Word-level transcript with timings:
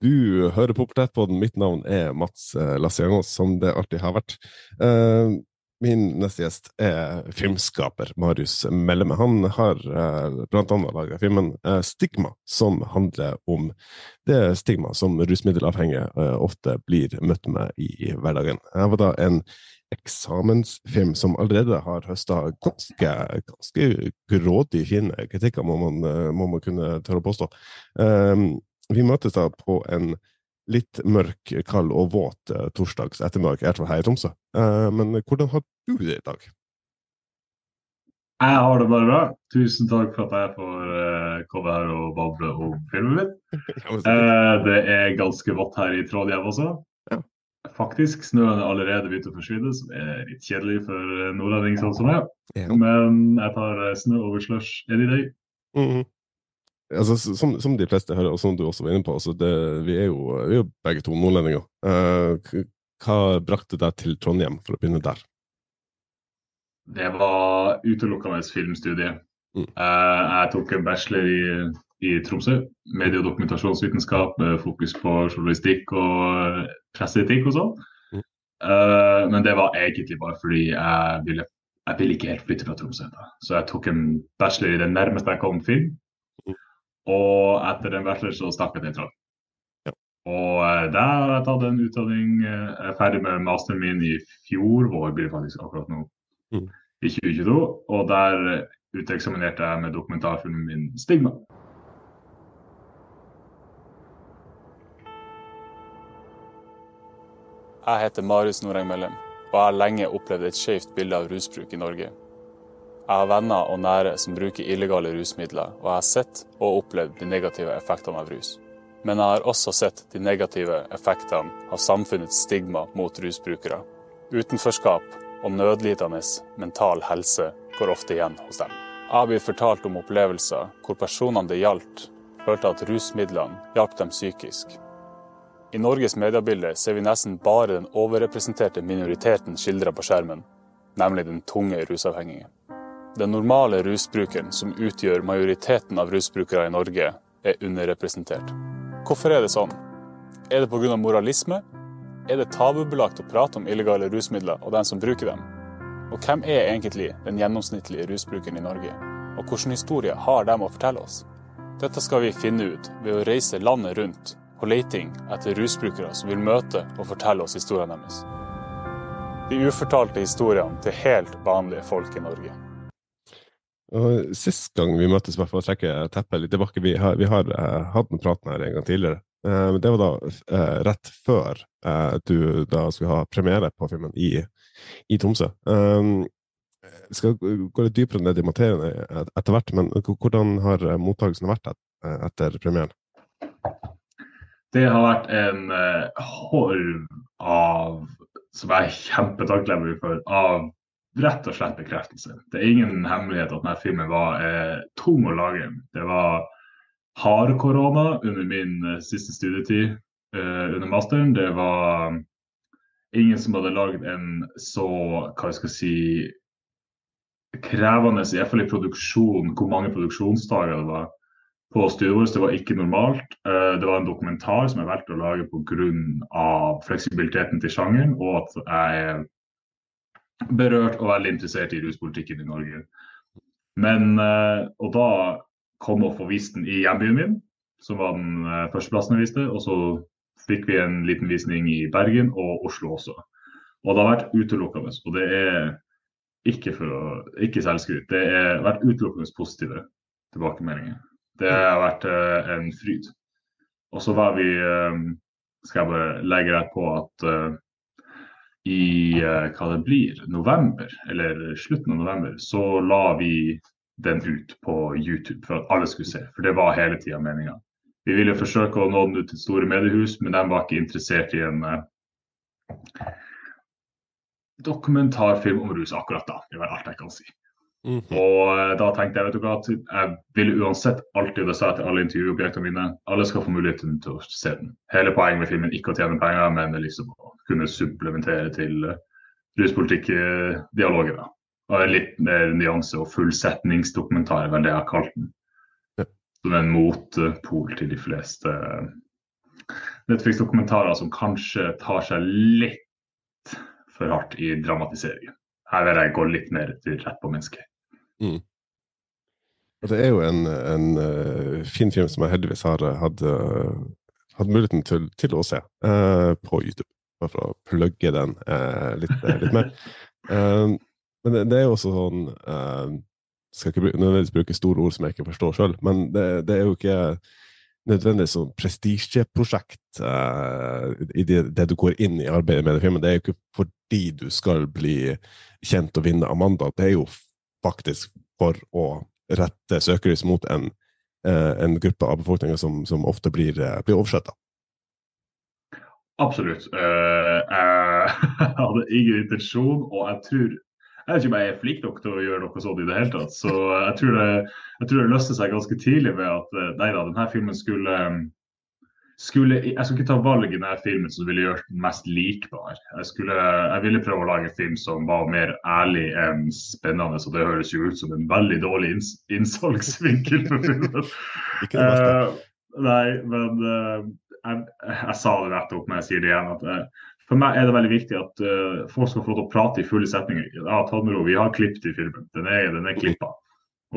Du 0.00 0.48
hører 0.54 0.74
på 0.76 0.86
Portrettpodden. 0.86 1.40
Mitt 1.42 1.56
navn 1.58 1.82
er 1.86 2.12
Mats 2.14 2.52
eh, 2.54 2.76
Lassiangos, 2.78 3.30
som 3.34 3.58
det 3.58 3.74
alltid 3.74 4.02
har 4.04 4.14
vært. 4.20 4.36
Uh, 4.78 5.40
min 5.82 6.04
neste 6.18 6.42
gjest 6.42 6.70
er 6.82 7.26
filmskaper 7.34 8.10
Marius 8.18 8.64
Melleme. 8.70 9.14
Han 9.18 9.44
har 9.54 9.78
bl.a. 9.78 10.46
blant 10.50 10.74
annet 10.74 10.94
laga 10.94 11.18
filmen 11.22 11.52
'Stigma', 11.62 12.32
som 12.46 12.80
handler 12.82 13.38
om 13.46 13.70
det 14.26 14.58
stigma 14.58 14.90
som 14.94 15.20
rusmiddelavhengige 15.22 16.08
ofte 16.34 16.80
blir 16.86 17.14
møtt 17.22 17.46
med 17.46 17.70
i 17.78 18.10
hverdagen. 18.10 18.58
Her 18.74 18.90
var 18.90 19.02
da 19.04 19.12
en 19.22 19.42
eksamensfilm 19.94 21.14
som 21.14 21.38
allerede 21.38 21.78
har 21.86 22.10
høsta 22.10 22.40
ganske, 22.58 23.12
ganske 23.46 24.10
grådig 24.28 24.82
fine 24.90 25.28
kritikker, 25.30 25.62
må 25.62 25.78
man, 25.78 26.02
må 26.34 26.50
man 26.50 26.60
kunne 26.64 26.98
tørre 27.06 27.22
å 27.22 27.28
påstå. 27.30 27.48
Um, 28.02 28.58
vi 28.94 29.04
møtes 29.06 29.36
da 29.36 29.48
på 29.52 29.80
en 29.92 30.12
litt 30.68 31.00
mørk, 31.04 31.54
kald 31.68 31.92
og 31.96 32.12
våt 32.12 32.52
uh, 32.52 32.68
torsdags 32.76 33.22
ettermiddag, 33.24 33.64
hvert 33.64 33.80
fall 33.80 33.90
her 33.90 34.02
i 34.02 34.06
Tromsø. 34.06 34.32
Uh, 34.56 34.88
men 34.92 35.16
hvordan 35.22 35.50
har 35.54 35.64
du 35.64 35.96
det 36.00 36.18
i 36.18 36.24
dag? 36.24 36.48
Jeg 38.38 38.58
har 38.62 38.78
det 38.78 38.86
bare 38.86 39.06
bra. 39.08 39.22
Tusen 39.50 39.88
takk 39.90 40.12
for 40.14 40.28
at 40.28 40.44
jeg 40.44 40.52
får 40.58 40.90
uh, 40.92 41.46
komme 41.50 41.72
her 41.74 41.88
og 41.94 42.12
bable 42.18 42.52
om 42.52 42.76
filmen 42.92 43.16
min. 43.18 43.32
det 44.68 44.76
er 44.84 45.16
ganske 45.18 45.56
vått 45.58 45.80
her 45.80 45.96
i 45.96 46.04
Trondheim 46.08 46.46
også. 46.52 46.76
Faktisk. 47.74 48.22
Snøen 48.24 48.60
er 48.60 48.64
allerede 48.64 49.10
begynt 49.10 49.26
å 49.28 49.34
forsvinne, 49.34 49.72
som 49.74 49.90
er 49.92 50.22
litt 50.28 50.46
kjedelig 50.46 50.84
for 50.86 51.32
nordlending 51.36 51.76
sånn 51.80 51.96
som 51.96 52.08
meg. 52.08 52.28
Men 52.56 53.36
jeg 53.36 53.52
tar 53.56 53.82
snø 53.98 54.22
over 54.30 54.42
slush 54.42 54.86
any 54.94 55.08
day. 55.10 55.26
Mm 55.76 55.90
-hmm 55.90 56.06
altså, 56.94 57.16
som, 57.36 57.54
som, 57.60 57.76
de 57.78 57.86
fleste 57.88 58.16
hører, 58.16 58.32
og 58.32 58.40
som 58.40 58.56
du 58.56 58.64
også 58.66 58.86
var 58.86 58.94
inne 58.96 59.06
på, 59.06 59.16
altså 59.18 59.34
det, 59.36 59.52
vi, 59.86 59.96
er 59.98 60.08
jo, 60.08 60.18
vi, 60.48 60.54
er 60.56 60.62
jo, 60.62 60.68
begge 60.86 61.04
to 61.04 61.16
nordlendinger. 61.16 61.64
Uh, 61.84 62.64
hva 63.04 63.38
brakte 63.44 63.78
deg 63.80 63.98
til 64.00 64.16
Trondheim, 64.22 64.58
for 64.66 64.76
å 64.76 64.80
begynne 64.80 65.02
der? 65.04 65.20
Det 66.88 67.10
var 67.18 67.82
utelukkende 67.84 68.40
filmstudie. 68.54 69.12
Mm. 69.56 69.68
Uh, 69.76 70.22
jeg 70.32 70.50
tok 70.54 70.72
en 70.72 70.86
bachelor 70.86 71.28
i, 71.28 71.42
i 72.08 72.16
Tromsø. 72.24 72.62
Medie- 72.96 73.20
og 73.20 73.28
dokumentasjonsvitenskap 73.28 74.38
med 74.40 74.58
fokus 74.64 74.96
på 74.96 75.14
journalistikk 75.28 75.92
og 75.92 76.64
presseetikk 76.96 77.48
og 77.50 77.56
sånn. 77.58 77.70
Mm. 78.16 78.24
Uh, 78.64 79.22
men 79.34 79.44
det 79.44 79.54
var 79.58 79.76
egentlig 79.76 80.18
bare 80.20 80.38
fordi 80.40 80.70
jeg 80.70 81.22
ville, 81.28 81.46
jeg 81.90 82.00
ville 82.00 82.16
ikke 82.16 82.32
helt 82.32 82.46
flytte 82.48 82.68
fra 82.68 82.76
Tromsø. 82.80 83.10
Da. 83.12 83.30
Så 83.44 83.58
jeg 83.58 83.68
tok 83.70 83.90
en 83.92 84.04
bachelor 84.40 84.76
i 84.76 84.82
det 84.82 84.92
nærmeste 84.94 85.36
jeg 85.36 85.44
kom 85.44 85.60
film. 85.64 85.92
Og 87.08 87.62
etter 87.64 87.96
en 87.96 88.04
bachelor 88.04 88.34
så 88.36 88.50
stakk 88.52 88.76
jeg 88.76 88.84
til 88.84 88.96
Trondheim. 88.98 89.16
Ja. 89.88 89.92
Og 90.28 90.56
uh, 90.60 90.84
der 90.92 91.12
har 91.12 91.34
jeg 91.34 91.46
tatt 91.46 91.64
en 91.68 91.80
utdanning. 91.86 92.34
Eh, 92.44 92.66
jeg 92.68 92.90
er 92.90 92.98
ferdig 92.98 93.22
med 93.24 93.46
masteren 93.46 93.80
min 93.80 94.02
i 94.04 94.16
fjor 94.48 94.90
vår, 94.92 95.14
blir 95.16 95.30
det 95.30 95.36
faktisk 95.36 95.62
akkurat 95.64 95.88
nå. 95.92 96.02
Mm. 96.52 96.68
I 97.00 97.14
2022. 97.14 97.56
Og 97.94 98.08
der 98.10 98.66
uteksaminerte 98.98 99.64
jeg 99.64 99.80
med 99.80 99.96
dokumentarfilmen 99.96 100.66
min 100.66 100.92
'Stigma'. 100.96 101.36
Jeg 107.88 108.00
heter 108.00 108.22
Marius 108.22 108.62
Noreng 108.62 108.88
Mellem, 108.88 109.12
og 109.52 109.54
jeg 109.58 109.64
har 109.64 109.70
lenge 109.70 110.08
opplevd 110.08 110.42
et 110.44 110.56
skjevt 110.56 110.90
bilde 110.96 111.16
av 111.16 111.30
rusbruk 111.32 111.72
i 111.72 111.76
Norge. 111.80 112.10
Jeg 113.08 113.16
har 113.22 113.28
venner 113.30 113.70
og 113.72 113.78
nære 113.80 114.10
som 114.20 114.34
bruker 114.36 114.66
illegale 114.68 115.14
rusmidler, 115.14 115.70
og 115.80 115.86
jeg 115.86 115.94
har 115.94 116.04
sett 116.04 116.40
og 116.58 116.82
opplevd 116.82 117.14
de 117.16 117.28
negative 117.30 117.72
effektene 117.72 118.20
av 118.20 118.28
rus. 118.28 118.58
Men 119.08 119.22
jeg 119.22 119.32
har 119.32 119.46
også 119.48 119.72
sett 119.72 120.02
de 120.12 120.20
negative 120.20 120.82
effektene 120.92 121.70
av 121.72 121.80
samfunnets 121.80 122.42
stigma 122.44 122.82
mot 122.98 123.20
rusbrukere. 123.24 123.78
Utenforskap 124.28 125.06
og 125.40 125.54
nødlidende 125.54 126.20
mental 126.60 127.00
helse 127.08 127.46
går 127.78 127.94
ofte 127.94 128.18
igjen 128.18 128.36
hos 128.42 128.60
dem. 128.60 128.76
Jeg 129.06 129.16
har 129.16 129.30
blitt 129.32 129.46
fortalt 129.46 129.88
om 129.88 129.96
opplevelser 130.02 130.68
hvor 130.84 131.00
personene 131.00 131.48
det 131.48 131.62
gjaldt, 131.62 132.04
følte 132.44 132.74
at 132.74 132.84
rusmidlene 132.90 133.72
hjalp 133.78 133.96
dem 133.96 134.12
psykisk. 134.12 134.76
I 135.72 135.80
Norges 135.80 136.16
mediebilde 136.20 136.74
ser 136.76 137.00
vi 137.00 137.08
nesten 137.08 137.40
bare 137.40 137.72
den 137.72 137.88
overrepresenterte 137.96 138.84
minoriteten 138.84 139.56
skildra 139.56 139.96
på 139.96 140.04
skjermen, 140.04 140.44
nemlig 141.00 141.24
den 141.24 141.40
tunge 141.48 141.80
rusavhengige. 141.88 142.52
Den 143.18 143.30
normale 143.30 143.82
rusbrukeren, 143.82 144.52
som 144.52 144.74
utgjør 144.78 145.22
majoriteten 145.26 145.98
av 145.98 146.10
rusbrukere 146.10 146.66
i 146.66 146.70
Norge, 146.70 147.14
er 147.42 147.54
underrepresentert. 147.66 148.52
Hvorfor 149.08 149.32
er 149.34 149.42
det 149.42 149.48
sånn? 149.50 149.72
Er 150.54 150.62
det 150.62 150.68
pga. 150.70 150.96
moralisme? 150.96 151.58
Er 152.28 152.36
det 152.36 152.52
tabubelagt 152.54 153.18
å 153.18 153.26
prate 153.26 153.58
om 153.58 153.66
illegale 153.66 154.06
rusmidler 154.08 154.62
og 154.62 154.70
den 154.72 154.84
som 154.84 155.00
bruker 155.02 155.32
dem? 155.32 155.42
Og 156.12 156.22
hvem 156.22 156.44
er 156.44 156.68
egentlig 156.68 157.08
den 157.24 157.40
gjennomsnittlige 157.42 158.06
rusbrukeren 158.06 158.60
i 158.60 158.62
Norge? 158.62 158.94
Og 159.34 159.50
hvilken 159.50 159.74
historie 159.74 160.14
har 160.14 160.44
de 160.44 160.54
å 160.54 160.70
fortelle 160.70 161.02
oss? 161.02 161.24
Dette 161.80 162.00
skal 162.00 162.22
vi 162.22 162.32
finne 162.32 162.70
ut 162.70 162.92
ved 163.02 163.16
å 163.16 163.26
reise 163.26 163.58
landet 163.58 163.98
rundt 163.98 164.36
på 164.60 164.70
leiting 164.70 165.10
etter 165.26 165.58
rusbrukere 165.58 166.14
som 166.14 166.30
vil 166.30 166.38
møte 166.38 166.86
og 167.00 167.10
fortelle 167.10 167.42
oss 167.42 167.58
historiene 167.58 167.98
deres. 167.98 168.22
De 169.50 169.58
ufortalte 169.66 170.22
historiene 170.22 170.78
til 170.86 170.94
helt 171.02 171.34
vanlige 171.42 171.82
folk 171.82 172.14
i 172.14 172.22
Norge. 172.22 172.54
Og 173.96 174.36
Sist 174.36 174.74
gang 174.76 174.92
vi 174.98 175.08
møttes, 175.08 175.38
bare 175.40 175.48
for 175.48 175.62
å 175.62 175.64
trekke 175.64 176.08
teppet 176.12 176.42
litt 176.42 176.52
tilbake, 176.52 176.82
vi 176.84 176.94
har, 177.00 177.16
vi 177.20 177.28
har 177.28 177.48
uh, 177.48 177.88
hatt 177.94 178.10
den 178.12 178.20
praten 178.20 178.52
her 178.52 178.64
en 178.64 178.74
gang 178.76 178.86
tidligere. 178.88 179.22
Uh, 179.46 179.78
det 179.80 179.92
var 179.94 180.00
da 180.02 180.10
uh, 180.20 180.78
rett 180.88 181.12
før 181.24 181.64
du 182.26 182.64
da 182.66 182.88
skulle 182.90 183.12
ha 183.12 183.26
premiere 183.30 183.68
på 183.70 183.86
filmen 183.86 184.10
i, 184.18 184.32
i 185.06 185.18
Tromsø. 185.22 185.46
vi 185.62 187.14
skal 187.14 187.36
gå 187.38 187.84
litt 187.84 187.94
dypere 187.94 188.18
ned 188.18 188.40
i 188.40 188.42
materien 188.42 188.82
etter 189.38 189.54
hvert, 189.54 189.70
men 189.78 189.92
hvordan 189.94 190.56
har 190.64 190.82
mottakelsen 190.98 191.46
vært 191.46 191.70
et, 191.70 191.78
etter 192.26 192.58
premieren? 192.58 192.90
Det 194.74 194.88
har 194.90 195.06
vært 195.06 195.30
en 195.38 195.70
horv 196.18 197.06
av, 197.38 198.02
som 198.50 198.74
jeg 198.74 198.90
er 198.90 198.98
kjempetakknemlig 199.06 200.00
for, 200.02 200.18
av 200.26 200.66
rett 201.18 201.46
og 201.48 201.56
slett 201.56 201.78
bekreftelse. 201.78 202.36
Det 202.52 202.60
er 202.60 202.70
ingen 202.70 203.06
hemmelighet 203.08 203.52
at 203.52 203.64
denne 203.64 203.76
filmen 203.82 204.10
var 204.10 204.42
eh, 204.44 204.78
tung 205.00 205.26
å 205.26 205.34
lage. 205.34 205.70
Det 205.96 206.04
var 206.06 206.46
hard 207.18 207.56
korona 207.58 208.18
under 208.22 208.44
min 208.44 208.78
eh, 208.84 209.00
siste 209.04 209.34
studietid 209.34 209.96
eh, 210.36 210.66
under 210.74 210.88
masteren. 210.90 211.34
Det 211.34 211.50
var 211.56 212.18
ingen 213.16 213.38
som 213.38 213.56
hadde 213.58 213.74
lagd 213.74 214.04
en 214.06 214.44
så 214.60 214.88
hva 215.32 215.50
jeg 215.50 215.60
skal 215.60 215.74
si, 215.74 215.94
krevende, 217.64 218.26
i 218.28 218.38
hvert 218.38 218.50
fall 218.52 218.62
i 218.62 218.68
produksjon, 218.70 219.54
hvor 219.56 219.70
mange 219.72 219.90
produksjonsdager 219.94 220.76
det 220.76 220.90
var 220.90 221.08
på 221.74 221.86
studiet 221.92 222.16
vårt. 222.16 222.34
Det 222.34 222.42
var 222.44 222.54
ikke 222.56 222.76
normalt. 222.76 223.34
Eh, 223.48 223.74
det 223.80 223.88
var 223.88 224.00
en 224.00 224.08
dokumentar 224.08 224.68
som 224.68 224.82
jeg 224.82 224.90
valgte 224.90 225.16
å 225.16 225.22
lage 225.22 225.48
pga. 225.50 226.52
fleksibiliteten 226.86 227.60
til 227.60 227.72
sjangeren, 227.72 228.14
og 228.20 228.44
at 228.44 228.62
jeg 228.62 229.26
berørt 230.46 230.98
og 231.00 231.10
veldig 231.12 231.34
interessert 231.34 231.74
i 231.74 231.82
ruspolitikken 231.82 232.42
i 232.42 232.48
Norge. 232.48 232.82
Men 233.78 234.18
eh, 234.18 234.68
Og 234.78 234.92
da 234.94 235.08
kom 235.84 236.04
og 236.06 236.16
få 236.18 236.28
vist 236.30 236.56
den 236.56 236.66
i 236.66 236.82
hjembyen 236.82 237.18
min, 237.18 237.34
som 237.82 237.98
var 237.98 238.16
den 238.16 238.46
eh, 238.46 238.70
førsteplassen 238.72 239.16
jeg 239.16 239.26
viste. 239.26 239.44
Og 239.50 239.62
så 239.62 239.76
fikk 240.46 240.68
vi 240.70 240.78
en 240.80 241.02
liten 241.06 241.30
visning 241.30 241.68
i 241.70 241.86
Bergen 241.92 242.32
og 242.34 242.64
Oslo 242.66 242.94
også. 242.96 243.14
Og 243.86 243.94
det 243.94 244.02
har 244.02 244.10
vært 244.14 244.34
utelukkende. 244.34 244.94
Og 245.06 245.14
det 245.14 245.26
er 245.34 245.60
ikke 246.48 246.72
for 246.74 247.28
ikke 247.42 247.62
selvskryt. 247.62 248.08
Det 248.10 248.24
har 248.26 248.64
vært 248.66 248.84
utelukkende 248.84 249.30
positive 249.36 249.84
tilbakemeldinger. 250.34 250.98
Det 251.38 251.50
har 251.52 251.78
vært 251.82 252.06
uh, 252.08 252.50
en 252.56 252.68
fryd. 252.74 253.06
Og 253.94 254.02
så 254.02 254.14
var 254.16 254.34
vi 254.36 254.48
uh, 254.58 254.98
Skal 255.66 255.82
jeg 255.82 255.90
bare 255.90 256.22
legge 256.26 256.54
rett 256.54 256.68
på 256.74 256.84
at 256.94 257.26
uh, 257.26 257.54
i 258.68 259.20
eh, 259.20 259.48
hva 259.56 259.70
det 259.72 259.82
blir, 259.86 260.20
november, 260.28 260.92
eller 261.10 261.54
slutten 261.56 261.94
av 261.94 262.02
november, 262.02 262.34
så 262.42 262.80
la 262.84 263.16
vi 263.18 263.32
den 264.02 264.20
ut 264.22 264.54
på 264.60 264.96
YouTube 264.96 265.46
for 265.46 265.58
at 265.58 265.72
alle 265.74 265.88
skulle 265.90 266.10
se. 266.10 266.22
For 266.34 266.46
det 266.46 266.54
var 266.58 266.76
hele 266.76 266.98
tida 267.00 267.18
meninga. 267.22 267.56
Vi 268.06 268.16
ville 268.16 268.36
forsøke 268.38 268.80
å 268.80 268.90
nå 268.92 269.06
den 269.08 269.22
ut 269.22 269.32
til 269.32 269.40
store 269.40 269.68
mediehus, 269.68 270.18
men 270.20 270.36
de 270.36 270.44
var 270.52 270.64
ikke 270.64 270.82
interessert 270.82 271.34
i 271.36 271.42
en 271.44 271.64
uh, 271.64 271.80
dokumentarfilm 274.64 275.60
om 275.64 275.74
rus 275.76 275.92
akkurat 275.96 276.28
da. 276.28 276.38
Det 276.52 276.60
var 276.60 276.72
alt 276.76 276.88
jeg 276.88 277.00
kan 277.00 277.12
si. 277.12 277.26
Mm 277.88 278.00
-hmm. 278.00 278.16
Og 278.20 278.40
uh, 278.58 278.78
da 278.78 278.86
tenkte 278.94 279.18
jeg 279.18 279.26
vet 279.26 279.34
du 279.34 279.40
hva, 279.40 279.54
jeg 279.68 280.16
ville 280.34 280.64
uansett 280.64 280.98
alltid, 281.14 281.46
det 281.46 281.56
sa 281.56 281.70
jeg 281.70 281.76
til 281.76 281.88
alle 281.88 282.02
intervjuobjektene 282.04 282.64
mine, 282.64 282.84
alle 283.06 283.24
skal 283.26 283.44
få 283.44 283.50
muligheten 283.50 284.00
til 284.04 284.18
å 284.18 284.24
se 284.28 284.50
den. 284.60 284.74
Hele 284.92 285.14
poenget 285.16 285.40
med 285.40 285.48
filmen 285.48 285.72
ikke 285.72 285.94
å 285.94 285.96
tjene 285.96 286.20
penger, 286.20 286.50
men 286.50 286.76
liksom 286.82 287.08
å 287.08 287.32
kunne 287.48 287.68
supplementere 287.68 288.50
til 288.52 288.84
uh, 288.84 288.98
ruspolitikkdialogen. 289.60 291.22
Og 291.68 291.88
litt 291.88 292.18
mer 292.18 292.52
nyanse 292.56 292.98
og 292.98 293.08
fullsetningsdokumentar 293.12 294.44
er 294.44 294.60
det 294.60 294.70
jeg 294.70 294.80
har 294.80 294.88
kalt 294.88 295.16
den. 295.16 295.32
Ja. 295.98 296.04
Som 296.42 296.54
en 296.60 296.70
motpol 296.72 297.76
til 297.76 297.90
de 297.90 297.98
fleste 298.00 298.52
Netflix-dokumentarer 300.08 300.94
som 300.96 301.10
kanskje 301.12 301.72
tar 301.80 302.04
seg 302.08 302.24
litt 302.62 303.56
for 303.96 304.12
hardt 304.12 304.38
i 304.40 304.54
dramatiseringen. 304.64 305.34
Her 305.72 305.84
vil 305.84 306.00
jeg 306.00 306.14
gå 306.16 306.24
litt 306.32 306.54
mer 306.56 306.72
til 306.84 306.96
rett 307.02 307.20
på 307.20 307.32
mennesket. 307.32 307.67
Mm. 308.22 308.40
Og 309.82 309.88
det 309.92 309.98
er 310.02 310.08
jo 310.10 310.20
en, 310.26 310.46
en 310.46 310.86
uh, 310.98 311.66
fin 311.66 311.92
film 311.94 312.08
som 312.10 312.24
jeg 312.24 312.34
heldigvis 312.34 312.64
har 312.66 312.82
hatt, 312.98 313.22
uh, 313.22 313.74
hatt 314.38 314.50
muligheten 314.50 314.82
til, 314.86 315.06
til 315.20 315.36
å 315.38 315.44
se 315.46 315.60
uh, 315.62 316.34
på 316.42 316.62
YouTube. 316.64 316.88
Bare 317.18 317.32
for 317.32 317.50
å 317.50 317.56
plugge 317.66 318.12
den 318.14 318.36
litt, 319.02 319.14
litt, 319.26 319.54
mer. 319.54 319.72
men 320.30 321.34
det, 321.34 321.40
det, 321.50 321.56
er 321.58 321.64
jo 321.64 321.72
også 321.72 321.90
sånn 321.90 322.20
Skal 323.50 323.72
ikke 323.72 323.82
nødvendigvis 323.88 324.30
bruke 324.36 324.54
store 324.54 324.84
ord 324.84 324.94
som 324.94 325.06
jeg 325.08 325.16
ikke 325.16 325.26
forstår 325.32 325.56
sjøl, 325.56 325.74
men 325.82 326.04
det, 326.14 326.26
det, 326.46 326.54
er 326.54 326.68
jo 326.68 326.76
ikke 326.76 326.98
nødvendigvis 327.90 328.36
sånn 328.36 328.52
prestisjeprosjekt 328.54 330.02
i 330.04 331.26
det, 331.26 331.40
det, 331.56 331.66
du 331.72 331.74
går 331.74 331.98
inn 331.98 332.20
i 332.22 332.30
arbeidet 332.30 332.68
med 332.68 332.76
den 332.76 332.84
filmen. 332.84 333.02
Det 333.02 333.10
er 333.10 333.18
jo 333.18 333.24
ikke 333.24 333.38
fordi 333.64 334.02
du 334.22 334.28
skal 334.30 334.68
bli 334.70 334.98
kjent 335.66 335.98
og 335.98 336.06
vinne 336.06 336.30
Amanda. 336.30 336.70
Det 336.78 336.86
er 336.86 336.94
jo 337.00 337.08
faktisk 337.68 338.12
for 338.40 338.58
å 338.72 338.88
rette 339.38 339.80
søkelys 339.84 340.24
mot 340.24 340.44
en, 340.50 340.70
eh, 341.26 341.54
en, 341.64 341.78
gruppe 341.80 342.06
av 342.06 342.22
befolkninga 342.22 342.56
som, 342.56 342.84
som, 342.88 343.04
ofte 343.04 343.30
blir, 343.30 343.58
eh, 343.60 343.80
blir 343.84 343.98
oversett. 343.98 344.30
Absolutt. 346.18 346.64
Uh, 346.74 347.44
jeg 347.46 348.08
hadde 348.58 348.88
ingen 348.90 349.20
intensjon, 349.22 349.84
og 349.92 350.08
jeg 350.08 350.24
tror 350.24 350.48
jeg 351.08 351.14
vet 351.14 351.22
ikke 351.24 351.30
om 351.30 351.36
jeg 351.38 351.48
er 351.48 351.60
flink 351.60 351.84
nok 351.84 352.00
til 352.04 352.16
å 352.16 352.22
gjøre 352.24 352.40
noe 352.42 352.60
sånt 352.60 352.80
i 352.82 352.86
det 352.88 352.96
hele 352.98 353.12
tatt. 353.14 353.30
Så 353.32 353.52
jeg 353.54 353.94
tror 353.96 354.16
det, 354.18 354.32
det 354.90 355.04
løste 355.08 355.36
seg 355.38 355.54
ganske 355.54 355.78
tidlig 355.80 356.12
ved 356.18 356.26
at 356.28 356.58
nei 356.76 356.90
da, 356.92 357.04
denne 357.06 357.24
filmen 357.32 357.56
skulle 357.56 357.94
skulle, 359.18 359.56
jeg 359.66 359.84
skulle 359.84 360.04
ikke 360.04 360.12
ta 360.12 360.16
valg 360.22 360.52
i 360.52 360.54
denne 360.54 360.76
filmen 360.84 361.10
som 361.10 361.26
ville 361.26 361.42
gjort 361.42 361.64
den 361.66 361.80
mest 361.82 362.06
likbar. 362.06 362.76
Jeg, 362.94 363.06
skulle, 363.08 363.34
jeg, 363.34 363.82
ville 363.82 364.02
prøve 364.04 364.22
å 364.22 364.28
lage 364.28 364.46
en 364.46 364.58
film 364.58 364.76
som 364.78 365.08
var 365.10 365.26
mer 365.32 365.56
ærlig 365.66 366.06
enn 366.22 366.44
spennende. 366.54 367.18
Så 367.18 367.32
det 367.34 367.46
høres 367.46 367.72
jo 367.74 367.88
ut 367.88 367.98
som 367.98 368.14
en 368.14 368.28
veldig 368.30 368.60
dårlig 368.62 368.92
inns 368.94 369.10
innsalgsvinkel 369.34 370.46
for 370.46 370.62
filmen. 370.62 371.10
ikke 371.66 371.74
det 371.74 371.88
beste. 371.88 372.12
Uh, 372.14 372.78
nei, 372.86 373.02
men 373.32 373.58
uh, 373.64 374.06
jeg, 374.38 374.62
jeg, 374.86 375.18
sa 375.24 375.34
det 375.42 375.50
nettopp, 375.56 375.90
men 375.90 375.98
jeg 375.98 376.08
sier 376.12 376.22
det 376.22 376.30
igjen. 376.30 376.52
at 376.54 376.62
uh, 376.70 377.10
For 377.26 377.42
meg 377.42 377.58
er 377.58 377.66
det 377.66 377.74
veldig 377.74 377.92
viktig 377.96 378.20
at 378.22 378.44
folk 378.94 379.10
skal 379.10 379.26
få 379.26 379.34
lov 379.34 379.40
til 379.40 379.48
å 379.48 379.52
prate 379.56 379.82
i 379.82 379.88
fulle 379.88 380.06
setninger. 380.08 380.46
Ja, 380.62 380.84
ta 380.86 381.02
med 381.02 381.18
ro, 381.18 381.26
vi 381.26 381.34
har 381.36 381.50
klippet 381.58 381.90
i 381.90 381.96
filmen. 381.98 382.30
Den 382.38 382.46
er, 382.46 382.70
den 382.76 382.86
er 382.86 382.96
klippa. 382.96 383.34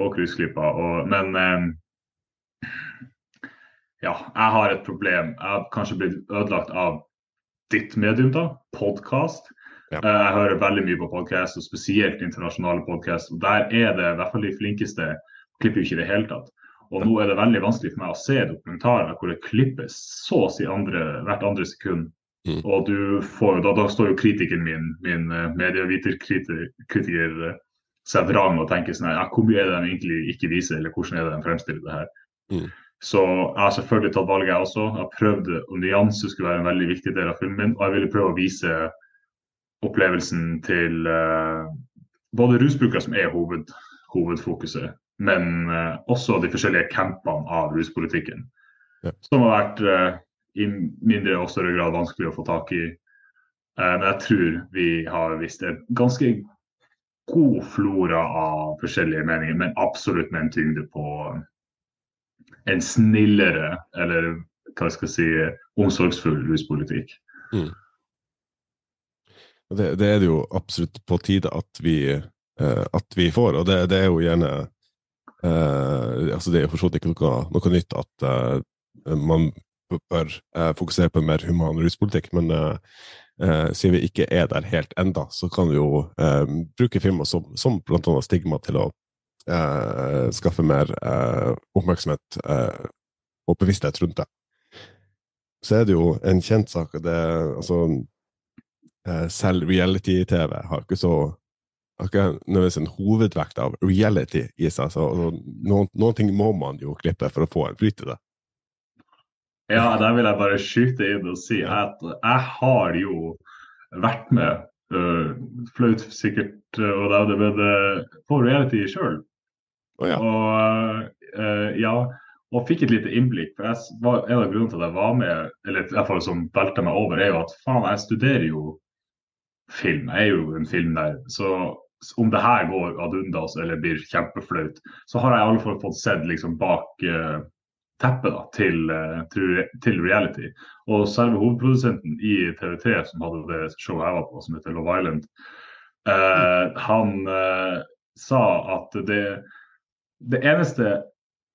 Og 0.02 0.16
kryssklippa. 0.18 0.74
Men 1.12 1.38
ja, 4.02 4.14
jeg 4.34 4.54
har 4.56 4.74
et 4.74 4.86
problem. 4.86 5.34
Jeg 5.38 5.48
har 5.54 5.66
kanskje 5.74 5.98
blitt 6.00 6.32
ødelagt 6.34 6.72
av 6.74 7.02
ditt 7.74 7.96
medium, 7.96 8.32
da, 8.34 8.48
podkast. 8.76 9.52
Ja. 9.92 10.00
Eh, 10.00 10.22
jeg 10.26 10.38
hører 10.38 10.64
veldig 10.64 10.86
mye 10.88 11.02
på 11.04 11.12
podkast, 11.12 11.60
og 11.60 11.68
spesielt 11.68 12.24
internasjonale 12.24 12.84
podkast. 12.88 13.32
Der 13.44 13.68
er 13.70 13.94
det 13.98 14.08
i 14.08 14.18
hvert 14.20 14.34
fall 14.34 14.48
de 14.48 14.56
flinkeste 14.58 15.12
klipper 15.62 15.82
jo 15.82 15.86
ikke 15.86 16.00
i 16.00 16.02
det 16.02 16.10
hele 16.10 16.30
tatt. 16.32 16.50
Og 16.92 17.06
nå 17.06 17.20
er 17.22 17.30
det 17.30 17.38
veldig 17.40 17.62
vanskelig 17.64 17.94
for 17.94 18.04
meg 18.04 18.12
å 18.12 18.20
se 18.20 18.40
dokumentarer 18.50 19.14
hvor 19.20 19.32
det 19.32 19.44
klippes 19.46 19.96
så 20.26 20.46
å 20.48 20.52
si 20.52 20.68
andre, 20.68 21.22
hvert 21.28 21.46
andre 21.48 21.68
sekund. 21.68 22.10
Mm. 22.50 22.64
Og 22.66 22.88
du 22.90 23.22
får, 23.38 23.62
da, 23.64 23.76
da, 23.78 23.86
står 23.88 24.12
jo 24.12 24.20
kritikeren 24.20 24.66
min, 24.66 24.90
min 25.06 25.30
uh, 25.30 25.54
medieviterkritiker, 25.56 27.36
uh, 27.54 27.60
seg 28.10 28.28
vrang 28.32 28.58
og 28.60 28.68
tenker 28.72 28.98
sånn 28.98 29.12
ja, 29.14 29.28
hvor 29.30 29.46
mye 29.46 29.62
er 29.62 29.70
det 29.70 29.78
de 29.78 29.92
egentlig 29.92 30.34
ikke 30.34 30.50
viser, 30.52 30.80
eller 30.82 30.92
hvordan 30.96 31.20
er 31.20 31.28
det 31.28 31.36
de 31.36 31.46
fremstiller 31.46 31.84
det 31.86 32.00
her. 32.00 32.08
Mm. 32.52 32.66
Så 33.02 33.22
jeg 33.26 33.58
har 33.58 33.72
selvfølgelig 33.74 34.14
tatt 34.14 34.30
valget, 34.30 34.52
jeg 34.52 34.64
også. 34.64 34.84
Jeg 34.88 35.02
har 35.02 35.14
prøvd 35.18 35.48
og 35.62 35.78
nyanse 35.82 36.30
skulle 36.30 36.50
være 36.52 36.62
en 36.62 36.70
veldig 36.70 36.88
viktig 36.92 37.14
del 37.16 37.32
av 37.32 37.40
filmen 37.40 37.58
min. 37.58 37.78
Og 37.80 37.86
jeg 37.88 37.96
ville 37.96 38.12
prøve 38.14 38.34
å 38.34 38.38
vise 38.38 38.76
opplevelsen 39.82 40.60
til 40.62 41.08
uh, 41.10 41.66
både 42.38 42.60
rusbrukere, 42.62 43.02
som 43.02 43.18
er 43.18 43.32
hoved, 43.34 43.72
hovedfokuset, 44.14 44.94
men 45.18 45.70
uh, 45.72 45.98
også 46.14 46.38
de 46.44 46.52
forskjellige 46.54 46.92
campene 46.94 47.50
av 47.50 47.74
ruspolitikken. 47.74 48.46
Ja. 49.02 49.16
Som 49.26 49.48
har 49.48 49.56
vært 49.56 49.82
uh, 49.82 50.22
i 50.62 50.68
mindre 50.70 51.40
og 51.42 51.50
større 51.50 51.74
grad 51.74 51.96
vanskelig 51.98 52.30
å 52.30 52.36
få 52.38 52.46
tak 52.46 52.74
i. 52.76 52.84
men 53.80 54.04
jeg 54.04 54.18
tror 54.22 54.56
vi 54.76 55.06
har 55.08 55.38
vist 55.40 55.64
en 55.64 55.78
ganske 55.96 56.28
god 57.32 57.64
flora 57.72 58.20
av 58.20 58.76
forskjellige 58.82 59.24
meninger, 59.26 59.56
men 59.56 59.74
absolutt 59.80 60.32
med 60.32 60.42
en 60.42 60.52
tyngde 60.52 60.84
på 60.94 61.06
en 62.70 62.82
snillere, 62.84 63.76
eller 63.98 64.34
hva 64.78 64.90
skal 64.92 65.08
jeg 65.08 65.16
si, 65.16 65.28
omsorgsfull 65.82 66.44
ruspolitikk. 66.50 67.14
Mm. 67.54 67.72
Det, 69.72 69.96
det, 70.00 70.08
er 70.08 70.20
det 70.20 70.28
jo 70.28 70.42
absolutt 70.56 71.00
på 71.08 71.18
tide 71.24 71.52
at 71.56 71.82
vi, 71.84 71.98
uh, 72.16 72.86
at 72.92 73.18
vi 73.18 73.30
får, 73.32 73.62
og 73.62 73.68
det, 73.70 73.86
det, 73.92 74.02
er 74.02 74.10
jo 74.10 74.22
gjerne 74.24 74.52
uh, 75.46 76.34
altså 76.36 76.52
Det 76.52 76.60
er 76.60 76.66
jo 76.66 76.72
for 76.74 76.82
så 76.82 76.90
vidt 76.90 77.00
ikke 77.00 77.14
noe, 77.14 77.46
noe, 77.56 77.72
nytt 77.72 77.96
at 77.96 78.28
uh, 78.28 79.16
man 79.16 79.52
bør 80.12 80.32
fokusere 80.80 81.12
på 81.12 81.20
en 81.20 81.28
mer 81.28 81.44
human 81.44 81.80
ruspolitikk, 81.84 82.30
men 82.32 82.48
siden 83.76 83.98
vi 83.98 84.06
ikke 84.08 84.24
er 84.32 84.46
der 84.48 84.64
helt 84.72 84.94
enda, 85.02 85.26
så 85.36 85.50
kan 85.52 85.68
vi 85.68 85.76
jo 85.76 86.06
bruke 86.80 87.02
filmer 87.04 87.28
som, 87.28 87.50
som 87.60 87.82
bl.a. 87.84 88.14
Stigma 88.24 88.56
til 88.64 88.78
å 88.80 88.86
uh, 89.50 90.30
skaffe 90.34 90.64
mer 90.66 90.92
uh, 91.02 91.54
oppmerksomhet 91.78 92.40
uh, 92.46 92.88
og 93.50 93.58
bevissthet 93.62 94.02
rundt 94.02 94.20
det. 94.22 94.28
Så 95.66 95.82
er 95.82 95.86
det 95.86 95.96
jo 95.96 96.16
en 96.26 96.42
kjent 96.42 96.72
sak 96.72 96.96
det 97.06 97.20
altså 97.58 97.84
Selv 99.34 99.66
reality-TV 99.70 100.52
har 100.70 100.82
ikke 100.84 100.98
så 100.98 101.14
har 102.02 102.10
ikke 102.10 102.26
nødvendigvis 102.48 102.78
en 102.78 102.92
hovedvekt 102.98 103.60
av 103.62 103.76
reality 103.82 104.44
i 104.58 104.70
seg. 104.70 104.92
så 104.94 105.08
altså, 105.08 105.30
noen, 105.66 105.88
noen, 105.94 106.16
ting 106.18 106.30
må 106.38 106.52
man 106.58 106.78
jo 106.82 106.94
klippe 106.98 107.30
for 107.30 107.46
å 107.46 107.50
få 107.50 107.68
en 107.68 107.78
flyt 107.78 108.02
i 108.02 108.10
det. 108.12 108.18
Ja, 109.74 109.98
der 109.98 110.14
vil 110.18 110.26
jeg 110.26 110.40
bare 110.42 110.60
skyte 110.62 111.10
inn 111.16 111.30
og 111.32 111.38
si 111.40 111.62
at 111.64 112.02
jeg 112.04 112.46
har 112.58 112.98
jo 112.98 113.36
vært 114.06 114.30
med, 114.34 114.66
uh, 114.94 115.34
flaut 115.78 116.06
sikkert, 116.14 116.58
og 116.78 117.14
det 117.30 117.38
men 117.42 117.62
på 118.30 118.42
reality 118.46 118.86
sjøl. 118.90 119.22
Oh, 120.02 120.10
ja. 120.10 120.18
Og 120.18 121.38
uh, 121.38 121.70
ja, 121.80 121.94
og 122.52 122.68
fikk 122.68 122.84
et 122.84 122.92
lite 122.92 123.12
innblikk. 123.16 123.54
for 123.56 123.76
var, 124.04 124.26
En 124.28 124.42
av 124.42 124.50
grunnene 124.52 124.72
til 124.72 124.82
at 124.82 124.90
jeg 124.90 124.98
var 124.98 125.14
med, 125.16 125.52
eller 125.68 125.86
i 125.86 125.96
hvert 125.96 126.10
fall 126.10 126.22
som 126.22 126.50
velta 126.56 126.84
meg 126.84 126.98
over, 126.98 127.20
er 127.20 127.32
jo 127.32 127.44
at 127.46 127.54
faen, 127.64 127.88
jeg 127.88 128.04
studerer 128.08 128.48
jo 128.50 128.66
film. 129.72 130.10
Jeg 130.12 130.28
er 130.28 130.34
jo 130.34 130.58
en 130.58 130.68
filmnerd. 130.68 131.22
Så 131.32 131.48
om 132.18 132.32
det 132.34 132.42
her 132.42 132.68
går 132.68 133.00
ad 133.00 133.16
undas 133.16 133.56
eller 133.62 133.80
blir 133.80 134.02
kjempeflaut, 134.12 134.82
så 135.08 135.22
har 135.22 135.36
jeg 135.36 135.46
i 135.46 135.50
alle 135.50 135.64
fall 135.64 135.80
fått 135.84 136.00
sett 136.02 136.26
liksom 136.28 136.58
bak 136.60 137.06
uh, 137.06 137.40
teppet 138.02 138.34
da, 138.34 138.44
til, 138.58 138.92
uh, 138.92 139.22
til, 139.32 139.64
til, 139.86 140.02
reality. 140.04 140.52
Og 140.90 141.08
selve 141.08 141.40
hovedprodusenten 141.40 142.18
i 142.20 142.52
TV3 142.60 142.98
som 143.08 143.24
hadde 143.28 143.46
det 143.54 143.64
showet 143.78 144.08
jeg 144.10 144.18
var 144.18 144.28
på, 144.28 144.44
som 144.44 144.58
heter 144.58 144.76
Love 144.76 145.00
Island, 145.00 145.28
uh, 146.10 146.82
han 146.90 147.16
sa 148.20 148.44
at 148.76 148.98
det 149.08 149.24
det 150.30 150.44
eneste 150.46 151.00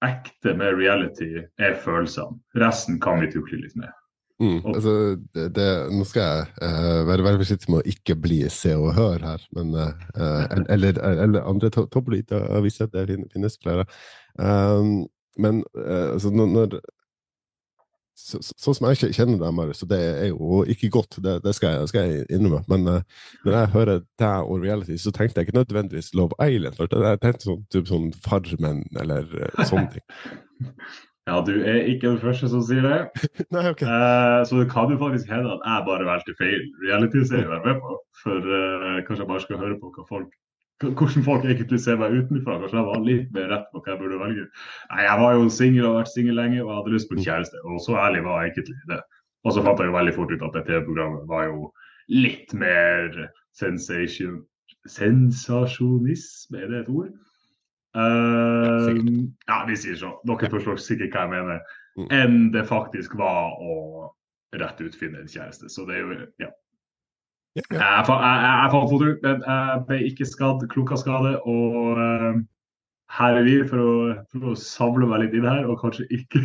ekte 0.05 0.55
med 0.59 0.77
reality 0.77 1.29
er 1.63 1.79
følelsene. 1.83 2.37
Resten 2.61 2.99
kan 3.03 3.23
vi 3.23 3.31
tukle 3.33 3.61
litt 3.63 3.77
med. 3.79 3.93
Mm, 4.37 4.59
altså, 4.69 4.93
det, 5.33 5.47
det, 5.57 5.67
nå 5.97 6.05
skal 6.05 6.27
jeg 6.27 6.49
uh, 6.61 7.07
være 7.09 7.25
veldig 7.25 7.41
forsiktig 7.41 7.71
med 7.73 7.81
å 7.81 7.93
ikke 7.95 8.19
bli 8.21 8.43
Se 8.53 8.75
og 8.77 8.91
Hør 8.99 9.23
her, 9.25 9.47
men, 9.57 9.73
uh, 9.73 10.43
eller, 10.69 10.99
eller, 11.01 11.41
andre 11.41 11.71
to 11.73 11.87
toppolitaviser, 11.93 12.91
det 12.93 13.17
finnes 13.33 13.57
flere. 13.63 13.87
Um, 14.37 15.07
men 15.41 15.63
uh, 15.79 16.13
altså, 16.13 16.35
når, 16.37 16.77
så, 18.17 18.41
sånn 18.41 18.77
som 18.79 18.87
jeg 18.89 19.13
kjenner 19.15 19.41
deg, 19.41 19.55
Marius, 19.55 19.83
så 19.83 19.89
det 19.91 19.99
er 20.01 20.31
jo 20.31 20.63
ikke 20.73 20.89
godt, 20.95 21.19
det, 21.23 21.35
det 21.45 21.53
skal, 21.57 21.83
jeg, 21.83 21.91
skal, 21.93 22.07
jeg, 22.09 22.29
innrømme. 22.33 22.63
Men 22.73 22.89
uh, 22.89 23.27
når 23.45 23.57
jeg 23.59 23.73
hører 23.75 23.99
deg 24.23 24.53
og 24.53 24.63
reality, 24.65 24.97
så 25.01 25.13
tenkte 25.15 25.43
jeg 25.43 25.49
ikke 25.49 25.59
nødvendigvis 25.59 26.15
Love 26.17 26.37
Island. 26.41 26.81
Jeg 26.81 27.21
tenkte 27.23 27.51
sånn, 27.51 27.67
typ 27.75 27.91
sånn 27.91 28.09
Farmen 28.25 28.81
eller 29.03 29.29
uh, 29.37 29.61
sånne 29.69 29.99
ting. 29.99 30.09
Ja, 31.27 31.41
du 31.43 31.57
er 31.59 31.81
ikke 31.91 32.13
den 32.13 32.21
første 32.23 32.47
som 32.47 32.61
sier 32.63 32.85
det. 32.87 33.23
Nei, 33.55 33.65
ok. 33.73 33.81
Uh, 33.83 34.45
så 34.47 34.61
det 34.61 34.69
kan 34.71 34.93
jo 34.95 34.99
faktisk 35.01 35.33
hende 35.35 35.57
at 35.57 35.65
jeg 35.67 35.87
bare 35.89 36.07
valgte 36.07 36.35
feil 36.39 36.61
reality-serie 36.85 37.49
å 37.49 37.51
være 37.51 37.65
med 37.65 37.81
på. 37.83 37.97
For 38.21 38.47
kanskje 39.09 39.25
jeg 39.25 39.31
bare 39.33 39.43
skal 39.43 39.59
høre 39.59 39.79
på 39.81 39.91
hva 39.97 40.05
folk 40.07 40.31
hvordan 40.85 41.25
folk 41.25 41.45
egentlig 41.45 41.81
ser 41.81 41.99
meg 42.01 42.15
utenfra. 42.19 42.59
Kanskje 42.61 42.79
jeg 42.79 42.89
var 42.89 43.05
litt 43.05 43.31
mer 43.37 43.47
rett 43.53 43.69
på 43.73 43.81
hva 43.81 43.93
jeg 43.93 44.01
burde 44.03 44.21
velge. 44.21 44.49
Nei, 44.93 45.03
Jeg 45.07 45.21
var 45.23 45.37
jo 45.37 45.49
singel 45.53 45.87
og 45.87 45.93
har 45.93 46.03
vært 46.03 46.15
singel 46.15 46.37
lenge 46.37 46.59
og 46.63 46.69
jeg 46.69 46.81
hadde 46.81 46.97
lyst 46.97 47.11
på 47.11 47.21
kjæreste. 47.21 47.63
Og 47.65 47.81
så 47.85 47.97
ærlig 48.01 48.25
var 48.27 48.43
jeg 48.43 48.53
egentlig 48.53 48.77
det. 48.93 49.01
Og 49.47 49.55
så 49.55 49.63
fant 49.63 49.81
jeg 49.81 49.89
jo 49.89 49.97
veldig 49.97 50.15
fort 50.17 50.35
ut 50.35 50.45
at 50.49 50.59
det 50.59 50.67
TV-programmet 50.67 51.31
var 51.31 51.47
jo 51.49 51.71
litt 52.13 52.53
mer 52.55 53.17
sensation 53.57 54.43
sensasjonisme, 54.87 56.61
er 56.61 56.69
det 56.71 56.83
et 56.85 56.91
ord? 56.93 57.11
Uh, 57.97 58.93
ja, 59.49 59.63
vi 59.67 59.77
sier 59.79 59.97
så. 59.99 60.13
Dere 60.29 60.51
forstår 60.53 60.79
sikkert 60.83 61.17
hva 61.17 61.25
jeg 61.25 61.33
mener. 61.33 61.75
Mm. 61.97 62.07
Enn 62.13 62.37
det 62.55 62.67
faktisk 62.69 63.17
var 63.19 63.57
å 63.57 64.13
rett 64.61 64.81
ut 64.83 64.99
finne 64.99 65.23
en 65.23 65.31
kjæreste. 65.31 65.71
Så 65.73 65.87
det 65.89 65.97
er 65.97 66.05
jo 66.05 66.19
Ja. 66.45 66.53
Jeg, 67.57 67.65
er 67.73 68.11
jeg, 68.13 69.39
jeg, 69.47 69.85
ble 69.89 69.99
ikke 70.11 70.29
skadd, 70.29 70.67
klokka 70.73 70.99
skade. 71.01 71.33
Og 71.49 71.97
uh, 71.97 72.37
her 73.17 73.39
er 73.39 73.47
vi 73.47 73.57
for 73.71 73.81
å, 73.81 73.93
for 74.33 74.53
å 74.53 74.57
samle 74.61 75.09
meg 75.09 75.25
litt 75.25 75.37
inn 75.39 75.49
her, 75.49 75.65
og 75.71 75.81
kanskje 75.81 76.09
ikke 76.13 76.43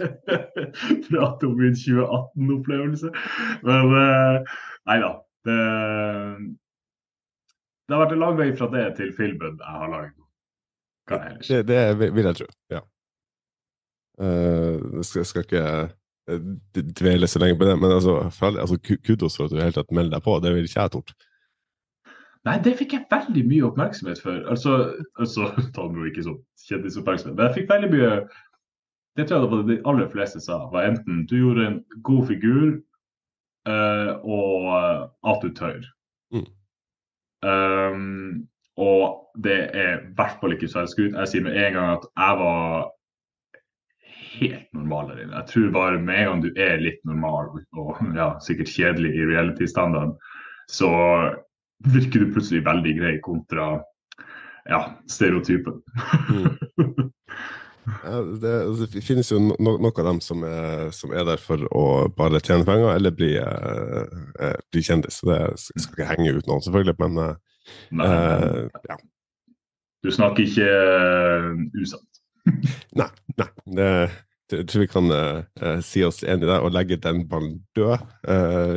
prate 1.08 1.48
om 1.48 1.56
min 1.56 1.76
2018-opplevelse. 1.78 3.12
Men 3.64 3.94
uh, 3.96 4.56
nei 4.90 4.98
da. 5.04 5.12
Det, 5.48 5.60
det 7.88 7.96
har 7.96 8.02
vært 8.02 8.12
en 8.12 8.20
lang 8.20 8.36
vei 8.36 8.50
fra 8.58 8.68
det 8.74 8.90
til 8.98 9.14
filmen 9.16 9.56
jeg 9.56 9.78
har 9.80 9.94
ellers? 9.96 11.48
Det, 11.48 11.62
det 11.64 12.10
vil 12.12 12.28
jeg 12.28 12.40
tro. 12.42 12.50
Ja. 12.70 12.84
Uh, 14.20 15.00
skal, 15.06 15.24
skal 15.24 15.46
ikke 15.46 15.64
dvele 17.00 17.26
så 17.26 17.40
lenge 17.42 17.58
på 17.58 17.66
det, 17.66 17.76
men 17.80 17.92
altså, 17.92 18.30
altså 18.46 18.78
kudos 19.06 19.36
for 19.36 19.46
at 19.46 19.54
du 19.54 19.60
helt 19.60 19.74
tatt 19.78 19.92
melder 19.94 20.18
deg 20.18 20.24
på. 20.24 20.38
Det 20.42 20.54
vil 20.54 20.68
ikke 20.68 20.82
jeg 20.84 20.94
tort. 20.94 21.14
Nei, 22.48 22.56
det 22.64 22.76
fikk 22.78 22.94
jeg 22.96 23.08
veldig 23.10 23.42
mye 23.48 23.66
oppmerksomhet 23.68 24.20
for. 24.22 24.38
Altså, 24.48 24.76
altså 25.20 25.50
ta 25.76 25.88
nå 25.88 26.06
ikke 26.08 26.24
sånn 26.24 26.38
kjendisoppmerksomhet, 26.68 27.36
men 27.36 27.48
jeg 27.48 27.58
fikk 27.60 27.72
veldig 27.72 27.90
mye 27.92 28.12
Det 29.18 29.26
tror 29.26 29.36
jeg 29.36 29.42
det 29.42 29.50
var 29.50 29.66
de 29.68 29.76
aller 29.90 30.08
fleste 30.12 30.40
sa. 30.40 30.62
var 30.72 30.86
enten 30.86 31.24
du 31.28 31.34
gjorde 31.36 31.66
en 31.66 31.80
god 32.06 32.28
figur, 32.28 32.68
uh, 33.68 34.12
og 34.22 34.68
eh, 34.70 35.00
at 35.32 35.42
du 35.42 35.50
tør. 35.58 35.82
Mm. 36.32 36.46
Um, 37.42 38.46
og 38.78 39.34
det 39.44 39.58
er 39.76 39.98
i 39.98 40.12
hvert 40.16 40.38
fall 40.40 40.54
ikke 40.54 40.70
selvskryt. 40.70 41.18
Jeg 41.18 41.28
sier 41.28 41.44
med 41.44 41.58
en 41.58 41.76
gang 41.76 41.90
at 41.98 42.06
jeg 42.06 42.38
var 42.40 42.86
helt 44.38 44.66
normale 44.76 45.16
dine. 45.18 45.36
Jeg 45.36 45.50
tror 45.50 45.70
bare 45.74 46.00
med 46.00 46.18
en 46.20 46.28
gang 46.30 46.42
du 46.44 46.50
er 46.60 46.82
litt 46.82 47.00
normal, 47.08 47.52
og 47.78 48.00
ja, 48.16 48.32
sikkert 48.44 48.72
kjedelig 48.72 49.14
i 49.16 49.28
reality-standarden, 49.32 50.16
så 50.70 50.90
virker 51.90 52.22
du 52.24 52.34
plutselig 52.34 52.64
veldig 52.66 52.96
grei 52.98 53.14
kontra 53.24 53.72
ja, 54.68 54.84
stereotypen. 55.10 55.80
Mm. 56.30 57.10
Ja, 58.04 58.20
det, 58.42 58.50
altså, 58.68 58.86
det 58.92 59.02
finnes 59.02 59.30
jo 59.32 59.38
no, 59.42 59.54
no- 59.58 59.78
noen 59.80 60.00
av 60.02 60.06
dem 60.10 60.20
som 60.22 60.44
er, 60.46 60.90
som 60.94 61.14
er 61.16 61.24
der 61.26 61.40
for 61.42 61.64
å 61.74 61.84
bare 62.14 62.42
tjene 62.44 62.66
penger 62.68 62.92
eller 62.92 63.14
bli, 63.16 63.32
eh, 63.40 64.18
eh, 64.38 64.58
bli 64.70 64.82
kjendis. 64.84 65.20
Så 65.20 65.30
det 65.30 65.40
skal 65.58 65.96
ikke 65.96 66.10
henge 66.12 66.36
ut 66.36 66.46
noen, 66.50 66.62
selvfølgelig, 66.66 66.96
men 67.00 67.22
eh, 67.24 67.32
Nei, 67.98 68.06
eh, 68.06 68.84
ja. 68.92 68.98
du 70.04 70.12
snakker 70.14 70.46
ikke 70.46 70.68
uh, 70.68 71.50
usant. 71.80 72.09
Nei. 73.00 73.08
nei 73.38 73.48
det, 73.76 73.90
jeg 74.50 74.66
tror 74.70 74.82
vi 74.82 74.90
kan 74.90 75.12
eh, 75.14 75.80
si 75.86 76.02
oss 76.06 76.24
enig 76.26 76.48
der 76.48 76.64
og 76.66 76.74
legge 76.74 76.98
den 76.98 77.22
ballen 77.30 77.60
død. 77.78 78.02
Uh, 78.26 78.74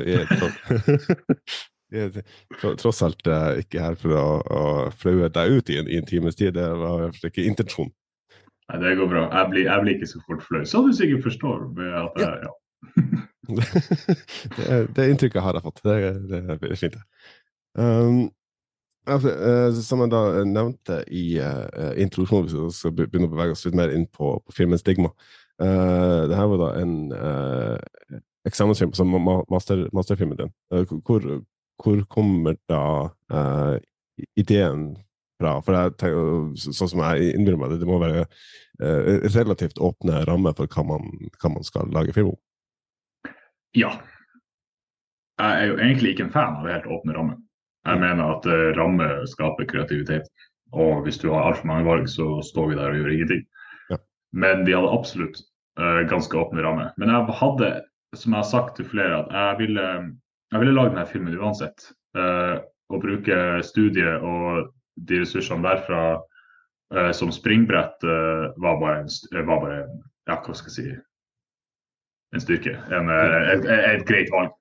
vi 1.93 2.01
er 2.01 2.13
tross 2.81 3.01
alt 3.05 3.27
uh, 3.29 3.53
ikke 3.61 3.81
her 3.81 3.97
for 3.97 4.17
å, 4.17 4.27
å 4.41 4.61
flaue 4.97 5.29
deg 5.33 5.57
ut 5.57 5.73
i 5.73 5.79
en, 5.81 5.89
i 5.89 5.97
en 5.97 6.09
times 6.09 6.37
tid. 6.37 6.53
Det 6.57 6.67
var 6.81 7.09
ikke 7.25 7.45
intensjonen. 7.45 7.93
Nei, 8.69 8.79
det 8.83 8.95
går 8.97 9.09
bra. 9.11 9.23
Jeg 9.27 9.49
blir, 9.51 9.65
jeg 9.67 9.83
blir 9.83 9.97
ikke 9.97 10.11
så 10.13 10.21
fort 10.27 10.45
flau. 10.45 10.61
Så 10.65 10.83
du 10.85 10.93
sikkert 10.95 11.25
forstår. 11.25 11.65
At 12.03 12.21
jeg, 12.21 12.45
ja. 12.45 12.53
det, 14.57 14.77
det 14.95 15.09
inntrykket 15.11 15.43
har 15.43 15.57
jeg 15.57 15.65
fått. 15.65 15.83
Det, 15.83 15.97
det 16.29 16.39
er 16.69 16.79
fint. 16.79 16.97
Um, 17.77 18.23
altså, 19.05 19.31
eh, 19.31 19.79
som 19.83 20.03
jeg 20.03 20.11
da 20.13 20.43
nevnte 20.47 20.99
i 21.11 21.23
uh, 21.41 21.93
introduksjonen, 21.99 22.47
hvis 22.47 22.57
vi 22.57 22.75
skal 22.77 22.93
begynne 22.97 23.29
å 23.29 23.33
bevege 23.33 23.55
oss 23.55 23.65
litt 23.67 23.77
mer 23.77 23.93
inn 23.93 24.05
på, 24.07 24.35
på 24.43 24.55
filmen 24.55 24.79
'Stigma'. 24.79 25.13
Uh, 25.61 26.27
det 26.29 26.37
her 26.37 26.49
var 26.49 26.61
da 26.63 26.69
en 26.81 26.95
uh, 27.13 28.19
eksamensfilm, 28.49 28.91
altså 28.91 29.05
ma 29.05 29.39
master, 29.51 29.85
masterfilmen 29.93 30.39
din. 30.39 30.53
Uh, 30.73 30.83
hvor, 31.05 31.27
hvor 31.81 32.03
kommer 32.09 32.57
da 32.69 32.83
ideen 34.37 34.93
fra? 35.41 35.59
For 35.65 35.77
jeg 35.77 35.95
tenker, 36.01 36.71
sånn 36.71 36.91
som 36.95 37.03
jeg 37.05 37.33
innbiller 37.37 37.61
meg 37.61 37.73
det, 37.73 37.81
det 37.83 37.89
må 37.89 38.01
være 38.01 38.25
relativt 39.35 39.77
åpne 39.81 40.23
rammer 40.25 40.55
for 40.57 40.69
hva 40.69 40.83
man, 40.95 41.11
hva 41.37 41.51
man 41.53 41.65
skal 41.65 41.91
lage 41.93 42.15
film 42.15 42.33
om. 42.33 42.39
ja. 43.77 43.93
Jeg 45.41 45.61
er 45.61 45.65
jo 45.71 45.77
egentlig 45.81 46.13
ikke 46.13 46.27
en 46.27 46.33
fan 46.33 46.59
av 46.61 46.67
helt 46.69 46.89
åpne 46.93 47.15
rammer. 47.15 47.37
Jeg 47.83 47.99
mener 47.99 48.35
at 48.37 48.45
uh, 48.47 48.71
rammer 48.77 49.25
skaper 49.29 49.67
kreativitet. 49.69 50.29
Og 50.73 51.03
hvis 51.05 51.19
du 51.21 51.29
har 51.29 51.45
altfor 51.47 51.69
mange 51.69 51.85
valg, 51.85 52.07
så 52.09 52.41
står 52.41 52.71
vi 52.71 52.77
der 52.79 52.91
og 52.91 52.97
gjør 52.97 53.13
ingenting. 53.13 53.43
Ja. 53.91 53.97
Men 54.33 54.65
de 54.65 54.73
hadde 54.73 54.93
absolutt 54.93 55.37
eh, 55.79 56.01
ganske 56.09 56.37
åpne 56.37 56.63
rammer. 56.65 56.89
Men 56.97 57.11
jeg 57.13 57.35
hadde, 57.37 57.69
som 58.17 58.33
jeg 58.33 58.39
har 58.41 58.49
sagt 58.49 58.75
til 58.79 58.87
flere, 58.89 59.19
at 59.21 59.35
jeg 59.37 59.59
ville, 59.59 59.85
jeg 60.51 60.63
ville 60.63 60.73
lage 60.73 60.95
denne 60.95 61.05
filmen 61.11 61.37
uansett. 61.37 61.91
Eh, 62.17 62.57
og 62.89 63.01
bruke 63.05 63.37
studiet 63.65 64.25
og 64.25 64.73
de 65.09 65.21
ressursene 65.21 65.65
derfra 65.65 66.01
eh, 66.93 67.11
som 67.13 67.31
springbrett 67.33 68.03
eh, 68.05 68.49
var 68.61 68.81
bare, 68.81 69.05
en, 69.05 69.13
eh, 69.33 69.45
var 69.45 69.61
bare 69.61 69.79
ja, 70.29 70.37
hva 70.37 70.57
skal 70.57 70.73
jeg 70.73 70.75
si 70.75 70.89
en 72.33 72.41
styrke. 72.41 72.75
En, 72.93 73.09
eh, 73.13 73.39
et, 73.53 73.65
et, 73.65 73.87
et 73.93 74.05
greit 74.09 74.33
valg. 74.33 74.53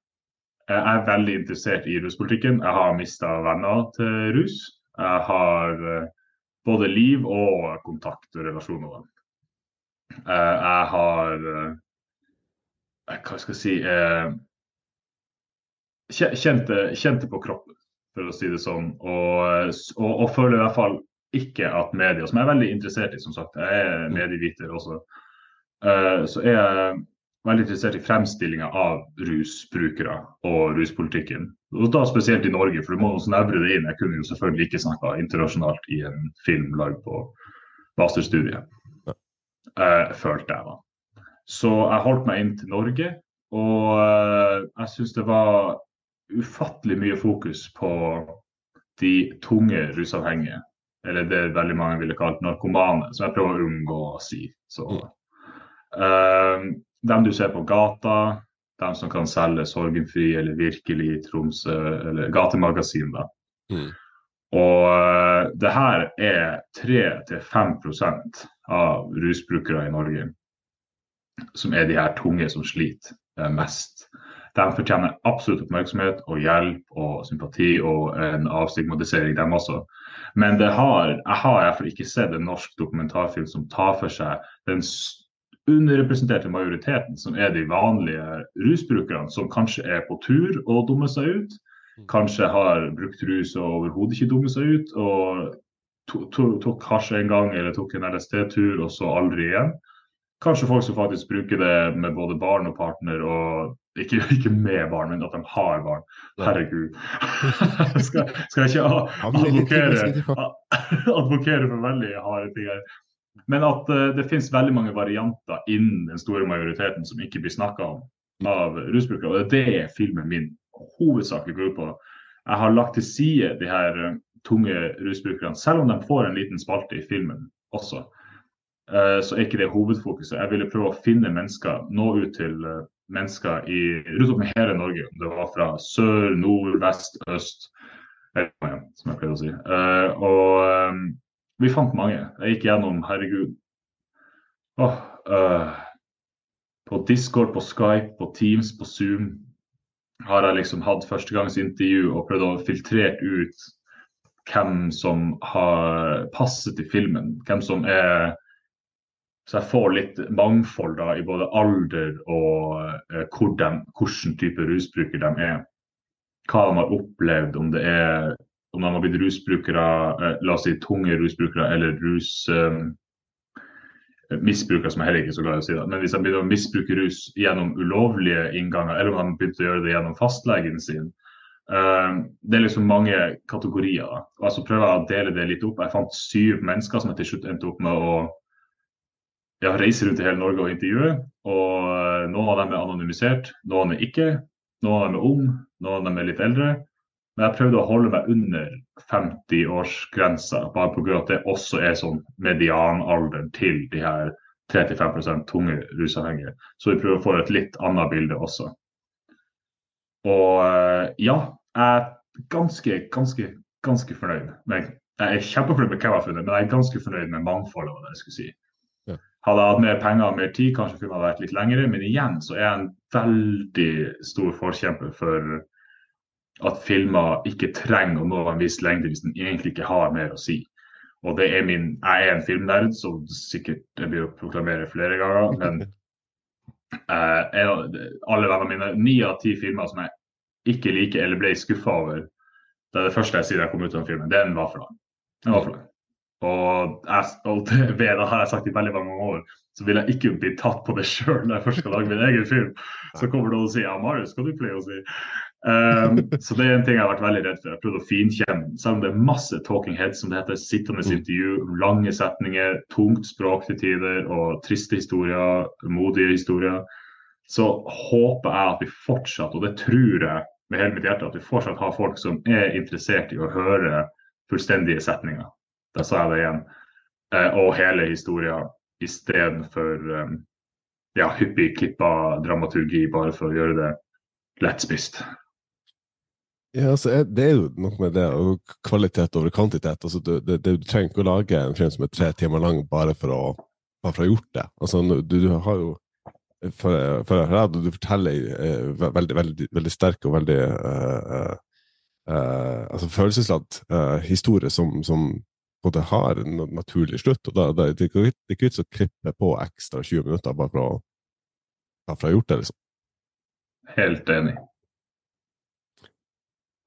Jeg 0.70 0.78
er 0.78 1.06
veldig 1.06 1.34
interessert 1.40 1.86
i 1.90 1.98
ruspolitikken. 2.02 2.60
Jeg 2.62 2.74
har 2.78 2.96
mista 2.98 3.30
venner 3.42 3.88
til 3.96 4.36
rus. 4.36 4.58
Jeg 4.98 5.24
har 5.28 5.82
eh, 5.94 6.08
både 6.64 6.88
liv 6.88 7.26
og 7.26 7.80
kontakt 7.84 8.36
og 8.36 8.46
relasjoner. 8.46 8.88
dem. 8.96 9.08
jeg 10.26 10.86
har 10.94 11.46
eh, 11.52 11.72
Hva 13.12 13.38
skal 13.38 13.54
jeg 13.54 13.62
si 13.62 13.76
Kjente, 16.12 16.92
kjente 16.94 17.26
på 17.30 17.38
kroppen, 17.40 17.74
for 18.12 18.28
å 18.28 18.34
si 18.36 18.50
det 18.52 18.60
sånn. 18.60 18.90
Og, 19.00 19.72
og, 19.96 20.10
og 20.12 20.34
føler 20.34 20.58
i 20.58 20.60
hvert 20.60 20.76
fall 20.76 20.98
ikke 21.32 21.70
at 21.72 21.94
media, 21.96 22.26
som 22.28 22.38
jeg 22.38 22.44
er 22.44 22.50
veldig 22.52 22.68
interessert 22.74 23.14
i, 23.16 23.20
som 23.22 23.32
sagt, 23.32 23.56
jeg 23.56 23.86
er 23.86 24.12
medieviter 24.12 24.72
også, 24.76 24.98
eh, 25.88 26.24
så 26.28 26.42
er 26.44 26.52
jeg 26.52 26.98
veldig 27.48 27.64
interessert 27.64 27.96
i 27.98 28.02
fremstillinga 28.02 28.68
av 28.78 29.00
rusbrukere 29.26 30.14
og 30.46 30.76
ruspolitikken. 30.78 31.48
Og 31.74 31.90
da 31.94 32.04
spesielt 32.06 32.46
i 32.46 32.52
Norge, 32.54 32.82
for 32.84 32.94
du 32.94 33.02
må 33.02 33.16
snevre 33.22 33.62
det 33.64 33.76
inn. 33.76 33.88
Jeg 33.90 33.98
kunne 33.98 34.20
jo 34.20 34.28
selvfølgelig 34.28 34.68
ikke 34.68 34.82
snakka 34.84 35.16
internasjonalt 35.18 35.90
i 35.90 36.02
en 36.06 36.28
film 36.46 36.76
lagd 36.78 37.00
på 37.06 37.24
masterstudiet, 38.00 38.68
eh, 39.08 40.12
følte 40.14 40.54
jeg 40.54 40.68
da. 40.68 40.76
Så 41.48 41.72
jeg 41.90 42.04
holdt 42.04 42.28
meg 42.28 42.40
inn 42.40 42.52
til 42.60 42.70
Norge, 42.70 43.08
og 43.52 43.88
eh, 44.04 44.58
jeg 44.84 44.92
syns 44.94 45.16
det 45.16 45.26
var 45.28 45.80
ufattelig 46.32 46.96
mye 47.00 47.16
fokus 47.20 47.66
på 47.76 47.90
de 49.02 49.32
tunge 49.42 49.82
rusavhengige. 49.96 50.62
Eller 51.08 51.26
det 51.26 51.42
veldig 51.56 51.74
mange 51.76 51.98
ville 51.98 52.14
kalt 52.14 52.38
narkomane, 52.44 53.10
som 53.10 53.26
jeg 53.26 53.34
prøver 53.34 53.58
å 53.58 53.66
unngå 53.66 54.00
å 54.12 54.22
si. 54.22 54.44
Så, 54.70 54.86
eh, 55.98 56.70
dem 57.02 57.24
du 57.24 57.32
ser 57.32 57.52
på 57.54 57.64
gata, 57.68 58.42
dem 58.82 58.94
som 58.94 59.10
kan 59.10 59.26
selge 59.26 59.66
Sorgenfri 59.66 60.34
eller 60.36 60.58
Virkelig 60.58 61.08
i 61.14 61.22
Tromsø, 61.22 61.78
eller 62.10 62.30
Gatemagasin, 62.34 63.12
da. 63.14 63.26
Mm. 63.72 63.90
Og 64.52 64.86
eh, 64.92 65.50
det 65.60 65.72
her 65.72 66.06
er 66.20 66.60
3-5 66.78 68.46
av 68.68 69.12
rusbrukere 69.16 69.86
i 69.86 69.92
Norge 69.92 70.28
som 71.54 71.72
er 71.72 71.88
de 71.88 71.96
her 71.96 72.14
tunge 72.18 72.48
som 72.52 72.64
sliter 72.64 73.16
eh, 73.40 73.50
mest. 73.50 74.08
De 74.56 74.66
fortjener 74.76 75.16
absolutt 75.28 75.64
oppmerksomhet 75.64 76.20
og 76.28 76.42
hjelp 76.44 76.98
og 77.00 77.22
sympati 77.24 77.78
og 77.80 78.18
en 78.20 78.48
avstigmatisering, 78.52 79.36
dem 79.36 79.56
også. 79.56 79.80
Men 80.36 80.58
det 80.60 80.68
har, 80.76 81.14
jeg 81.16 81.38
har 81.44 81.58
i 81.58 81.64
hvert 81.64 81.78
fall 81.78 81.92
ikke 81.92 82.08
sett 82.08 82.36
en 82.36 82.44
norsk 82.48 82.76
dokumentarfilm 82.80 83.48
som 83.48 83.64
tar 83.72 83.96
for 84.00 84.12
seg 84.12 84.44
den 84.68 84.84
underrepresenterte 85.70 86.50
majoriteten, 86.50 87.16
som 87.18 87.36
er 87.38 87.52
de 87.54 87.66
vanlige 87.70 88.42
rusbrukerne, 88.64 89.30
som 89.30 89.50
kanskje 89.50 89.84
er 89.86 90.02
på 90.08 90.18
tur 90.24 90.58
og 90.66 90.88
dummer 90.88 91.10
seg 91.10 91.28
ut. 91.36 91.58
Kanskje 92.10 92.48
har 92.48 92.88
brukt 92.96 93.22
rus 93.28 93.52
og 93.56 93.68
overhodet 93.68 94.16
ikke 94.16 94.30
dummet 94.32 94.54
seg 94.54 94.78
ut. 94.78 94.96
og 94.96 95.52
to, 96.10 96.24
to, 96.34 96.48
tok 96.62 96.84
hasj 96.90 97.14
en 97.20 97.30
gang 97.30 97.52
eller 97.54 97.74
tok 97.76 97.94
en 97.94 98.06
LSD-tur 98.10 98.82
og 98.82 98.90
så 98.92 99.10
aldri 99.20 99.50
igjen. 99.50 99.72
Kanskje 100.42 100.66
folk 100.66 100.82
som 100.82 100.98
faktisk 100.98 101.30
bruker 101.30 101.60
det 101.60 101.76
med 102.02 102.16
både 102.16 102.34
barn 102.40 102.66
og 102.66 102.74
partner, 102.76 103.22
og 103.22 104.00
ikke, 104.00 104.18
ikke 104.34 104.50
med 104.50 104.90
barn, 104.90 105.12
men 105.14 105.22
at 105.22 105.36
de 105.36 105.42
har 105.54 105.84
barn. 105.86 106.02
Herregud. 106.42 106.98
skal, 108.08 108.32
skal 108.50 108.66
jeg 108.66 108.72
ikke 108.72 108.88
advokere, 109.30 110.10
advokere 111.20 111.70
for 111.70 111.86
veldig 111.86 112.12
harde 112.26 112.50
ting 112.56 112.70
her. 112.72 112.82
Men 113.46 113.64
at 113.64 113.88
eh, 113.88 114.08
det 114.16 114.28
finnes 114.30 114.52
veldig 114.52 114.74
mange 114.76 114.94
varianter 114.96 115.62
innen 115.70 116.06
den 116.10 116.20
store 116.20 116.46
majoriteten 116.48 117.06
som 117.08 117.20
ikke 117.20 117.40
blir 117.42 117.54
snakka 117.54 117.86
om 117.94 118.48
av 118.48 118.76
rusbrukere. 118.92 119.30
Og 119.30 119.50
det 119.50 119.62
er 119.62 119.70
det 119.70 119.94
filmen 119.96 120.28
min 120.28 120.50
hovedsakelig 120.98 121.56
går 121.56 121.70
ut 121.70 121.78
på. 121.78 121.88
Jeg 122.48 122.58
har 122.58 122.74
lagt 122.74 122.96
til 122.98 123.06
side 123.06 123.52
de 123.60 123.70
her 123.70 123.98
eh, 124.06 124.18
tunge 124.48 124.74
rusbrukerne, 125.00 125.56
selv 125.56 125.84
om 125.84 125.92
de 125.92 126.00
får 126.08 126.26
en 126.26 126.38
liten 126.38 126.58
spalte 126.58 126.98
i 126.98 127.06
filmen 127.08 127.46
også. 127.72 128.04
eh, 128.92 129.20
Så 129.22 129.36
er 129.36 129.46
ikke 129.46 129.62
det 129.62 129.70
hovedfokuset. 129.70 130.38
Jeg 130.38 130.50
ville 130.50 130.70
prøve 130.70 130.90
å 130.90 131.00
finne 131.04 131.32
mennesker, 131.32 131.86
nå 131.90 132.08
ut 132.22 132.34
til 132.36 132.58
mennesker 133.12 133.68
i, 133.68 133.80
rundt 134.18 134.34
om 134.34 134.42
i 134.42 134.52
hele 134.56 134.76
Norge. 134.76 135.06
Om 135.08 135.18
Det 135.24 135.32
var 135.36 135.50
fra 135.56 135.72
sør, 135.78 136.34
nord, 136.36 136.78
vest, 136.80 137.18
øst, 137.28 137.68
som 138.34 139.10
jeg 139.12 139.18
pleier 139.20 139.34
å 139.34 139.40
si. 139.40 139.50
Og 140.16 141.12
vi 141.62 141.72
fant 141.72 141.94
mange. 141.98 142.20
Jeg 142.40 142.56
gikk 142.56 142.68
gjennom, 142.68 143.02
herregud 143.06 143.54
Åh, 144.80 144.98
øh, 145.28 145.72
På 146.88 147.04
Discord, 147.08 147.52
på 147.54 147.60
Skype, 147.60 148.14
på 148.18 148.32
Teams, 148.36 148.72
på 148.78 148.88
Zoom 148.88 149.32
har 150.26 150.46
jeg 150.46 150.60
liksom 150.60 150.82
hatt 150.86 151.06
førstegangsintervju 151.08 152.12
og 152.12 152.28
prøvd 152.28 152.44
å 152.46 152.64
filtrere 152.66 153.16
ut 153.18 153.64
hvem 154.50 154.90
som 154.94 155.32
har 155.46 156.28
passet 156.34 156.76
til 156.78 156.88
filmen. 156.92 157.36
Hvem 157.46 157.62
som 157.62 157.84
er 157.88 158.36
Så 159.50 159.58
jeg 159.58 159.70
får 159.72 159.88
litt 159.90 160.18
mangfold 160.30 160.92
da, 161.00 161.16
i 161.18 161.22
både 161.26 161.48
alder 161.50 162.12
og 162.30 162.76
eh, 163.10 163.24
hvor 163.34 163.56
de, 163.58 163.70
hvilken 163.98 164.36
type 164.38 164.62
rusbruker 164.68 165.18
de 165.18 165.30
er. 165.42 165.56
Hva 166.46 166.62
de 166.68 166.76
har 166.78 166.92
opplevd, 166.94 167.58
om 167.58 167.72
det 167.74 167.82
er 167.82 168.36
om 168.72 168.82
de 168.82 168.92
har 168.92 169.04
blitt 169.04 169.20
rusbrukere, 169.20 169.86
eh, 170.16 170.36
la 170.42 170.56
oss 170.56 170.64
si 170.64 170.78
tunge 170.80 171.16
rusbrukere 171.20 171.68
eller 171.74 171.96
rusmisbrukere, 172.00 174.86
Eh, 174.86 174.90
som 174.90 175.02
jeg 175.02 175.06
heller 175.06 175.20
ikke 175.20 175.32
er 175.32 175.38
så 175.38 175.44
glad 175.44 175.58
i 175.58 175.62
å 175.62 175.66
si 175.66 175.76
det. 175.76 175.88
Men 175.88 176.00
hvis 176.00 176.14
de 176.14 176.22
begynner 176.22 176.44
å 176.44 176.48
misbruke 176.48 176.96
rus 176.96 177.18
gjennom 177.36 177.74
ulovlige 177.76 178.44
innganger, 178.56 178.96
eller 178.96 179.12
om 179.12 179.32
de 179.32 179.38
begynte 179.40 179.62
å 179.62 179.68
gjøre 179.68 179.84
det 179.84 179.92
gjennom 179.92 180.16
fastlegen 180.16 180.78
sin, 180.80 181.10
uh, 181.72 182.12
det 182.42 182.58
er 182.58 182.64
liksom 182.64 182.88
mange 182.88 183.18
kategorier. 183.52 184.08
Da. 184.08 184.22
Og 184.40 184.52
så 184.52 184.64
prøver 184.64 184.86
jeg 184.86 185.00
å 185.00 185.08
dele 185.10 185.34
det 185.36 185.50
litt 185.50 185.66
opp. 185.68 185.82
Jeg 185.82 185.92
fant 185.92 186.16
syv 186.16 186.64
mennesker 186.64 187.02
som 187.02 187.12
jeg 187.12 187.20
til 187.20 187.30
slutt 187.32 187.50
endte 187.50 187.68
opp 187.68 187.82
med 187.84 187.92
å 187.92 188.14
ja, 189.62 189.76
reise 189.76 190.08
rundt 190.08 190.22
i 190.22 190.26
hele 190.26 190.40
Norge 190.40 190.64
og 190.64 190.72
intervjue. 190.72 191.12
Og 191.44 192.32
noen 192.32 192.50
av 192.54 192.62
dem 192.62 192.72
er 192.72 192.80
anonymisert, 192.80 193.52
noen 193.68 193.94
er 193.94 194.08
ikke. 194.08 194.30
Noen 194.82 194.96
av 194.96 195.06
dem 195.06 195.20
er 195.20 195.28
unge, 195.28 195.52
noen 195.84 196.00
av 196.00 196.08
dem 196.08 196.18
er 196.18 196.28
litt 196.30 196.42
eldre. 196.42 196.70
Men 197.36 197.46
jeg 197.46 197.56
prøvde 197.56 197.80
å 197.80 197.88
holde 197.88 198.10
meg 198.12 198.28
under 198.28 198.72
50-årsgrensa, 199.08 200.66
bare 200.74 200.92
pga. 200.92 201.18
at 201.18 201.30
det 201.32 201.40
også 201.48 201.80
er 201.80 201.94
sånn 201.96 202.20
medianalderen 202.44 203.48
til 203.56 203.86
de 203.92 204.02
her 204.04 204.32
3-5% 204.72 205.46
tunge 205.48 205.78
rusavhengige. 205.98 206.52
Så 206.78 206.92
vi 206.92 207.00
prøver 207.00 207.18
å 207.18 207.24
få 207.24 207.36
et 207.40 207.52
litt 207.52 207.76
annet 207.80 208.12
bilde 208.12 208.36
også. 208.36 208.68
Og 210.28 210.60
eh, 210.64 211.06
ja, 211.24 211.38
jeg 211.76 211.96
er 211.96 212.10
ganske, 212.52 212.98
ganske, 213.14 213.48
ganske 213.86 214.16
fornøyd. 214.16 214.52
Med, 214.70 214.92
jeg 215.20 215.38
er 215.38 215.48
kjempefornøyd 215.48 215.90
med 215.94 215.98
hva 215.98 216.08
jeg 216.10 216.16
har 216.16 216.26
funnet, 216.26 216.44
men 216.44 216.54
jeg 216.54 216.66
er 216.66 216.74
ganske 216.76 217.02
fornøyd 217.06 217.32
med 217.32 217.48
mangfoldet. 217.48 217.96
hva 217.96 218.12
jeg 218.12 218.22
skulle 218.22 218.38
si. 218.38 218.50
Hadde 219.42 219.58
jeg 219.58 219.74
hatt 219.74 219.82
mer 219.82 219.96
penger 219.98 220.28
og 220.28 220.36
mer 220.38 220.50
tid, 220.54 220.70
kanskje 220.76 221.00
filmen 221.00 221.16
hadde 221.16 221.28
vært 221.32 221.40
litt 221.42 221.54
lengre. 221.56 221.86
Men 221.90 222.04
igjen 222.06 222.36
så 222.44 222.54
er 222.54 222.62
jeg 222.62 222.74
en 222.76 222.90
veldig 223.16 223.94
stor 224.28 224.52
forkjemper 224.60 225.10
for 225.18 225.56
at 226.68 226.82
filmer 226.86 227.42
ikke 227.48 227.72
trenger 227.76 228.22
å 228.22 228.28
nå 228.28 228.42
en 228.50 228.60
viss 228.60 228.80
lengde 228.84 229.10
hvis 229.10 229.24
den 229.24 229.34
egentlig 229.36 229.74
ikke 229.74 229.88
har 229.88 230.14
mer 230.14 230.34
å 230.34 230.40
si. 230.40 230.60
Og 231.22 231.36
det 231.38 231.48
er 231.54 231.66
min, 231.66 231.98
Jeg 232.02 232.26
er 232.26 232.34
en 232.34 232.42
filmnerd, 232.46 232.90
så 232.98 233.14
sikkert 233.30 233.84
jeg 233.98 234.10
blir 234.10 234.26
å 234.26 234.32
proklamere 234.38 234.90
flere 234.90 235.18
ganger. 235.20 235.54
Men 235.60 235.82
uh, 237.14 237.42
alle 237.54 238.50
vennene 238.50 238.70
mine, 238.72 238.90
ni 238.98 239.20
av 239.26 239.38
ti 239.42 239.54
filmer 239.58 239.86
som 239.90 240.02
jeg 240.02 240.74
ikke 240.74 240.94
liker 240.94 241.24
eller 241.24 241.38
ble 241.38 241.54
skuffa 241.58 241.94
over, 242.04 242.26
det 242.92 243.00
er 243.00 243.08
det 243.08 243.14
første 243.14 243.38
jeg 243.40 243.48
sier 243.48 243.62
da 243.62 243.68
jeg 243.68 243.74
kom 243.74 243.86
ut 243.86 243.96
av 243.96 244.10
filmen. 244.10 244.30
Den 244.32 244.58
var 244.58 244.70
for 244.74 244.84
lang. 244.84 244.98
Den 245.46 245.56
var 245.56 245.64
for 245.66 245.76
lang. 245.76 245.88
Og, 246.42 247.02
jeg, 247.06 247.34
og 247.48 247.66
det, 247.98 248.08
har 248.18 248.38
jeg 248.42 248.50
sagt 248.50 248.68
i 248.68 248.74
veldig 248.74 248.94
mange 248.96 249.18
år, 249.30 249.42
så 249.78 249.86
vil 249.86 249.96
jeg 250.00 250.16
ikke 250.16 250.34
bli 250.42 250.50
tatt 250.60 250.82
på 250.84 250.94
det 250.98 251.06
sjøl 251.08 251.46
når 251.46 251.54
jeg 251.56 251.64
først 251.64 251.80
skal 251.80 251.94
lage 251.96 252.10
min 252.10 252.24
egen 252.26 252.44
film. 252.48 252.72
Så 253.16 253.28
kommer 253.32 253.52
noen 253.52 253.68
og 253.68 253.72
sier 253.72 253.86
ja, 253.86 253.94
Marius, 254.00 254.34
hva 254.36 254.44
du 254.44 254.52
pleier 254.58 254.76
å 254.76 254.84
si? 254.84 254.98
Um, 255.62 256.18
så 256.42 256.56
det 256.58 256.66
er 256.66 256.74
en 256.74 256.84
ting 256.84 256.98
jeg 256.98 257.04
har 257.04 257.12
vært 257.12 257.22
veldig 257.24 257.42
redd 257.46 257.60
for. 257.60 257.70
Jeg 257.70 257.76
har 257.76 257.82
prøvd 257.84 258.00
å 258.00 258.08
finkjemme. 258.08 258.72
Selv 258.82 258.98
om 258.98 259.04
det 259.04 259.12
er 259.12 259.22
masse 259.30 259.60
talking 259.68 259.96
heads, 259.96 260.20
som 260.20 260.32
det 260.32 260.42
heter, 260.42 260.58
sittende 260.60 261.04
mm. 261.06 261.12
intervju, 261.16 261.54
lange 261.80 262.12
setninger, 262.18 262.80
tungt 262.92 263.28
språk 263.30 263.68
til 263.68 263.78
tider 263.80 264.26
og 264.26 264.60
triste 264.66 264.98
historier, 264.98 265.70
modige 265.86 266.34
historier, 266.34 266.82
så 267.52 267.68
håper 267.86 268.52
jeg 268.52 268.74
at 268.74 268.82
vi 268.82 268.92
fortsatt, 269.06 269.54
og 269.56 269.64
det 269.64 269.76
tror 269.80 270.26
jeg 270.26 270.44
med 270.72 270.80
hele 270.80 270.96
mitt 270.96 271.06
hjerte, 271.06 271.28
at 271.28 271.36
vi 271.36 271.44
fortsatt 271.44 271.80
har 271.80 271.96
folk 271.96 272.20
som 272.20 272.38
er 272.48 272.76
interessert 272.78 273.32
i 273.32 273.40
å 273.40 273.50
høre 273.52 274.06
fullstendige 274.52 275.02
setninger. 275.04 275.48
Der 275.96 276.06
sa 276.08 276.24
jeg 276.24 276.32
det 276.32 276.40
igjen. 276.42 276.62
Uh, 277.32 277.50
og 277.62 277.74
hele 277.78 278.08
historien 278.10 278.70
istedenfor 279.02 280.08
um, 280.22 280.34
ja, 281.18 281.28
hyppig 281.38 281.72
klippa 281.78 282.38
dramaturgi 282.44 283.06
bare 283.12 283.32
for 283.36 283.50
å 283.50 283.56
gjøre 283.56 283.78
det 283.78 283.92
lettspist. 284.64 285.22
Ja, 286.72 286.92
altså, 286.94 287.24
Det 287.24 287.44
er 287.44 287.56
jo 287.56 287.66
noe 287.76 287.96
med 288.00 288.14
det, 288.16 288.28
og 288.32 288.76
kvalitet 288.84 289.36
over 289.36 289.52
kvantitet. 289.52 290.04
altså 290.04 290.20
Du, 290.20 290.38
det, 290.40 290.62
du 290.64 290.76
trenger 290.84 291.10
ikke 291.10 291.24
å 291.24 291.28
lage 291.28 291.58
en 291.58 291.76
film 291.76 291.92
som 291.92 292.06
er 292.06 292.14
tre 292.14 292.32
timer 292.32 292.62
lang 292.64 292.80
bare 292.88 293.16
for 293.18 293.34
å 293.34 293.42
bare 294.02 294.16
for 294.16 294.24
å 294.24 294.26
ha 294.26 294.32
gjort 294.32 294.48
det. 294.56 294.64
Altså, 294.82 295.02
du, 295.02 295.20
du 295.22 295.52
har 295.62 295.76
jo 295.78 295.90
for, 296.78 297.24
for 297.26 297.46
rad, 297.50 297.74
du 297.74 297.90
forteller 297.90 298.50
eh, 298.54 298.88
veldig, 299.02 299.34
veldig, 299.34 299.68
veldig 299.74 299.92
sterk 299.92 300.28
og 300.28 300.36
veldig 300.36 300.58
eh, 300.62 301.54
eh, 302.30 302.82
altså 302.86 303.08
følelsesladd 303.10 303.80
eh, 303.90 304.18
historie 304.28 304.70
som, 304.70 305.00
som 305.06 305.26
både 305.82 306.04
har 306.12 306.42
en 306.42 306.60
naturlig 306.74 307.20
slutt. 307.22 307.48
og 307.48 307.56
da, 307.58 307.70
da, 307.72 307.90
Det 307.92 308.08
er 308.08 308.28
ikke 308.54 308.66
vits 308.68 308.82
å 308.82 308.88
klippe 308.90 309.32
på 309.38 309.54
ekstra 309.62 310.02
20 310.02 310.28
minutter 310.28 310.54
bare 310.58 310.72
for 310.74 310.82
å, 310.82 311.00
ha 312.12 312.30
gjort 312.30 312.48
det. 312.48 312.60
liksom. 312.62 312.78
Helt 313.96 314.28
enig 314.30 314.58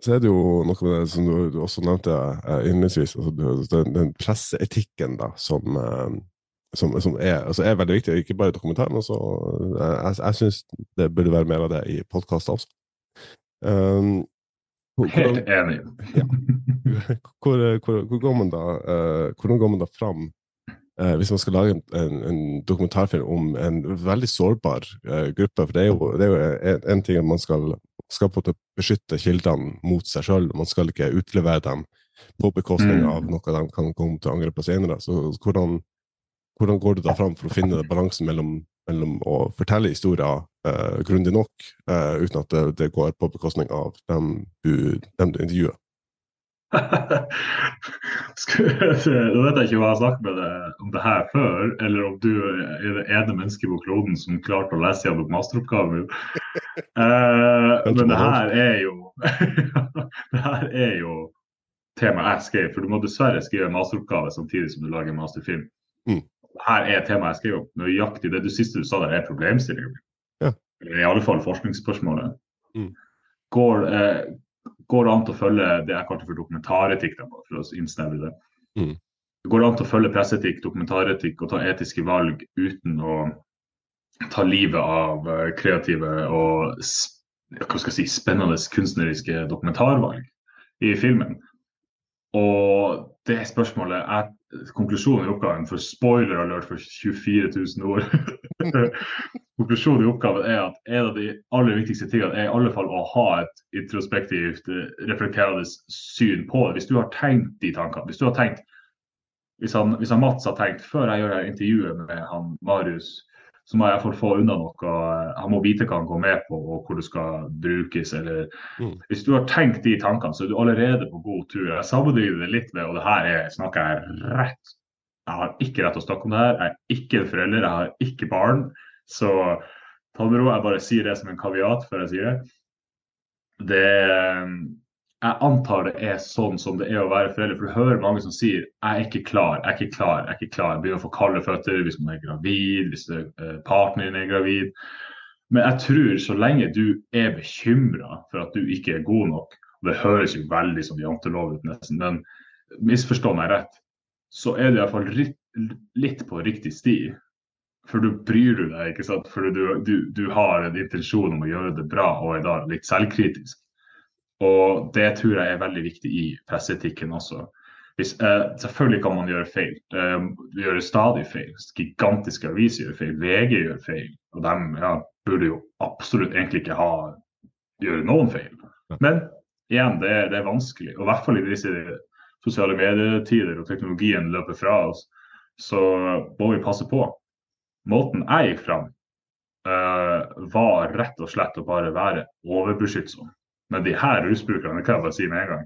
så 0.06 0.14
er 0.14 0.22
det 0.22 0.30
jo 0.30 0.62
noe 0.68 0.86
med 0.86 1.00
det 1.02 1.10
som 1.10 1.26
du, 1.26 1.60
også 1.64 1.82
nevnte 1.86 2.14
uh, 2.14 2.62
innledningsvis, 2.62 3.16
altså, 3.18 3.32
den, 3.72 3.94
den, 3.96 4.14
presseetikken 4.20 5.18
da, 5.18 5.32
som, 5.40 5.80
uh, 5.80 6.12
som, 6.78 6.94
som 7.02 7.16
er, 7.18 7.40
altså, 7.42 7.64
er, 7.66 7.78
veldig 7.80 7.98
viktig. 8.00 8.20
Ikke 8.22 8.38
bare 8.38 8.54
i 8.54 8.58
dokumentaren, 8.58 8.94
men 8.94 9.02
også 9.02 9.18
uh, 9.18 9.80
Jeg, 9.80 10.20
jeg 10.20 10.40
syns 10.42 10.62
det 11.00 11.10
burde 11.16 11.34
være 11.34 11.50
mer 11.50 11.66
av 11.66 11.74
det 11.74 11.84
i 11.90 11.98
podkaster 12.12 12.54
også. 12.54 12.70
Um, 13.66 14.26
Helt 15.12 15.50
enig. 15.52 15.82
Ja. 16.16 16.26
Hvor, 17.44 17.60
hvor, 17.84 18.02
hvor, 18.08 18.20
går 18.22 18.36
man 18.38 18.50
da, 18.54 18.64
hvordan 19.42 19.60
går 19.60 19.72
man 19.74 19.82
da 19.82 19.88
fram 19.92 20.28
hvis 21.20 21.32
man 21.34 21.42
skal 21.42 21.54
lage 21.58 21.74
en, 21.76 21.82
en, 22.00 22.14
en, 22.30 22.38
dokumentarfilm 22.64 23.26
om 23.28 23.50
en 23.60 23.82
veldig 24.06 24.30
sårbar 24.32 24.86
gruppe? 25.36 25.66
For 25.66 25.74
det 25.76 25.82
er 25.82 25.90
jo, 25.90 26.12
det 26.16 26.28
er 26.28 26.32
jo 26.32 26.38
en, 26.72 26.86
en 26.94 27.04
ting 27.04 27.20
at 27.20 27.28
man 27.28 27.42
skal 27.42 27.74
skal 28.12 28.30
på 28.30 28.44
beskytte 28.78 29.20
kildene 29.22 29.76
mot 29.86 30.06
seg 30.08 30.28
sjøl. 30.28 30.50
Man 30.58 30.70
skal 30.70 30.92
ikke 30.92 31.12
utlevere 31.18 31.64
dem 31.66 31.84
på 32.42 32.52
bekostning 32.56 33.04
mm. 33.04 33.10
av 33.12 33.28
noe 33.30 33.56
de 33.58 33.64
kan 33.74 33.92
komme 33.98 34.20
til 34.20 34.32
å 34.32 34.36
angre 34.38 34.54
på 34.56 34.66
senere. 34.66 35.00
Så 35.04 35.32
hvordan, 35.44 35.80
hvordan, 36.60 36.80
går 36.82 36.98
du 36.98 37.06
da 37.06 37.16
fram 37.18 37.36
for 37.40 37.50
å 37.50 37.56
finne 37.56 37.84
balansen 37.90 38.30
mellom, 38.30 38.58
mellom 38.90 39.12
å 39.26 39.36
fortelle 39.58 39.94
historier 39.94 40.36
eh, 40.68 40.98
grundig 41.08 41.34
nok, 41.36 41.52
eh, 41.90 42.16
uten 42.22 42.42
at 42.42 42.50
det, 42.54 42.64
det, 42.82 42.94
går 42.96 43.10
på 43.20 43.34
bekostning 43.34 43.70
av 43.74 43.90
dem 44.12 44.26
du, 44.66 44.74
dem 45.20 45.30
du 45.34 45.38
intervjuer? 45.42 45.76
Nå 46.76 46.82
vet 49.46 49.58
jeg 49.60 49.68
ikke 49.68 49.80
hva 49.80 49.88
jeg 49.88 49.92
har 49.92 50.02
snakket 50.02 50.24
med 50.26 50.36
deg 50.42 50.56
om 50.84 50.90
det 50.92 51.04
her 51.06 51.22
før, 51.32 51.62
eller 51.86 52.02
om 52.10 52.16
du 52.24 52.34
er 52.42 52.92
det 52.98 53.06
ene 53.06 53.38
mennesket 53.38 53.72
på 53.72 53.84
kloden 53.86 54.16
som 54.20 54.44
klarte 54.44 54.76
å 54.76 54.84
lese 54.84 55.06
gjennom 55.08 55.30
masteroppgaven. 55.32 56.04
Uh, 57.00 57.74
men 57.96 58.06
det 58.12 58.20
her 58.20 58.48
er 58.52 58.76
jo 58.84 58.94
Det 60.34 60.42
her 60.44 60.64
er 60.76 60.94
jo 61.00 61.14
temaet 62.00 62.34
jeg 62.34 62.48
skrev, 62.50 62.72
for 62.74 62.84
du 62.84 62.92
må 62.92 63.00
dessverre 63.04 63.42
skrive 63.44 63.72
masteroppgave 63.72 64.34
samtidig 64.36 64.74
som 64.74 64.84
du 64.84 64.92
lager 64.92 65.16
masterfilm. 65.16 65.68
Mm. 66.10 66.24
Her 66.64 66.88
er 66.88 67.06
temaet 67.08 67.36
jeg 67.36 67.42
skriver 67.42 67.60
om. 67.60 67.68
Nøyaktig 67.82 68.32
det 68.32 68.44
du 68.46 68.50
siste 68.54 68.80
du 68.80 68.88
sa 68.88 69.02
der, 69.04 69.18
er 69.18 69.28
problemstillingen. 69.28 69.96
Ja. 70.44 70.54
Eller 70.82 71.02
i 71.02 71.08
alle 71.08 71.24
fall 71.26 71.42
forskningsspørsmålet. 71.44 72.36
Mm. 72.76 72.92
Går, 73.56 73.88
eh, 73.88 74.22
går 74.92 75.06
det 75.06 75.14
an 75.14 75.26
til 75.26 75.36
å 75.36 75.40
følge 75.40 75.72
det 75.88 75.96
jeg 75.96 76.08
kalte 76.10 76.28
for 76.28 76.40
dokumentaretikk, 76.40 77.18
for 77.20 77.60
å 77.60 77.66
innsnevre 77.78 78.22
det. 78.28 78.32
Mm. 78.80 78.96
Det 79.46 79.52
an 79.62 79.76
til 79.78 79.86
å 79.86 79.90
følge 79.90 80.14
presseetikk, 80.14 80.64
dokumentaretikk 80.64 81.42
og 81.46 81.52
ta 81.52 81.60
etiske 81.70 82.02
valg 82.06 82.42
uten 82.58 83.02
å 83.02 83.18
ta 84.32 84.44
livet 84.48 84.80
av 84.80 85.28
eh, 85.30 85.52
kreative 85.60 86.14
og 86.32 86.80
hva 86.80 87.78
skal 87.78 87.92
jeg 87.92 87.98
si, 88.00 88.06
spennende 88.10 88.58
kunstneriske 88.74 89.46
dokumentarvalg 89.52 90.24
i 90.84 90.96
filmen. 90.98 91.38
Og 92.36 93.06
det 93.30 93.44
spørsmålet 93.48 94.02
er 94.02 94.32
konklusjonen 94.76 95.28
i 95.28 95.32
oppgaven, 95.34 95.68
for 95.70 95.82
spoiler 95.82 96.42
alert 96.44 96.68
for 96.70 96.82
24 96.82 97.52
000 97.56 97.92
ord 97.92 98.04
Konklusjonen 99.56 100.04
i 100.04 100.10
oppgaven 100.10 100.48
er 100.52 100.62
at 100.66 100.92
en 100.92 101.10
av 101.10 101.14
de 101.16 101.30
aller 101.56 101.78
viktigste 101.80 102.10
tingene 102.12 102.36
er 102.36 102.50
i 102.50 102.54
alle 102.54 102.72
fall 102.76 102.90
å 102.92 103.04
ha 103.14 103.28
et 103.44 103.62
introspektivt, 103.80 104.68
reflekterende 105.08 105.64
syn 105.92 106.44
på 106.50 106.66
det. 106.68 106.80
Hvis 106.80 106.90
du 106.90 106.98
har 107.00 107.08
tenkt 107.16 107.54
de 107.64 107.72
tankene, 107.76 108.10
hvis 108.10 108.20
du 108.20 108.28
har 108.28 108.36
tenkt 108.36 108.66
hvis 109.64 109.72
han, 109.72 109.94
hvis 110.02 110.12
han 110.12 110.20
Mats 110.20 110.44
har 110.44 110.58
tenkt 110.60 110.84
før 110.84 111.08
jeg 111.08 111.22
gjør 111.22 111.32
det 111.32 111.48
intervjuet 111.54 112.02
med 112.02 112.24
han 112.28 112.50
Marius, 112.68 113.14
så 113.66 113.78
må 113.78 113.88
jeg 113.88 113.96
iallfall 113.96 114.18
få 114.20 114.32
unna 114.42 114.56
noe. 114.62 114.96
Han 115.40 115.52
må 115.56 115.60
vite 115.64 115.88
hva 115.90 115.98
han 115.98 116.10
går 116.10 116.20
med 116.22 116.44
på 116.46 116.58
og 116.60 116.86
hvor 116.86 117.00
det 117.00 117.06
skal 117.08 117.48
brukes. 117.64 118.14
eller 118.14 118.46
mm. 118.78 118.94
Hvis 119.10 119.24
du 119.26 119.34
har 119.34 119.48
tenkt 119.50 119.82
de 119.88 119.96
tankene, 120.02 120.38
så 120.38 120.46
er 120.46 120.52
du 120.52 120.60
allerede 120.62 121.10
på 121.10 121.22
god 121.26 121.48
tur. 121.50 121.72
Jeg 121.72 121.90
sammenligner 121.90 122.46
det 122.46 122.52
litt 122.54 122.76
med, 122.78 122.86
og 122.86 123.00
det 123.00 123.06
her 123.08 123.30
er, 123.32 123.48
snakker 123.56 123.90
jeg 123.90 124.20
rett 124.38 124.76
Jeg 125.26 125.40
har 125.40 125.56
ikke 125.66 125.82
rett 125.82 125.98
til 125.98 126.04
å 126.04 126.06
snakke 126.06 126.30
om 126.30 126.36
det 126.36 126.44
her. 126.44 126.54
Jeg 126.54 126.68
er 126.68 127.00
ikke 127.00 127.20
en 127.20 127.32
forelder, 127.32 127.66
jeg 127.66 127.78
har 127.80 128.08
ikke 128.08 128.30
barn. 128.30 128.62
Så 129.10 129.32
ta 130.14 130.28
det 130.28 130.32
med 130.32 130.44
ro. 130.44 130.52
Jeg 130.52 130.66
bare 130.68 130.86
sier 130.86 131.10
det 131.10 131.18
som 131.18 131.32
en 131.32 131.42
kaviat 131.42 131.90
før 131.90 132.06
jeg 132.06 132.14
sier 132.14 132.30
det. 132.30 132.36
Det 133.66 133.86
jeg 135.26 135.38
antar 135.48 135.88
det 135.88 135.96
er 136.06 136.18
sånn 136.22 136.58
som 136.62 136.78
det 136.78 136.88
er 136.92 137.02
å 137.02 137.10
være 137.10 137.32
forelder. 137.34 137.58
For 137.58 137.68
du 137.68 137.78
hører 137.78 138.04
mange 138.04 138.22
som 138.22 138.34
sier 138.36 138.62
'jeg 138.66 138.92
er 138.92 139.06
ikke 139.06 139.24
klar', 139.30 139.62
'jeg 139.64 139.72
er 139.72 139.78
ikke 139.78 139.96
klar', 139.98 140.22
'jeg 140.22 140.30
er 140.30 140.38
ikke 140.40 140.56
klar'. 140.56 140.74
Jeg 140.74 140.82
Begynner 140.84 141.00
å 141.00 141.06
få 141.06 141.14
kalde 141.18 141.42
føtter 141.46 141.84
hvis 141.84 142.00
man 142.00 142.16
er 142.16 142.24
gravid, 142.26 142.90
hvis 142.92 143.10
eh, 143.10 143.58
partneren 143.66 144.16
er 144.16 144.28
gravid. 144.28 144.72
Men 145.50 145.64
jeg 145.64 145.80
tror 145.80 146.18
så 146.18 146.34
lenge 146.34 146.74
du 146.74 147.02
er 147.14 147.36
bekymra 147.38 148.24
for 148.32 148.42
at 148.42 148.54
du 148.54 148.68
ikke 148.68 148.96
er 148.96 149.08
god 149.08 149.28
nok, 149.30 149.50
og 149.82 149.90
det 149.90 150.02
høres 150.04 150.36
jo 150.36 150.48
veldig 150.50 150.84
som 150.84 151.00
jantelov 151.00 151.54
ut 151.56 151.64
nesten, 151.64 151.98
men 151.98 152.24
misforstå 152.82 153.34
meg 153.36 153.50
rett, 153.50 153.74
så 154.32 154.58
er 154.58 154.72
du 154.72 154.82
iallfall 154.82 155.10
litt 155.96 156.26
på 156.28 156.42
riktig 156.44 156.74
sti. 156.74 157.14
For 157.88 158.02
du 158.02 158.18
bryr 158.26 158.58
du 158.58 158.70
deg, 158.70 158.94
ikke 158.94 159.06
sant. 159.06 159.28
For 159.30 159.46
du, 159.54 159.84
du, 159.86 160.10
du 160.12 160.30
har 160.34 160.66
en 160.66 160.78
intensjon 160.78 161.34
om 161.38 161.46
å 161.46 161.50
gjøre 161.50 161.76
det 161.78 161.86
bra 161.90 162.20
og 162.20 162.40
er 162.40 162.42
da 162.42 162.56
litt 162.66 162.86
selvkritisk. 162.86 163.60
Og 164.44 164.90
det 164.96 165.14
tror 165.20 165.38
jeg 165.40 165.54
er 165.54 165.62
veldig 165.62 165.84
viktig 165.86 166.12
i 166.12 166.26
presseetikken 166.50 167.14
også. 167.16 167.46
Hvis, 167.96 168.12
eh, 168.20 168.44
selvfølgelig 168.60 169.02
kan 169.04 169.16
man 169.16 169.30
gjøre 169.32 169.46
feil. 169.48 169.76
Eh, 169.96 170.26
vi 170.56 170.66
gjør 170.66 170.82
stadig 170.84 171.24
feil. 171.32 171.54
Gigantiske 171.78 172.50
aviser 172.50 172.90
gjør 172.90 172.98
feil. 173.00 173.14
VG 173.22 173.62
gjør 173.62 173.80
feil. 173.86 174.10
Og 174.36 174.44
de 174.44 174.56
ja, 174.82 174.98
burde 175.26 175.46
jo 175.46 175.62
absolutt 175.80 176.36
egentlig 176.36 176.66
ikke 176.66 176.80
ha 176.80 176.92
gjøre 177.84 178.04
noen 178.08 178.30
feil. 178.32 178.52
Men 179.00 179.22
igjen, 179.72 180.02
det, 180.04 180.16
det 180.34 180.42
er 180.42 180.50
vanskelig. 180.50 180.98
Og 180.98 181.06
i 181.06 181.10
hvert 181.10 181.26
fall 181.26 181.40
i 181.40 181.46
disse 181.48 181.72
sosiale 182.46 182.76
medietider 182.78 183.58
og 183.60 183.70
teknologien 183.70 184.28
løper 184.34 184.60
fra 184.60 184.76
oss, 184.90 185.06
så 185.62 185.80
må 186.40 186.52
vi 186.52 186.64
passe 186.64 186.86
på. 186.90 187.08
Måten 187.90 188.26
jeg 188.26 188.52
gikk 188.52 188.66
fram, 188.66 188.92
eh, 189.70 190.22
var 190.52 190.94
rett 191.00 191.20
og 191.22 191.32
slett 191.32 191.58
å 191.58 191.66
bare 191.66 191.94
være 191.96 192.26
overbeskyttsom. 192.44 193.32
Men 193.74 193.86
de 193.86 193.96
her 193.98 194.22
rusbrukerne, 194.28 194.80
det 194.80 194.86
kan 194.86 195.00
jeg 195.00 195.06
bare 195.06 195.18
si 195.18 195.28
med 195.30 195.42
en 195.42 195.52
gang. 195.54 195.66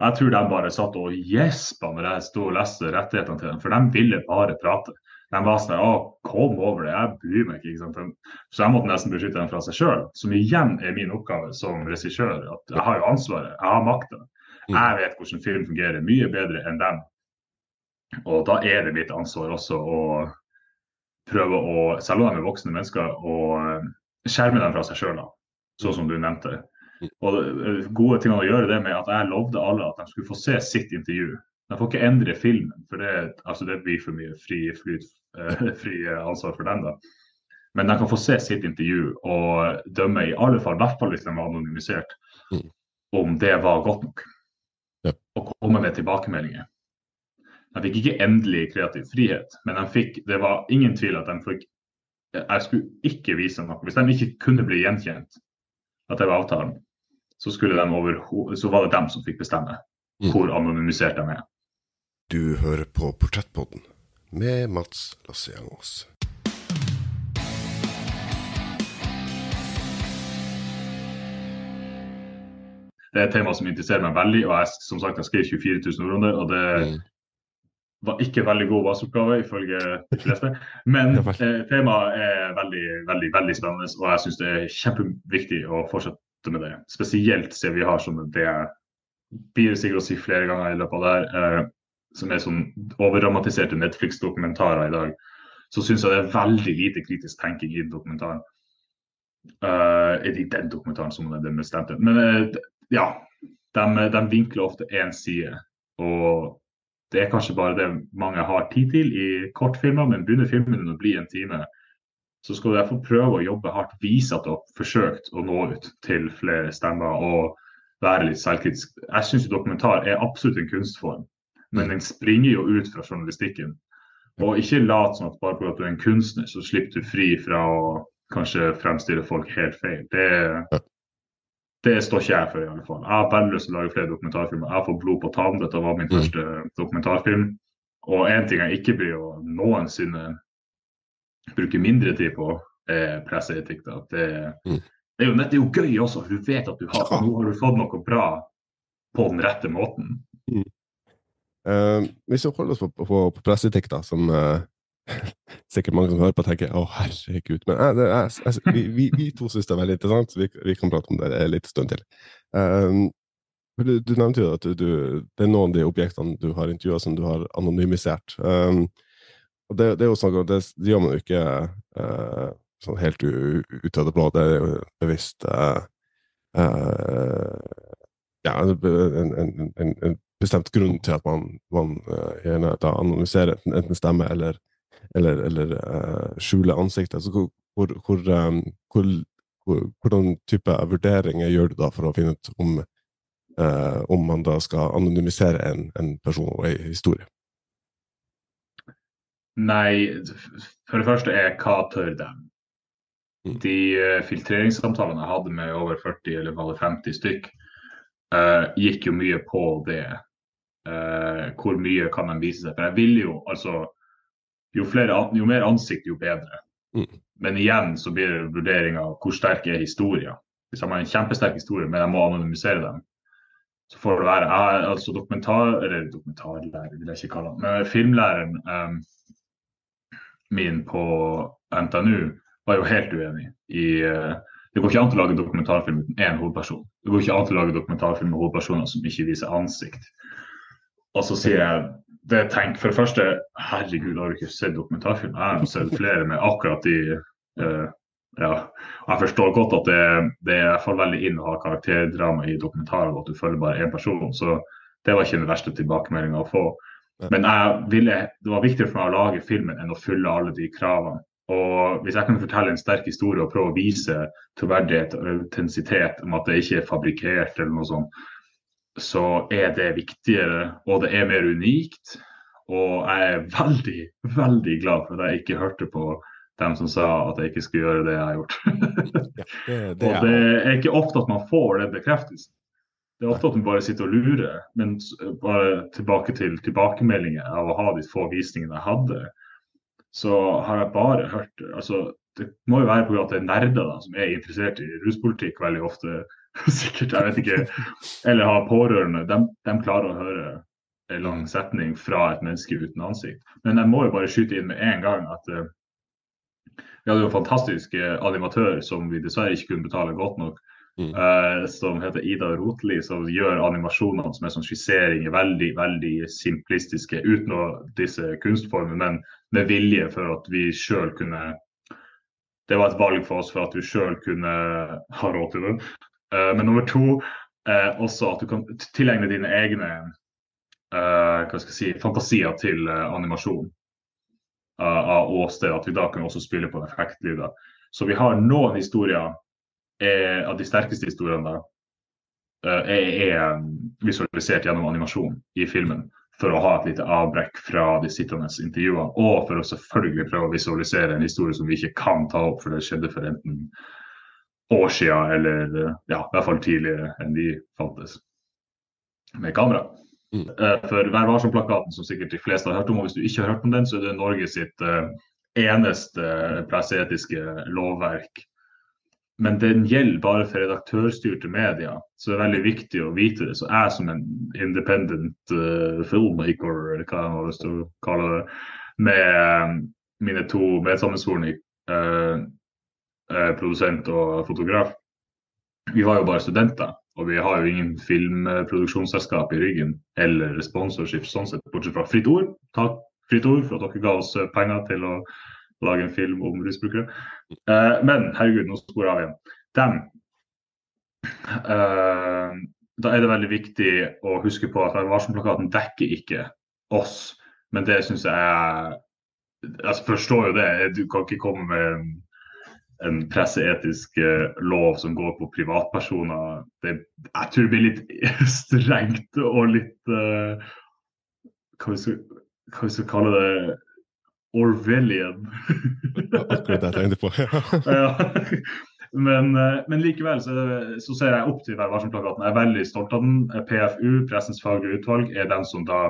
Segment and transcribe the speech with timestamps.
[0.00, 3.60] Jeg tror de bare satt og gjespa når jeg sto og leste rettighetene til dem,
[3.62, 4.94] for de ville bare prate.
[5.34, 5.94] De var sånn Å,
[6.26, 7.88] kom over det, jeg bryr meg ikke.
[7.88, 8.34] ikke?
[8.54, 11.86] Så jeg måtte nesten beskytte dem fra seg sjøl, som igjen er min oppgave som
[11.90, 12.44] regissør.
[12.54, 14.20] At jeg har jo ansvaret, jeg har makta.
[14.68, 14.76] Mm.
[14.76, 17.02] Jeg vet hvordan film fungerer mye bedre enn dem.
[18.24, 20.00] Og da er det mitt ansvar også å
[21.30, 23.36] prøve å, selv om de er voksne mennesker, å
[24.28, 25.22] skjerme dem fra seg sjøl,
[25.82, 26.60] sånn som du nevnte.
[27.24, 30.30] Og eh, gode ting å gjøre det med at jeg lovde alle at de skulle
[30.30, 31.34] få se sitt intervju.
[31.72, 33.12] De får ikke endre filmen, for det,
[33.48, 35.06] altså det blir for mye fri, flyt,
[35.38, 36.84] uh, fri ansvar for dem.
[36.84, 36.96] da.
[37.74, 41.24] Men de kan få se sitt intervju og dømme, i alle fall, hvert fall hvis
[41.24, 42.12] de var anonymisert,
[42.52, 42.68] mm.
[43.18, 44.22] om det var godt nok.
[45.08, 45.14] Ja.
[45.40, 46.68] Og komme med tilbakemeldinger.
[47.74, 51.40] De fikk ikke endelig kreativ frihet, men de fikk, det var ingen tvil at de
[51.42, 51.64] fikk
[52.34, 53.76] Jeg skulle ikke vise noe.
[53.86, 55.36] Hvis de ikke kunne bli gjenkjent,
[56.10, 56.72] at det var avtalen,
[57.44, 57.50] så,
[57.98, 59.76] over, så var det dem som fikk bestemme
[60.22, 60.30] mm.
[60.32, 61.42] hvor anonymisert de er.
[62.32, 63.82] Du hører på Portrettpodden
[64.32, 66.08] med Mats Lassiangås.
[73.14, 75.82] Det er et tema som interesserer meg veldig, og jeg, som sagt, jeg skrev 24
[76.00, 76.32] 000 ord om det.
[76.34, 76.96] og det mm.
[78.08, 79.78] var ikke veldig god baseoppgave, ifølge
[80.10, 80.50] de fleste.
[80.86, 85.84] Men eh, temaet er veldig, veldig, veldig spennende, og jeg syns det er kjempeviktig å
[85.92, 86.18] fortsette
[86.52, 86.72] med det.
[86.92, 88.48] Spesielt siden vi har sånne det
[89.56, 91.70] blir sikkert å si flere ganger i løpet av det her, eh,
[92.14, 92.60] som er sånn
[93.02, 95.14] overdramatiserte Netflix-dokumentarer i dag,
[95.74, 98.42] så syns jeg det er veldig lite kritisk tenking i dokumentaren.
[99.60, 101.98] Uh, I den dokumentaren som det bestemte.
[101.98, 102.60] Men uh,
[102.94, 103.08] ja,
[103.74, 105.52] de, de, vinkler ofte én side.
[106.00, 106.54] Og
[107.12, 109.26] det er kanskje bare det mange har tid til i
[109.58, 111.64] kortfilmer, men begynner filmen å bli en time,
[112.44, 115.62] så skal du derfor prøve å jobbe hardt, vise at du har forsøkt å nå
[115.72, 117.54] ut til flere stemmer og
[118.04, 118.92] være litt selvkritisk.
[119.06, 121.22] Jeg syns dokumentar er absolutt en kunstform,
[121.72, 123.72] men den springer jo ut fra journalistikken.
[124.42, 127.30] Og ikke lat som at bare fordi du er en kunstner, så slipper du fri
[127.40, 127.80] fra å
[128.34, 130.04] kanskje fremstille folk helt feil.
[130.12, 130.82] Det,
[131.86, 133.02] det står ikke jeg for, i alle fall.
[133.06, 134.72] Jeg har bare lyst til å lage flere dokumentarfilmer.
[134.74, 135.60] Jeg får blod på tann.
[135.62, 136.16] Dette var min mm.
[136.16, 136.46] første
[136.80, 137.52] dokumentarfilm.
[138.12, 140.34] Og én ting jeg ikke blir å noensinne
[141.56, 142.50] bruker mindre tid på
[142.90, 143.84] eh, presseetikk.
[144.10, 144.26] Det,
[144.66, 144.80] mm.
[145.18, 147.20] det, er jo, det er jo gøy også, for du vet at du har, ja.
[147.24, 148.28] nå har du fått noe bra
[149.14, 150.16] på den rette måten.
[150.50, 150.68] Mm.
[151.64, 154.60] Uh, hvis vi holder oss på, på, på presseetikk, da, som uh,
[155.72, 157.64] sikkert mange som hører på, tenker å herregud.
[157.70, 160.50] Men uh, det, jeg, vi, vi, vi, to syns det er veldig interessant, så vi,
[160.66, 162.04] vi, kan prate om det en liten stund til.
[163.74, 164.90] Du, du, nevnte jo at du, du,
[165.34, 168.36] det er noen av de objektene du har intervjua som du har anonymisert.
[168.38, 168.84] Um,
[169.70, 171.42] og det, det, er jo sånn det, det gjør man jo ikke
[172.00, 172.48] eh,
[172.84, 174.28] sånn helt ut av det blå.
[174.34, 174.68] Det er jo
[175.00, 175.80] bevisst eh,
[176.58, 177.54] uh,
[178.44, 181.94] ja, en, en, en, en, bestemt grunn til at man, man
[182.44, 184.58] gjerne da anonymiserer enten, enten stemme eller,
[185.16, 185.70] eller, eller
[186.42, 187.16] skjuler ansiktet.
[187.16, 188.20] Altså, hvor, hvor,
[188.92, 192.74] hvor, hvordan type vurderinger gjør du da for å finne ut om,
[194.12, 195.64] om man da skal anonymisere
[195.96, 197.24] en person og en historie?
[199.60, 200.10] Nei,
[200.90, 202.44] for det første er hva tør dem?
[203.44, 203.58] Mm.
[203.62, 207.50] De uh, filtreringssamtalene jeg hadde med over 40 eller var det 50 stykk,
[208.34, 210.06] uh, gikk jo mye på det.
[210.88, 212.74] Uh, hvor mye kan de vise seg?
[212.74, 213.84] For jeg vil jo, altså
[214.74, 216.56] Jo, flere, jo mer ansikt, jo bedre.
[216.98, 217.20] Mm.
[217.46, 220.34] Men igjen så blir det vurdering av hvor sterk er historien.
[220.72, 222.96] Hvis de har en kjempesterk historie, men jeg må anonymisere dem,
[223.92, 227.86] så får det være jeg, altså dokumentar, eller dokumentarlærer, vil jeg ikke kalle han, men
[227.92, 228.96] filmlæreren um,
[230.50, 231.04] min på
[231.74, 232.32] NTNU
[232.66, 234.34] var jo helt uenig i uh,
[234.74, 236.80] Det går ikke an å lage dokumentarfilm uten én hovedperson.
[237.04, 240.08] Det går ikke an å lage dokumentarfilm med hovedpersoner som ikke viser ansikt.
[241.14, 241.84] Og så sier jeg
[242.32, 243.26] det tenk, For det første,
[243.60, 245.36] herregud, har du ikke sett dokumentarfilm?
[245.36, 247.20] Jeg har sett flere med akkurat de
[247.62, 247.86] uh,
[248.40, 248.54] ja,
[249.08, 253.12] jeg forstår godt at det, det er for veldig inn å ha karakterdrama i dokumentarer,
[253.12, 254.32] og at du følger bare én person.
[254.34, 254.58] Så
[255.06, 256.64] det var ikke den verste tilbakemeldinga å få.
[257.30, 257.46] Men
[257.90, 261.22] ville, det var viktigere for meg å lage filmen enn å fylle alle de kravene.
[261.52, 264.16] Og Hvis jeg kan fortelle en sterk historie og prøve å vise
[264.60, 268.22] troverdighet og autentisitet om at det ikke er fabrikkert, eller noe sånt,
[268.98, 272.16] så er det viktigere, og det er mer unikt.
[272.72, 274.02] Og jeg er veldig,
[274.38, 276.06] veldig glad for at jeg ikke hørte på
[276.62, 278.58] dem som sa at jeg ikke skulle gjøre det jeg har gjort.
[279.42, 282.54] ja, det, det og det er ikke ofte at man får den bekreftelsen.
[283.20, 284.60] Det er ofte at man bare sitter og lurer.
[284.78, 284.96] Men
[285.42, 289.20] bare tilbake til tilbakemeldinger av å ha de få visningene jeg hadde,
[290.14, 293.22] så har jeg bare hørt altså, Det må jo være pga.
[293.22, 296.24] at det er nerder da, som er interessert i ruspolitikk veldig ofte.
[296.80, 297.58] Sikkert, jeg vet ikke.
[298.26, 299.22] Eller har pårørende.
[299.30, 300.48] De, de klarer å høre
[301.14, 303.42] en lang setning fra et menneske uten ansikt.
[303.62, 305.68] Men jeg må jo bare skyte inn med en gang at uh,
[307.04, 310.58] vi hadde jo en fantastisk animatør som vi dessverre ikke kunne betale godt nok.
[310.98, 311.14] Mm.
[311.14, 317.18] Uh, som heter Ida Rotli, som gjør animasjonene som er sånn skisseringer, veldig veldig simplistiske,
[317.26, 317.64] uten å
[317.98, 319.18] disse kunstformene, men
[319.56, 321.54] med vilje for at vi sjøl kunne
[322.64, 324.52] Det var et valg for oss for at vi sjøl kunne
[325.18, 325.72] ha råd til det.
[326.32, 328.62] Uh, men nummer to uh, også at du kan
[328.94, 329.96] tilegne dine egne
[330.94, 333.64] hva skal jeg si, fantasier til animasjon
[334.78, 335.72] av åsted.
[335.74, 337.40] At vi da kan også spille på en effektliv.
[337.90, 339.32] Så vi har noen historier
[340.04, 341.62] er, av de sterkeste historiene da,
[342.64, 343.64] er, er,
[344.04, 346.06] visualisert gjennom animasjon i filmen.
[346.40, 349.12] For å ha et lite avbrekk fra de sittende intervjuene.
[349.14, 352.64] Og for å selvfølgelig prøve å visualisere en historie som vi ikke kan ta opp,
[352.64, 353.68] for det skjedde for enten
[354.74, 355.76] år siden eller
[356.10, 358.16] ja, i hvert fall tidligere enn de fantes
[359.38, 359.84] med kamera.
[360.34, 360.48] Mm.
[360.90, 363.54] For Vær varsom-plakaten, som sikkert de fleste har hørt om, og hvis du ikke har
[363.54, 364.84] hørt om den, så er det Norge sitt
[365.54, 366.24] eneste
[366.70, 368.42] presseetiske lovverk
[369.42, 371.98] men den gjelder bare for redaktørstyrte medier.
[372.16, 373.56] Så det er veldig viktig å vite det.
[373.58, 378.28] Så jeg som en independent uh, filmmaker, eller hva jeg har lyst til å kalle
[378.30, 378.42] det,
[379.02, 379.72] med uh,
[380.24, 381.56] mine to medsammensvorne,
[381.90, 382.44] uh,
[383.58, 384.92] produsent og fotograf,
[385.94, 386.94] vi var jo bare studenter.
[387.18, 392.26] Og vi har jo ingen filmproduksjonsselskap i ryggen eller sponsorship sånn sett, bortsett fra Fritt
[392.30, 392.48] Ord.
[392.74, 392.98] Takk
[393.30, 395.12] Fritt Ord for at dere ga oss penger til å
[395.86, 397.06] lage en film om rusbrukere.
[397.70, 399.36] Uh, men herregud, nå sporer av igjen.
[399.78, 399.96] Dem.
[401.64, 402.60] Uh,
[403.02, 403.94] da er det veldig viktig
[404.26, 406.44] å huske på at varselplakaten dekker ikke
[406.94, 407.34] oss.
[407.74, 409.00] Men det syns jeg
[409.64, 410.94] Jeg forstår jo det.
[410.94, 412.08] Du kan ikke komme med en,
[413.08, 416.62] en presseetisk uh, lov som går på privatpersoner.
[416.84, 416.98] Det,
[417.30, 418.02] jeg tror det blir litt
[418.60, 420.60] strengt og litt uh,
[421.80, 422.20] hva, skal,
[422.84, 423.78] vi kalle det
[424.54, 425.46] Orwellian.
[426.48, 427.30] Akkurat det jeg tenkte på.
[427.90, 428.08] ja.
[429.14, 430.54] Men, eh, men, likevel så,
[430.98, 432.42] så, ser jeg opp til Vær varsom-plakaten.
[432.42, 433.36] Jeg er veldig stolt av den.
[433.68, 436.08] PFU, Pressens faglige utvalg, er den som da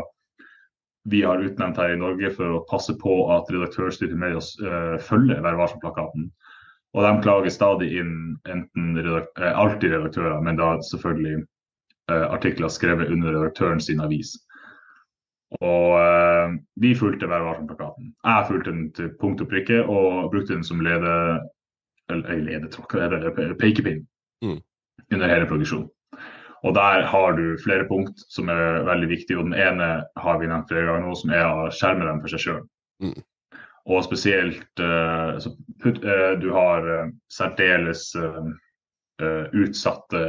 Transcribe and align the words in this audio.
vi 1.12 1.20
har 1.22 1.42
utnevnt 1.44 1.76
her 1.76 1.92
i 1.92 2.00
Norge 2.00 2.30
for 2.32 2.54
å 2.56 2.62
passe 2.70 2.94
på 2.96 3.18
at 3.34 3.50
redaktørstyrte 3.52 4.16
medier 4.16 4.40
uh, 4.64 4.96
følger 5.04 5.42
Vær 5.44 5.58
varsom-plakaten. 5.60 6.30
Og 6.94 7.04
de 7.04 7.10
klager 7.26 7.52
stadig 7.52 7.90
inn 8.00 8.14
enten 8.48 8.94
redakt 8.96 9.36
uh, 9.42 9.50
alltid 9.52 9.92
redaktører, 9.92 10.38
men 10.40 10.56
da 10.56 10.78
selvfølgelig 10.88 11.42
uh, 12.08 12.26
artikler 12.30 12.72
skrevet 12.72 13.12
under 13.12 13.36
redaktøren 13.36 13.84
sin 13.84 14.00
avis. 14.00 14.32
Og 15.62 15.98
eh, 16.00 16.54
vi 16.80 16.94
fulgte 16.98 17.28
Vær 17.30 17.44
varsom-plakaten. 17.46 18.12
Jeg 18.24 18.46
fulgte 18.48 18.72
den 18.72 18.86
til 18.96 19.10
punkt 19.20 19.42
og 19.44 19.50
prikke 19.50 19.82
og 19.84 20.30
brukte 20.32 20.54
den 20.54 20.64
som 20.66 20.82
lede, 20.82 21.12
eller, 22.10 22.40
ledetråd, 22.48 22.96
eller 22.98 23.58
pekepinn 23.60 24.02
mm. 24.44 24.58
under 25.12 25.30
hele 25.30 25.50
produksjonen. 25.50 25.90
Og 26.64 26.72
der 26.74 27.04
har 27.04 27.36
du 27.36 27.58
flere 27.60 27.84
punkt 27.84 28.22
som 28.32 28.48
er 28.48 28.86
veldig 28.88 29.08
viktige. 29.10 29.38
Og 29.38 29.50
den 29.50 29.56
ene 29.60 29.88
har 30.16 30.38
vi 30.40 30.48
nevnt 30.48 30.70
flere 30.72 30.88
ganger 30.88 31.04
nå, 31.04 31.16
som 31.20 31.32
er 31.36 31.44
å 31.44 31.70
skjerme 31.74 32.06
dem 32.08 32.22
for 32.22 32.32
seg 32.32 32.40
sjøl. 32.40 32.62
Mm. 33.04 33.18
Og 33.92 34.00
spesielt 34.06 34.80
uh, 34.80 35.36
put, 35.82 35.98
eh, 36.00 36.30
Du 36.40 36.48
har 36.56 37.10
særdeles 37.28 38.14
utsatte 39.54 40.20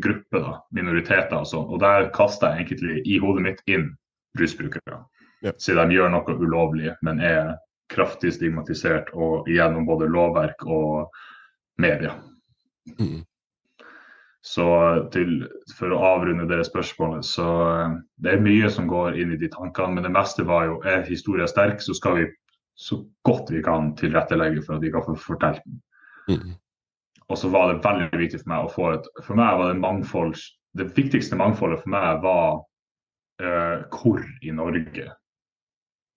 grupper, 0.00 0.40
da, 0.40 0.52
minoriteter 0.72 1.42
og 1.42 1.48
sånn. 1.50 1.66
Og 1.68 1.82
der 1.82 2.06
kaster 2.16 2.54
jeg 2.54 2.64
egentlig 2.70 3.02
i 3.04 3.18
hodet 3.20 3.42
mitt 3.44 3.60
inn 3.68 3.90
rusbrukere. 4.38 5.02
Ja. 5.42 5.52
Siden 5.58 5.90
de 5.90 5.98
gjør 5.98 6.12
noe 6.12 6.38
ulovlig, 6.38 6.92
men 7.02 7.20
er 7.20 7.56
kraftig 7.92 8.32
stigmatisert 8.36 9.10
og 9.12 9.48
gjennom 9.50 9.86
både 9.88 10.08
lovverk 10.10 10.64
og 10.64 11.12
media. 11.82 12.14
Mm. 12.98 13.22
Så 14.42 14.66
til, 15.14 15.44
for 15.78 15.94
å 15.94 16.00
avrunde 16.16 16.48
det 16.50 16.64
spørsmålet, 16.66 17.26
så 17.26 17.48
eh, 17.68 17.92
det 18.24 18.32
er 18.32 18.42
mye 18.42 18.70
som 18.74 18.88
går 18.90 19.18
inn 19.22 19.34
i 19.36 19.38
de 19.38 19.50
tankene. 19.52 19.98
Men 19.98 20.08
det 20.08 20.14
meste 20.16 20.46
var 20.48 20.66
jo 20.66 20.80
er 20.88 21.04
historien 21.06 21.50
sterk, 21.50 21.78
så 21.84 21.94
skal 21.94 22.18
vi 22.18 22.26
så 22.74 22.98
godt 23.28 23.52
vi 23.52 23.62
kan 23.62 23.92
tilrettelegge 23.98 24.64
for 24.64 24.76
at 24.78 24.82
vi 24.82 24.90
kan 24.90 25.04
få 25.06 25.14
fortalt 25.20 25.62
den. 25.66 25.78
Mm. 26.32 26.56
Og 27.28 27.38
så 27.38 27.50
var 27.52 27.70
det 27.70 27.84
veldig 27.84 28.18
viktig 28.18 28.42
for 28.42 28.50
meg 28.50 28.66
å 28.66 28.72
få 28.72 28.88
et 28.96 29.06
For 29.26 29.38
meg 29.38 29.56
var 29.58 29.72
det 29.72 29.80
mangfold 29.82 30.36
Det 30.78 30.86
viktigste 30.96 31.38
mangfoldet 31.38 31.80
for 31.82 31.92
meg 31.92 32.20
var 32.22 32.62
uh, 33.42 33.82
hvor 33.92 34.22
i 34.42 34.54
Norge 34.54 35.10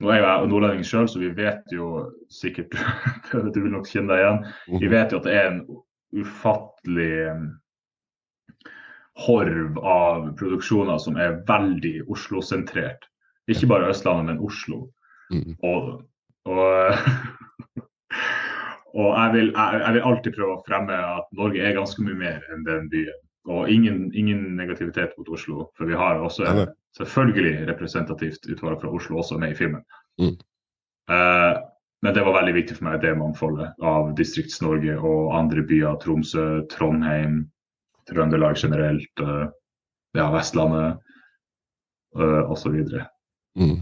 Nå 0.03 0.09
er 0.11 0.19
jeg 0.19 0.47
nordlending 0.51 0.83
sjøl, 0.83 1.05
så 1.07 1.21
vi 1.21 1.29
vet 1.37 1.71
jo 1.71 2.09
sikkert 2.27 2.73
Du 3.55 3.61
vil 3.61 3.71
nok 3.71 3.87
kjenne 3.87 4.11
deg 4.11 4.23
igjen. 4.23 4.41
Mhm. 4.67 4.81
Vi 4.83 4.89
vet 4.91 5.13
jo 5.13 5.21
at 5.21 5.29
det 5.29 5.35
er 5.39 5.45
en 5.53 5.61
ufattelig 6.15 7.13
um, 7.31 7.45
horv 9.25 9.79
av 9.79 10.27
produksjoner 10.39 10.99
som 10.99 11.15
er 11.19 11.39
veldig 11.47 12.09
Oslo-sentrert. 12.11 13.07
Ikke 13.51 13.69
bare 13.71 13.91
Østlandet, 13.93 14.33
men 14.33 14.43
Oslo. 14.43 14.81
Mm. 15.31 15.55
Og, 15.63 15.89
og, 16.51 17.03
og 18.99 19.09
jeg, 19.09 19.33
vil, 19.37 19.51
jeg, 19.55 19.81
jeg 19.85 19.95
vil 19.95 20.07
alltid 20.11 20.35
prøve 20.35 20.57
å 20.57 20.63
fremme 20.67 20.97
at 20.99 21.29
Norge 21.39 21.63
er 21.63 21.77
ganske 21.77 22.03
mye 22.03 22.19
mer 22.19 22.43
enn 22.51 22.67
den 22.67 22.89
byen. 22.91 23.21
Og 23.45 23.69
ingen, 23.69 24.09
ingen 24.17 24.55
negativitet 24.57 25.13
mot 25.19 25.29
Oslo, 25.31 25.69
for 25.77 25.87
vi 25.87 25.97
har 25.97 26.19
også 26.19 26.47
nei. 26.49 26.65
Selvfølgelig 26.97 27.67
representativt 27.69 28.49
utvalg 28.51 28.81
fra 28.81 28.91
Oslo 28.95 29.19
også 29.21 29.39
med 29.41 29.55
i 29.55 29.57
filmen. 29.57 29.83
Mm. 30.21 30.35
Eh, 31.11 31.55
men 32.05 32.13
det 32.13 32.21
var 32.21 32.37
veldig 32.37 32.53
viktig 32.53 32.77
for 32.77 32.87
meg, 32.87 33.01
det 33.01 33.15
mangfoldet 33.17 33.73
av 33.81 34.11
Distrikts-Norge 34.17 34.97
og 34.99 35.33
andre 35.33 35.63
byer. 35.65 35.97
Tromsø, 36.03 36.45
Trondheim, 36.69 37.45
Trøndelag 38.09 38.59
generelt, 38.61 39.23
eh, 39.23 39.47
ja, 40.13 40.29
Vestlandet 40.35 40.99
eh, 42.19 42.51
osv. 42.51 42.77
Mm. 43.57 43.79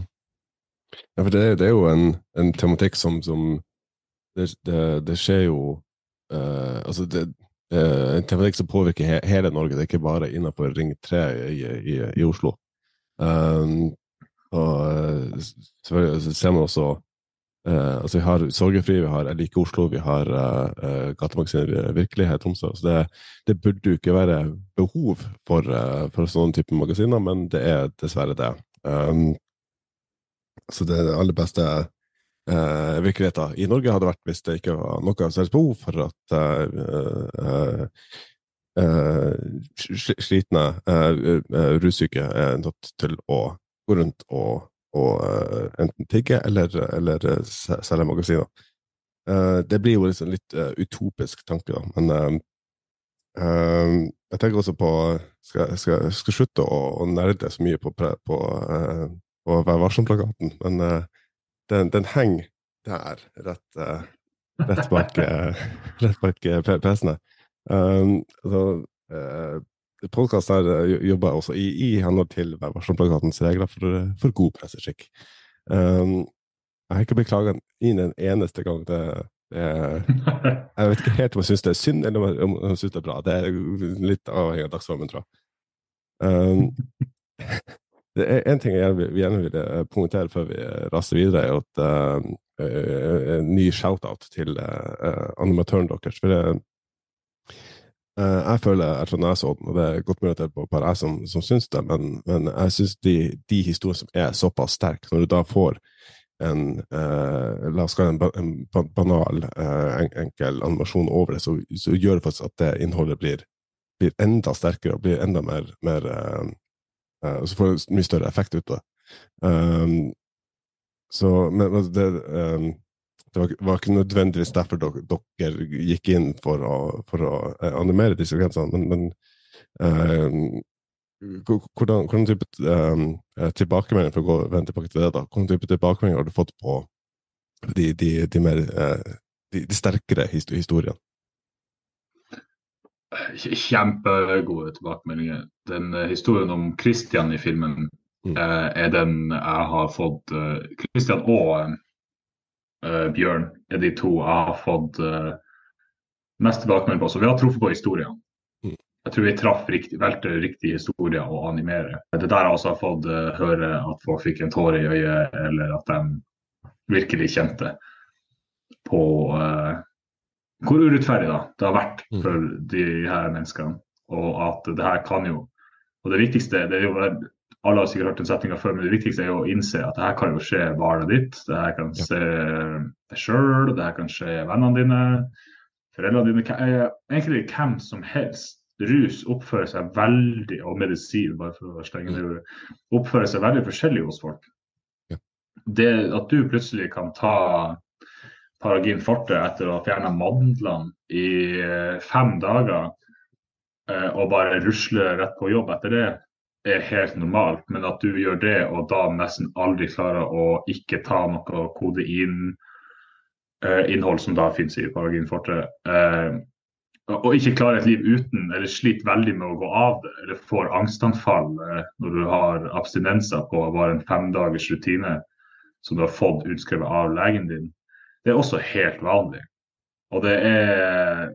Ja, 1.16 1.22
for 1.22 1.30
det, 1.30 1.44
det 1.60 1.68
er 1.68 1.74
jo 1.74 1.86
en, 1.90 2.14
en 2.38 2.52
tematikk 2.56 2.96
som, 2.96 3.20
som 3.22 3.58
det, 4.38 4.54
det, 4.66 5.06
det 5.06 5.16
skjer 5.18 5.48
jo 5.48 5.58
eh, 6.32 6.80
Altså, 6.86 7.04
det 7.10 7.26
er 7.74 8.18
en 8.20 8.26
tematikk 8.30 8.56
som 8.56 8.70
påvirker 8.70 9.08
he, 9.08 9.20
hele 9.26 9.50
Norge, 9.50 9.74
det 9.74 9.84
er 9.84 9.90
ikke 9.90 10.06
bare 10.06 10.30
innenfor 10.30 10.72
Ring 10.78 10.94
3 11.02 11.24
i, 11.50 11.60
i, 11.82 11.96
i 12.14 12.26
Oslo. 12.26 12.54
Um, 13.18 13.94
og 14.54 14.74
eh, 14.90 15.42
selvfølgelig 15.86 16.34
ser 16.34 16.50
man 16.54 16.62
også 16.62 16.86
eh, 17.66 17.96
altså 18.02 18.18
Vi 18.18 18.24
har 18.24 18.44
Sorgefri, 18.50 19.00
vi 19.00 19.10
har 19.10 19.28
Jeg 19.28 19.36
liker 19.36 19.60
Oslo, 19.60 19.86
vi 19.86 19.98
har 20.02 20.30
uh, 20.30 21.14
Gatemagasinet 21.18 21.94
Virkelighet 21.94 22.40
Tromsø. 22.42 22.70
Så 22.74 22.86
det, 22.88 23.06
det 23.46 23.60
burde 23.60 23.90
jo 23.90 23.98
ikke 23.98 24.14
være 24.14 24.38
behov 24.76 25.16
for, 25.46 25.62
eh, 25.62 26.06
for 26.14 26.30
sånne 26.30 26.54
type 26.54 26.74
magasiner, 26.74 27.18
men 27.18 27.48
det 27.48 27.62
er 27.62 27.90
dessverre 28.02 28.34
det. 28.38 28.52
Um, 28.84 29.34
så 30.72 30.84
det 30.84 31.00
aller 31.02 31.34
beste 31.36 31.64
uh, 32.50 33.02
virkeligheten 33.04 33.54
i 33.56 33.66
Norge 33.70 33.92
hadde 33.92 34.08
vært 34.08 34.22
hvis 34.28 34.42
det 34.46 34.58
ikke 34.60 34.76
var 34.78 35.02
noe 35.04 35.30
særlig 35.32 35.52
behov 35.54 35.74
for 35.80 36.06
at 36.06 36.36
uh, 36.36 36.64
eh, 36.84 37.26
eh, 37.44 37.84
sl- 37.84 38.33
slitne, 38.74 40.64
eh, 40.86 41.10
eh, 41.38 41.74
russyke 41.82 42.24
er 42.26 42.56
nødt 42.58 42.92
til 42.98 43.16
å 43.30 43.56
gå 43.86 43.98
rundt 44.00 44.24
og, 44.28 44.68
og 44.96 45.12
eh, 45.28 45.68
enten 45.84 46.08
tigge 46.10 46.40
eller, 46.44 46.74
eller 46.96 47.26
eh, 47.30 47.42
selge 47.46 48.08
magasiner. 48.08 48.48
Eh, 49.30 49.60
det 49.70 49.80
blir 49.82 49.98
jo 49.98 50.08
liksom 50.08 50.32
litt 50.32 50.56
eh, 50.56 50.72
utopisk 50.78 51.44
tanke, 51.46 51.72
da, 51.72 51.84
men 51.96 52.10
eh, 52.10 52.40
eh, 53.44 53.94
jeg 54.34 54.40
tenker 54.42 54.58
også 54.62 54.74
på 54.78 54.90
Skal, 55.44 55.74
skal, 55.76 56.06
skal 56.08 56.32
slutte 56.32 56.64
å, 56.64 56.76
å 57.02 57.06
nerde 57.06 57.50
så 57.52 57.62
mye 57.62 57.76
på, 57.76 57.90
på, 57.92 58.36
eh, 58.74 59.02
på 59.44 59.58
Vær 59.68 59.82
varsom-plakaten, 59.82 60.54
men 60.62 60.80
eh, 60.80 61.02
den, 61.68 61.90
den 61.92 62.06
henger 62.08 62.46
der, 62.88 63.20
rett, 63.44 63.76
eh, 63.76 64.06
rett 64.64 64.88
bak, 64.90 65.18
eh, 65.18 65.60
rett 66.02 66.20
bak 66.20 66.46
eh, 66.48 66.62
PC-ene. 66.64 67.18
Um, 67.70 68.18
så, 68.42 68.64
uh, 69.12 69.60
Podkast 70.12 70.50
eh, 70.50 71.08
jobber 71.08 71.28
jeg 71.28 71.34
også 71.34 71.52
i, 71.52 71.66
i 71.86 71.90
henhold 72.02 72.28
til 72.28 72.56
Vær 72.60 72.74
varsom-plakatens 72.74 73.40
regler 73.42 73.66
for, 73.70 73.86
eh, 73.88 74.10
for 74.20 74.32
god 74.36 74.50
presseskikk. 74.58 75.06
Um, 75.70 76.26
jeg 76.90 76.96
har 76.96 77.06
ikke 77.06 77.16
beklaga 77.22 77.54
inn 77.80 78.02
en 78.02 78.12
eneste 78.18 78.62
gang. 78.66 78.82
Det, 78.88 78.98
det, 79.54 79.62
jeg 80.76 80.90
vet 80.90 81.00
ikke 81.00 81.16
helt 81.20 81.36
om 81.36 81.42
jeg 81.42 81.50
syns 81.50 81.64
det 81.64 81.72
er 81.72 81.80
synd, 81.80 82.04
eller 82.06 82.26
om 82.44 82.58
jeg, 82.58 82.76
syns 82.82 82.92
det 82.92 83.00
er 83.00 83.06
bra. 83.06 83.16
Det 83.24 83.38
er 83.38 83.48
litt 84.10 84.28
avhengig 84.28 84.66
av 84.68 84.74
dagsformen, 84.74 85.08
tror 85.08 85.22
jeg. 85.22 85.30
Um, 86.24 86.68
det 88.18 88.28
er 88.30 88.44
en 88.50 88.60
ting 88.62 88.76
jeg 88.76 89.10
gjerne 89.16 89.40
vil, 89.46 89.58
eh, 89.58 89.86
poengtere 89.90 90.30
før 90.30 90.50
vi 90.50 90.60
eh, 90.60 90.84
raser 90.92 91.18
videre, 91.18 91.48
er 91.48 91.62
at 91.62 91.82
eh, 91.82 92.28
eh, 92.62 93.24
en 93.38 93.50
ny 93.56 93.70
shout-out 93.74 94.28
til 94.34 94.52
eh, 94.60 94.92
eh, 95.08 95.26
animatøren 95.42 95.88
deres. 95.90 96.20
For 96.20 96.30
det, 96.30 96.42
eh, 96.52 96.62
jeg 98.16 98.60
føler, 98.62 99.04
tror 99.04 99.18
når 99.18 99.32
jeg 99.32 99.38
så 99.40 99.48
den, 99.58 99.68
og 99.68 99.74
det 99.74 99.84
er 99.84 100.04
godt 100.06 100.20
mulig 100.22 100.30
at 100.30 100.38
det 100.38 100.44
er 100.46 100.66
bare 100.70 100.90
jeg 100.92 100.96
som, 101.00 101.14
som 101.26 101.42
syns 101.42 101.68
det, 101.68 101.80
men, 101.88 102.20
men 102.26 102.46
jeg 102.46 102.72
syns 102.72 102.92
de, 103.02 103.14
de 103.50 103.62
historiene 103.66 103.98
som 103.98 104.12
er 104.14 104.36
såpass 104.38 104.76
sterke, 104.78 105.08
når 105.10 105.24
du 105.24 105.32
da 105.32 105.40
får 105.42 105.80
en 106.42 106.78
eh, 106.78 107.66
la 107.74 107.84
oss 107.84 107.94
kalle 107.94 108.14
en, 108.14 108.46
en 108.74 108.88
banal, 108.96 109.44
eh, 109.56 109.92
en, 110.02 110.10
enkel 110.24 110.62
animasjon 110.66 111.08
over 111.08 111.36
det, 111.36 111.42
så, 111.44 111.56
så 111.78 111.94
gjør 111.94 112.18
det 112.18 112.26
faktisk 112.26 112.48
at 112.48 112.56
det 112.62 112.72
innholdet 112.84 113.18
blir, 113.20 113.44
blir 114.00 114.14
enda 114.22 114.54
sterkere 114.56 114.98
og 114.98 115.04
blir 115.04 115.22
enda 115.22 115.42
mer, 115.44 115.70
mer 115.86 116.08
eh, 116.10 116.50
eh, 117.24 117.40
så 117.44 117.58
får 117.58 117.72
det 117.72 117.96
mye 117.98 118.08
større 118.08 118.30
effekt 118.30 118.54
ut 118.54 118.64
av 118.70 118.78
det. 118.78 118.84
Um, 119.44 120.12
så, 121.12 121.30
men 121.52 121.74
det, 121.94 122.06
um, 122.26 122.70
det 123.34 123.40
var, 123.40 123.54
var 123.60 123.80
ikke 123.80 123.94
nødvendigvis 123.94 124.52
derfor 124.54 124.78
dere, 124.78 125.02
dere 125.10 125.66
gikk 125.88 126.10
inn 126.14 126.28
for 126.42 126.62
å, 126.62 126.76
for 127.10 127.26
å 127.26 127.32
eh, 127.58 127.74
animere 127.80 128.18
disse 128.18 128.38
grensene, 128.38 128.70
men, 128.70 128.84
men 128.90 129.08
um, 129.82 130.60
hvordan, 131.48 132.06
hvordan 132.06 132.28
type 132.28 132.46
um, 132.62 133.06
eh, 133.40 133.50
tilbakemelding, 133.58 134.14
for 134.14 134.22
å 134.22 134.28
gå, 134.28 134.36
vende 134.52 134.70
tilbake 134.70 134.92
til 134.92 135.02
det, 135.02 135.14
da, 135.16 135.24
hvordan 135.26 135.50
type 135.50 135.70
tilbakemelding 135.70 136.20
har 136.20 136.28
du 136.28 136.36
fått 136.36 136.54
på 136.62 136.78
de, 137.74 137.90
de, 137.96 138.12
de 138.30 138.44
mer 138.44 138.62
de, 138.62 139.64
de 139.64 139.74
sterkere 139.74 140.28
historiene? 140.30 140.96
Kjempegode 143.34 144.74
tilbakemeldinger. 144.74 145.44
Den 145.70 145.92
historien 146.10 146.50
om 146.50 146.72
Christian 146.78 147.30
i 147.32 147.38
filmen 147.38 147.86
Mm. 148.24 148.36
er 148.36 148.88
den 148.88 149.30
jeg 149.30 149.64
har 149.68 149.88
fått 149.92 150.32
Christian 150.80 151.26
og 151.28 151.74
Bjørn 153.14 153.48
er 153.72 153.80
de 153.82 153.90
to 153.96 154.16
jeg 154.18 154.48
har 154.48 154.58
fått 154.64 155.00
eh, 155.02 155.32
mest 156.44 156.64
tilbakemelding 156.64 157.00
på. 157.02 157.08
Så 157.12 157.22
vi 157.22 157.28
har 157.30 157.38
truffet 157.38 157.62
på 157.62 157.72
historiene. 157.72 158.16
Mm. 158.66 158.76
Jeg 159.04 159.14
tror 159.14 159.26
vi 159.26 159.36
traff 159.38 159.72
riktig, 159.72 160.00
valgte 160.00 160.34
riktige 160.42 160.78
historier 160.78 161.24
å 161.28 161.44
animere. 161.48 162.00
Det 162.12 162.28
der 162.28 162.48
jeg 162.48 162.58
også 162.58 162.72
har 162.72 162.80
fått 162.82 163.08
eh, 163.08 163.32
høre 163.40 163.72
at 163.80 164.06
folk 164.06 164.24
fikk 164.24 164.44
en 164.44 164.54
tåre 164.54 164.82
i 164.82 164.88
øyet, 164.88 165.34
eller 165.46 165.74
at 165.78 165.90
de 165.90 165.98
virkelig 166.92 167.30
kjente 167.32 167.74
på 168.84 169.00
uh, 169.32 169.78
hvor 170.68 170.82
urettferdig 170.84 171.30
da, 171.30 171.38
det 171.56 171.64
har 171.64 171.76
vært 171.76 172.02
Mm. 172.12 172.22
for 172.22 172.42
de 172.72 172.84
her 173.08 173.30
menneskene. 173.32 173.78
Og 174.12 174.40
at 174.44 174.68
det 174.76 174.84
her 174.84 175.02
kan 175.06 175.24
jo 175.26 175.48
Og 176.04 176.12
det 176.12 176.18
viktigste 176.20 176.66
det 176.68 176.76
er 176.76 176.82
jo 176.84 176.98
Alle 177.64 177.80
har 177.80 177.88
sikkert 177.88 178.10
hørt 178.10 178.18
den 178.20 178.28
setninga 178.28 178.56
før, 178.60 178.74
men 178.76 178.84
det 178.84 178.92
viktigste 178.92 179.22
er 179.24 179.30
jo 179.30 179.38
å 179.40 179.48
innse 179.48 179.80
at 179.80 179.96
det 179.96 180.04
her 180.04 180.16
kan 180.18 180.34
jo 180.36 180.42
skje 180.44 180.66
barnet 180.76 181.08
ditt. 181.08 181.38
Det 181.48 181.56
her 181.56 181.72
kan 181.78 181.94
skje 181.96 182.18
deg 182.20 183.20
sjøl, 183.22 183.70
det 183.72 183.86
her 183.86 183.94
kan 183.96 184.10
skje 184.12 184.34
vennene 184.50 184.76
dine, 184.82 185.00
foreldrene 185.96 186.26
dine. 186.28 186.58
eh, 186.58 186.90
Egentlig 187.12 187.46
hvem 187.54 187.78
som 187.80 188.04
helst. 188.04 188.60
Rus 188.82 189.20
oppfører 189.30 189.68
seg 189.70 189.92
veldig, 189.94 190.58
og 190.66 190.80
medisin, 190.82 191.36
bare 191.38 191.54
for 191.54 191.78
å 191.78 191.84
slenge 191.86 192.16
det 192.16 192.40
oppfører 192.98 193.28
seg 193.30 193.44
veldig 193.44 193.62
forskjellig 193.68 194.02
hos 194.02 194.18
folk. 194.20 194.48
Det 195.64 195.92
at 196.12 196.28
du 196.28 196.48
plutselig 196.50 196.90
kan 196.92 197.12
ta 197.16 197.76
Paragin 198.64 199.00
forte 199.04 199.36
etter 199.38 199.68
å 199.68 199.76
ha 199.78 199.84
fjerna 199.84 200.10
mandlene 200.10 200.90
i 201.12 201.60
eh, 201.60 202.00
fem 202.02 202.38
dager 202.42 202.90
eh, 203.90 204.10
og 204.10 204.30
bare 204.32 204.60
rusle 204.64 205.14
rett 205.20 205.34
på 205.38 205.50
jobb 205.52 205.70
etter 205.76 205.94
det, 205.94 206.06
er 206.64 206.84
helt 206.88 207.16
normalt. 207.16 207.64
Men 207.68 207.84
at 207.84 208.00
du 208.02 208.16
gjør 208.18 208.40
det 208.40 208.58
og 208.68 208.88
da 208.92 209.06
nesten 209.12 209.52
aldri 209.60 209.88
klarer 209.92 210.24
å 210.24 210.62
ikke 210.70 211.02
ta 211.06 211.24
noe 211.30 211.68
kodein 211.78 212.54
eh, 213.64 213.84
innhold 213.92 214.22
som 214.24 214.36
da 214.38 214.50
finnes 214.56 214.78
i 214.80 214.88
Paragin 214.94 215.28
forte, 215.28 215.64
eh, 215.88 216.34
og 217.12 217.26
og 217.28 217.34
ikke 217.36 217.58
klarer 217.58 217.82
et 217.82 217.86
liv 217.88 218.00
uten, 218.00 218.48
eller 218.56 218.70
sliter 218.70 219.04
veldig 219.04 219.34
med 219.36 219.50
å 219.50 219.58
gå 219.60 219.68
av 219.76 219.98
det, 220.04 220.12
eller 220.22 220.44
får 220.48 220.72
angstanfall 220.72 221.50
eh, 221.60 221.82
når 222.00 222.16
du 222.16 222.26
har 222.30 222.68
abstinenser 222.80 223.44
på 223.50 223.64
bare 223.76 223.98
en 223.98 224.04
femdagers 224.08 224.70
rutine 224.72 225.18
som 225.84 225.98
du 225.98 226.06
har 226.06 226.14
fått 226.16 226.46
utskrevet 226.48 226.88
av 226.88 227.12
legen 227.12 227.48
din, 227.50 227.66
det 228.24 228.32
er 228.32 228.40
også 228.40 228.56
helt 228.72 229.02
vanlig. 229.04 229.42
Og 230.16 230.24
det 230.24 230.38
er 230.48 231.34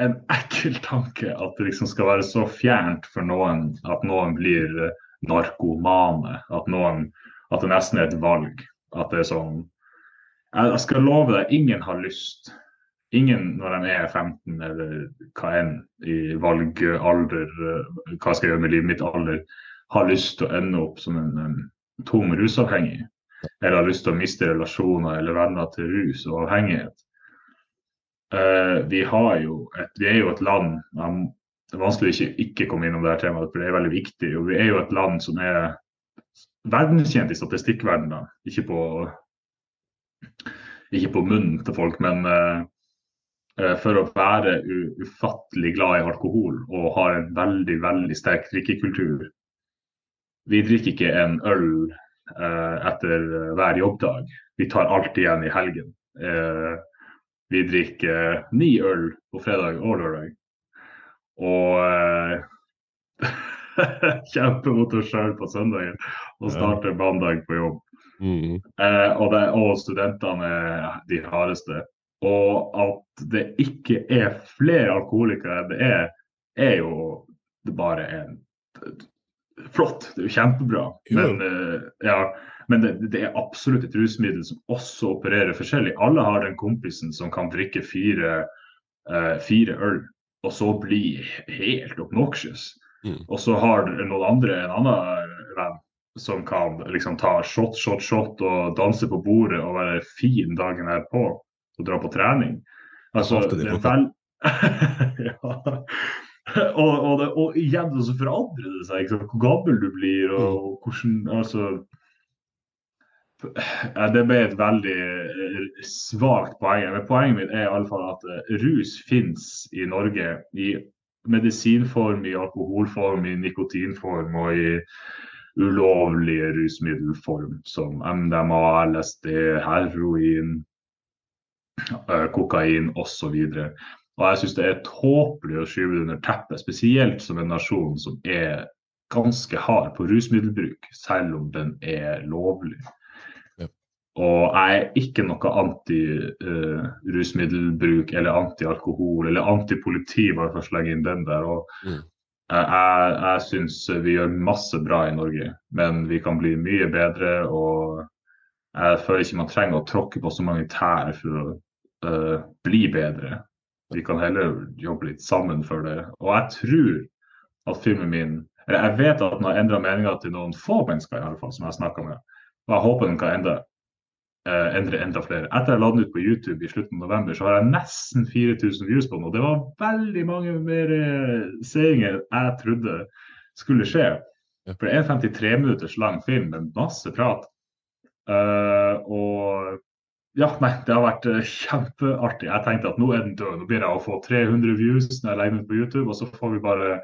en 0.00 0.14
ekkel 0.32 0.78
tanke 0.84 1.32
at 1.34 1.58
det 1.58 1.68
liksom 1.68 1.88
skal 1.90 2.08
være 2.08 2.24
så 2.26 2.46
fjernt 2.48 3.06
for 3.12 3.26
noen 3.26 3.72
at 3.92 4.04
noen 4.08 4.36
blir 4.38 4.70
eh, 4.86 4.94
narkomane. 5.28 6.38
At, 6.50 6.70
noen, 6.70 7.06
at 7.52 7.62
det 7.62 7.70
nesten 7.72 8.00
er 8.00 8.08
et 8.08 8.18
valg. 8.22 8.64
At 8.96 9.12
det 9.12 9.22
er 9.22 9.30
sånn 9.30 9.62
Jeg 10.52 10.80
skal 10.82 11.06
love 11.06 11.32
deg, 11.32 11.52
ingen 11.54 11.84
har 11.84 12.00
lyst. 12.02 12.52
Ingen 13.16 13.56
når 13.60 13.78
de 13.84 13.92
er 13.92 14.08
15 14.08 14.64
eller 14.64 14.90
hva 15.38 15.52
enn 15.60 15.72
i 16.08 16.34
valgalder, 16.40 17.48
eh, 17.48 18.16
hva 18.16 18.34
skal 18.34 18.48
jeg 18.48 18.54
gjøre 18.54 18.64
med 18.64 18.74
livet 18.74 18.90
mitt 18.94 19.04
alder, 19.04 19.42
har 19.92 20.08
lyst 20.08 20.38
til 20.40 20.48
å 20.48 20.56
ende 20.56 20.80
opp 20.80 21.00
som 21.00 21.18
en, 21.20 21.32
en 21.40 22.06
tung 22.08 22.32
rusavhengig. 22.36 23.02
eller 23.60 23.80
har 23.80 23.88
lyst 23.88 24.04
til 24.06 24.12
å 24.12 24.20
miste 24.20 24.46
relasjoner 24.46 25.18
eller 25.18 25.34
venner 25.34 25.66
til 25.74 25.88
rus 25.90 26.26
og 26.30 26.44
avhengighet. 26.44 27.01
Uh, 28.32 28.80
vi, 28.88 29.02
et, 29.04 29.90
vi, 30.00 30.06
er 30.08 30.18
jo 30.22 30.30
et 30.32 30.40
land 30.40 30.78
Det 30.96 31.76
er 31.76 31.82
vanskelig 31.82 32.08
å 32.08 32.14
ikke, 32.14 32.28
ikke 32.40 32.66
komme 32.70 32.88
innom 32.88 33.04
det 33.04 33.10
her 33.12 33.24
temaet, 33.26 33.50
for 33.52 33.60
det 33.60 33.68
er 33.68 33.76
veldig 33.76 33.92
viktig. 33.92 34.30
og 34.38 34.46
Vi 34.48 34.56
er 34.56 34.70
jo 34.70 34.78
et 34.80 34.92
land 34.96 35.20
som 35.24 35.40
er 35.40 35.74
verdenskjent 36.72 37.32
i 37.32 37.36
statistikkverdenen. 37.36 38.28
Ikke 38.48 38.64
på, 38.68 38.80
ikke 40.92 41.12
på 41.16 41.24
munnen 41.28 41.60
til 41.64 41.76
folk, 41.76 41.98
men 42.04 42.24
uh, 42.28 42.64
for 43.82 44.00
å 44.00 44.06
være 44.14 44.58
ufattelig 45.04 45.74
glad 45.76 45.98
i 45.98 46.06
alkohol 46.08 46.60
og 46.72 46.92
har 46.96 47.18
en 47.18 47.32
veldig 47.36 47.78
veldig 47.82 48.16
sterk 48.16 48.48
drikkekultur. 48.52 49.26
Vi 50.48 50.62
drikker 50.66 50.92
ikke 50.94 51.12
en 51.20 51.36
øl 51.48 51.68
uh, 52.36 52.78
etter 52.88 53.28
hver 53.58 53.80
jobbdag. 53.80 54.32
Vi 54.60 54.68
tar 54.72 54.88
alt 54.92 55.20
igjen 55.20 55.44
i 55.44 55.52
helgen. 55.52 55.92
Uh, 56.20 56.80
vi 57.52 57.62
drikker 57.68 58.46
ni 58.56 58.80
øl 58.80 59.10
på 59.32 59.40
fredag 59.44 59.80
og 59.80 60.00
lørdag. 60.00 60.30
Og 61.42 62.42
kjemper 64.32 64.76
mot 64.76 64.94
oss 64.96 65.10
sjøl 65.12 65.34
på 65.38 65.48
søndagen 65.52 65.96
og 66.40 66.52
starter 66.54 66.96
mandag 66.96 67.44
på 67.48 67.58
jobb. 67.58 67.80
Mm. 68.22 68.54
Eh, 68.56 69.10
og, 69.18 69.32
det, 69.34 69.42
og, 69.58 69.74
studentene 69.82 70.48
er 70.48 71.00
de 71.10 71.20
hardeste. 71.26 71.82
Og 72.24 72.72
at 72.78 73.24
det 73.32 73.48
ikke 73.60 74.04
er 74.08 74.38
flere 74.56 74.94
alkoholikere 74.94 75.62
enn 75.62 75.70
det 75.72 75.80
er, 75.88 76.04
er 76.56 76.76
jo 76.78 76.92
det 77.66 77.74
bare 77.76 78.06
en 78.20 78.36
flott. 79.74 80.08
Det 80.14 80.22
er 80.22 80.28
jo 80.28 80.36
kjempebra. 80.36 80.86
Men, 81.14 81.42
uh, 81.42 81.84
ja, 82.04 82.18
men 82.72 82.84
det, 82.84 82.92
det, 83.12 83.26
er 83.26 83.38
absolutt 83.38 83.84
et 83.86 83.96
rusmiddel 83.98 84.44
som 84.46 84.60
også 84.72 85.14
opererer 85.16 85.56
forskjellig. 85.56 85.94
Alle 86.02 86.24
har 86.26 86.44
den 86.44 86.58
kompisen 86.60 87.12
som 87.14 87.30
kan 87.34 87.50
drikke 87.52 87.84
fire, 87.86 88.42
uh, 89.10 89.36
fire 89.44 89.78
øl 89.78 90.02
og 90.42 90.52
så 90.52 90.72
bli 90.82 91.22
helt 91.48 92.00
obnoxious. 92.02 92.72
Mm. 93.04 93.22
Og 93.28 93.40
så 93.40 93.54
har 93.58 93.86
noen 93.86 94.26
andre 94.26 94.58
en 94.64 94.74
annen 94.80 95.36
venn 95.56 95.78
som 96.18 96.42
kan 96.46 96.82
liksom 96.92 97.16
ta 97.16 97.38
shot, 97.46 97.76
shot, 97.78 98.02
shot 98.02 98.42
og 98.44 98.74
danse 98.76 99.08
på 99.08 99.20
bordet 99.24 99.62
og 99.62 99.78
være 99.78 100.02
fin 100.18 100.56
dagen 100.58 100.90
her 100.90 101.06
på 101.12 101.24
og 101.32 101.86
dra 101.86 101.98
på 102.02 102.10
trening. 102.12 102.58
Altså, 103.16 103.40
det 103.48 103.78
vel... 103.84 104.08
ja. 105.28 105.54
og, 106.82 106.94
og, 107.06 107.18
det, 107.20 107.28
og, 107.38 107.56
igjen 107.58 107.92
så 108.02 108.14
forandrer 108.18 108.78
det 108.78 108.86
seg. 108.88 109.04
Ikke? 109.04 109.26
Hvor 109.30 109.42
gammel 109.46 109.82
du 109.82 109.90
blir 109.94 110.32
og, 110.34 110.46
og 110.52 110.72
mm. 110.72 110.78
hvordan 110.82 111.38
altså, 111.38 111.68
det 114.14 114.24
ble 114.28 114.38
et 114.46 114.56
veldig 114.58 114.96
eh, 115.02 115.84
svakt 115.86 116.58
poeng. 116.62 116.88
Men 116.94 117.06
poenget 117.08 117.38
mitt 117.38 117.54
er 117.54 117.66
i 117.66 117.74
alle 117.74 117.88
fall 117.90 118.12
at 118.14 118.26
eh, 118.30 118.56
rus 118.62 118.96
finnes 119.08 119.46
i 119.72 119.86
Norge 119.88 120.36
i 120.54 120.74
medisinform, 121.30 122.24
i 122.26 122.34
alkoholform, 122.34 123.26
i 123.26 123.36
nikotinform 123.38 124.34
og 124.34 124.58
i 124.58 124.70
ulovlige 125.60 126.52
rusmiddelform 126.56 127.60
som 127.68 128.00
MDMA, 128.00 128.62
LSD, 128.88 129.28
heroin, 129.66 130.54
eh, 132.08 132.28
kokain 132.34 132.92
osv. 132.96 133.36
Og 134.22 134.28
jeg 134.30 134.38
syns 134.38 134.52
det 134.54 134.66
er 134.68 134.84
tåpelig 134.86 135.56
å 135.58 135.66
skyve 135.66 135.96
det 135.96 136.02
under 136.04 136.18
teppet, 136.22 136.60
spesielt 136.62 137.24
som 137.24 137.40
en 137.42 137.50
nasjon 137.50 137.96
som 137.98 138.20
er 138.22 138.68
ganske 139.12 139.58
hard 139.58 139.96
på 139.96 140.06
rusmiddelbruk, 140.06 140.86
selv 140.94 141.34
om 141.40 141.48
den 141.50 141.72
er 141.82 142.22
lovlig. 142.30 142.78
Og 144.20 144.50
jeg 144.52 144.74
er 144.76 144.90
ikke 145.00 145.22
noe 145.24 145.50
anti-rusmiddelbruk 145.62 148.10
uh, 148.12 148.16
eller 148.20 148.36
anti-alkohol 148.36 149.30
eller 149.30 149.48
anti-politi, 149.54 150.26
bare 150.36 150.50
for 150.52 150.60
å 150.60 150.66
slenge 150.66 150.90
inn 150.92 151.06
den 151.06 151.22
der. 151.26 151.42
Og 151.48 151.60
mm. 151.88 152.02
jeg, 152.52 153.12
jeg 153.24 153.38
syns 153.48 153.76
vi 154.04 154.12
gjør 154.18 154.42
masse 154.50 154.76
bra 154.84 154.98
i 155.08 155.16
Norge, 155.16 155.46
men 155.72 155.92
vi 156.12 156.18
kan 156.22 156.36
bli 156.38 156.52
mye 156.60 156.86
bedre. 156.92 157.32
Og 157.48 158.04
jeg 158.76 159.00
føler 159.06 159.22
ikke 159.24 159.40
man 159.40 159.54
trenger 159.54 159.76
å 159.80 159.88
tråkke 159.88 160.18
på 160.20 160.28
så 160.32 160.42
mange 160.44 160.68
tær 160.72 161.12
for 161.16 161.32
å 161.40 161.42
uh, 162.04 162.38
bli 162.68 162.82
bedre. 162.92 163.30
Vi 163.94 164.04
kan 164.04 164.20
heller 164.20 164.66
jobbe 164.80 165.10
litt 165.10 165.22
sammen 165.22 165.62
for 165.64 165.84
det. 165.86 165.98
Og 166.20 166.32
jeg 166.34 166.56
tror 166.58 166.94
at 167.72 167.84
filmen 167.84 168.10
min 168.10 168.40
Eller 168.68 168.84
jeg 168.86 168.98
vet 168.98 169.22
at 169.22 169.38
den 169.38 169.46
har 169.48 169.58
endra 169.58 169.78
meninga 169.82 170.12
til 170.22 170.30
noen 170.30 170.52
få 170.54 170.84
mennesker, 170.86 171.18
i 171.18 171.26
alle 171.26 171.38
fall, 171.40 171.50
som 171.50 171.64
jeg 171.64 171.72
har 171.72 171.78
snakka 171.80 172.02
med. 172.06 172.18
Og 172.68 172.74
jeg 172.76 172.82
håper 172.84 173.08
den 173.08 173.16
kan 173.18 173.32
endre 173.40 173.54
eh, 174.46 174.76
endre 174.78 175.00
enda 175.02 175.22
flere. 175.24 175.48
Etter 175.50 175.74
jeg 175.74 175.82
la 175.82 175.88
den 175.90 176.04
ut 176.04 176.12
på 176.14 176.22
YouTube 176.22 176.62
i 176.62 176.70
slutten 176.70 177.00
av 177.00 177.08
november, 177.08 177.34
så 177.34 177.48
har 177.48 177.56
jeg 177.58 177.72
nesten 177.72 178.26
4000 178.30 178.86
views 178.86 179.08
på 179.10 179.18
den. 179.18 179.26
Og 179.26 179.34
det 179.34 179.42
var 179.42 179.64
veldig 179.82 180.24
mange 180.28 180.54
mer 180.62 180.94
uh, 180.94 181.48
seinger 181.66 182.20
jeg 182.20 182.54
trodde 182.62 183.00
skulle 183.58 183.88
skje. 183.88 184.06
For 184.70 184.86
det 184.86 184.94
er 184.94 185.02
en 185.02 185.22
53 185.26 185.56
minutters 185.64 185.98
lang 185.98 186.22
film 186.22 186.52
med 186.54 186.70
masse 186.78 187.10
prat. 187.18 187.48
Uh, 188.30 189.02
og 189.10 189.80
ja, 190.40 190.48
nei, 190.64 190.70
det 190.86 190.94
har 190.96 191.02
vært 191.04 191.26
kjempeartig. 191.44 192.48
Jeg 192.48 192.64
tenkte 192.64 192.92
at 192.92 193.00
nå 193.00 193.10
er 193.12 193.26
den 193.26 193.34
død. 193.36 193.58
Nå 193.60 193.66
blir 193.68 193.82
jeg 193.84 193.98
å 193.98 194.00
få 194.00 194.20
300 194.24 194.78
views 194.78 195.10
når 195.20 195.30
jeg 195.30 195.40
legger 195.40 195.52
den 195.52 195.64
ut 195.64 195.68
på 195.68 195.80
YouTube, 195.80 196.06
og 196.08 196.16
så 196.16 196.28
får 196.32 196.54
vi 196.54 196.62
bare 196.64 196.94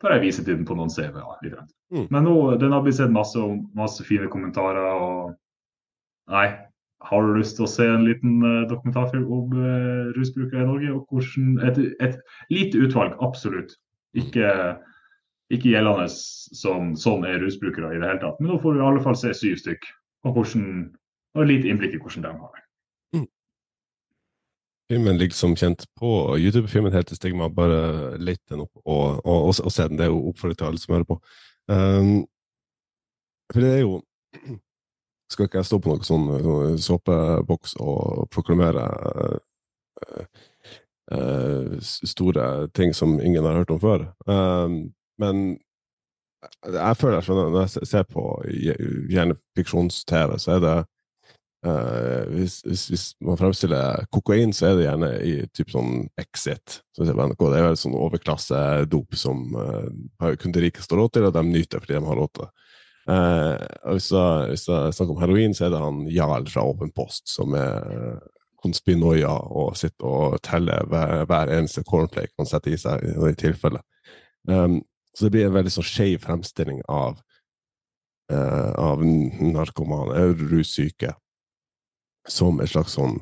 får 0.00 0.14
jeg 0.14 0.24
vise 0.24 0.44
til 0.44 0.56
den 0.56 0.66
på 0.68 0.76
noen 0.78 0.92
CV-er. 0.92 1.60
Mm. 1.92 2.06
Men 2.08 2.24
nå, 2.24 2.34
den 2.60 2.72
har 2.72 2.84
blitt 2.84 2.96
sett 2.96 3.12
masse, 3.12 3.40
masse 3.76 4.04
fine 4.06 4.30
kommentarer. 4.32 4.88
og 4.96 6.32
Nei. 6.32 6.48
Har 7.00 7.24
du 7.24 7.32
lyst 7.32 7.56
til 7.56 7.64
å 7.64 7.70
se 7.70 7.86
en 7.88 8.04
liten 8.04 8.42
uh, 8.44 8.66
dokumentarfilm 8.68 9.28
om 9.32 9.54
uh, 9.56 10.10
rusbrukere 10.18 10.66
i 10.66 10.68
Norge? 10.68 10.90
og 10.92 11.06
hvordan, 11.08 11.54
et, 11.64 11.78
et, 12.04 12.18
lite 12.52 12.80
utvalg, 12.84 13.14
absolutt. 13.24 13.72
Ikke, 14.20 14.50
ikke 15.48 15.72
gjeldende 15.72 16.10
som 16.12 16.92
sånn 17.00 17.24
er 17.24 17.40
rusbrukere 17.40 17.94
i 17.94 18.02
det 18.02 18.04
hele 18.04 18.20
tatt. 18.20 18.36
Men 18.40 18.52
nå 18.52 18.58
får 18.60 18.76
vi 18.76 18.82
i 18.82 18.84
alle 18.84 19.04
fall 19.04 19.16
se 19.16 19.32
syv 19.36 19.56
stykk, 19.62 19.88
og, 20.26 20.34
hvordan, 20.36 20.66
og 21.38 21.46
litt 21.46 21.66
innblikk 21.68 21.94
i 21.96 22.00
hvordan 22.02 22.26
de 22.26 22.32
har 22.40 22.56
det. 22.56 22.64
Mm. 23.16 23.28
Filmen 24.90 25.20
ligger 25.20 25.38
som 25.38 25.56
kjent 25.58 25.86
på 25.98 26.10
YouTube-filmen 26.38 26.94
heter 26.94 27.18
Stigma. 27.18 27.50
Bare 27.54 28.16
let 28.18 28.42
den 28.50 28.64
opp 28.64 28.72
og, 28.84 29.20
og, 29.24 29.36
og, 29.36 29.54
og, 29.54 29.70
se 29.72 29.86
den. 29.88 30.00
Det 30.00 30.08
er 30.08 30.12
jo 30.12 30.24
oppfordring 30.32 30.58
til 30.58 30.70
alle 30.70 30.82
som 30.82 30.96
hører 30.96 31.08
på. 31.10 31.20
Um, 31.70 32.16
for 33.52 33.62
det 33.62 33.70
er 33.76 33.84
jo 33.84 34.00
skal 35.30 35.46
ikke 35.46 35.60
jeg 35.60 35.68
stå 35.68 35.78
på 35.78 35.92
noen 35.92 36.06
sånn, 36.06 36.26
sånn 36.42 36.80
såpeboks 36.82 37.76
og 37.82 38.26
proklamere 38.34 38.82
uh, 38.90 40.24
uh, 41.14 41.76
store 41.80 42.46
ting 42.74 42.94
som 42.96 43.18
ingen 43.22 43.46
har 43.46 43.60
hørt 43.60 43.70
om 43.70 43.82
før. 43.82 44.08
Um, 44.26 44.88
men 45.22 45.60
jeg 46.64 46.96
føler 46.96 47.20
at 47.20 47.28
når 47.28 47.60
jeg 47.60 47.86
ser 47.86 48.06
på 48.08 48.24
gjerne 48.50 49.36
fiksjons-TV, 49.58 50.38
så 50.40 50.56
er 50.56 50.64
det 50.64 50.76
uh, 51.66 52.24
hvis, 52.32 52.60
hvis, 52.64 52.86
hvis, 52.88 53.04
man 53.24 53.38
fremstiller 53.40 54.06
kokain, 54.14 54.52
så 54.56 54.70
er 54.70 54.78
det 54.78 54.86
gjerne 54.86 55.10
i 55.26 55.34
typ 55.56 55.72
sånn 55.74 56.08
Exit. 56.20 56.80
Så 56.96 57.04
det 57.04 57.14
er 57.14 57.68
en 57.68 57.78
sånn 57.78 57.96
overklassedop 57.98 59.16
som 59.18 59.44
uh, 59.56 60.32
kun 60.40 60.56
de 60.56 60.64
rikeste 60.66 60.96
har 60.96 61.02
råd 61.02 61.16
til, 61.16 61.28
og 61.28 61.36
de 61.36 61.44
nyter 61.48 61.82
fordi 61.82 61.98
de 61.98 62.04
har 62.08 62.20
råd 62.20 62.34
til 62.34 62.46
det. 62.46 62.50
Uh, 63.10 63.94
hvis 63.94 64.10
det 64.12 64.76
er 64.76 64.92
snakk 64.94 65.14
om 65.14 65.22
heroin, 65.22 65.56
så 65.56 65.66
er 65.66 65.74
det 65.74 65.80
han 65.82 66.04
Jarl 66.12 66.46
fra 66.52 66.66
Åpen 66.68 66.92
post 66.94 67.32
som 67.32 67.56
er 67.58 68.20
konspinoia 68.60 69.32
og 69.56 69.72
sitter 69.80 70.04
og 70.04 70.36
teller 70.44 70.84
hver, 70.92 71.24
hver 71.24 71.48
eneste 71.56 71.80
cornflake 71.88 72.34
man 72.36 72.48
setter 72.48 72.74
i 72.74 72.78
seg 72.80 73.06
i, 73.08 73.32
tilfelle. 73.40 73.80
Um, 74.48 74.82
så 75.16 75.26
det 75.26 75.32
blir 75.34 75.48
en 75.48 75.56
veldig 75.56 75.72
sånn 75.72 75.88
skeiv 75.88 76.20
fremstilling 76.22 76.84
av, 76.92 77.16
av 78.30 79.00
narkomane, 79.02 80.20
russyke, 80.52 81.16
som 82.28 82.60
et 82.60 82.72
slags 82.72 82.96
sånn 82.98 83.20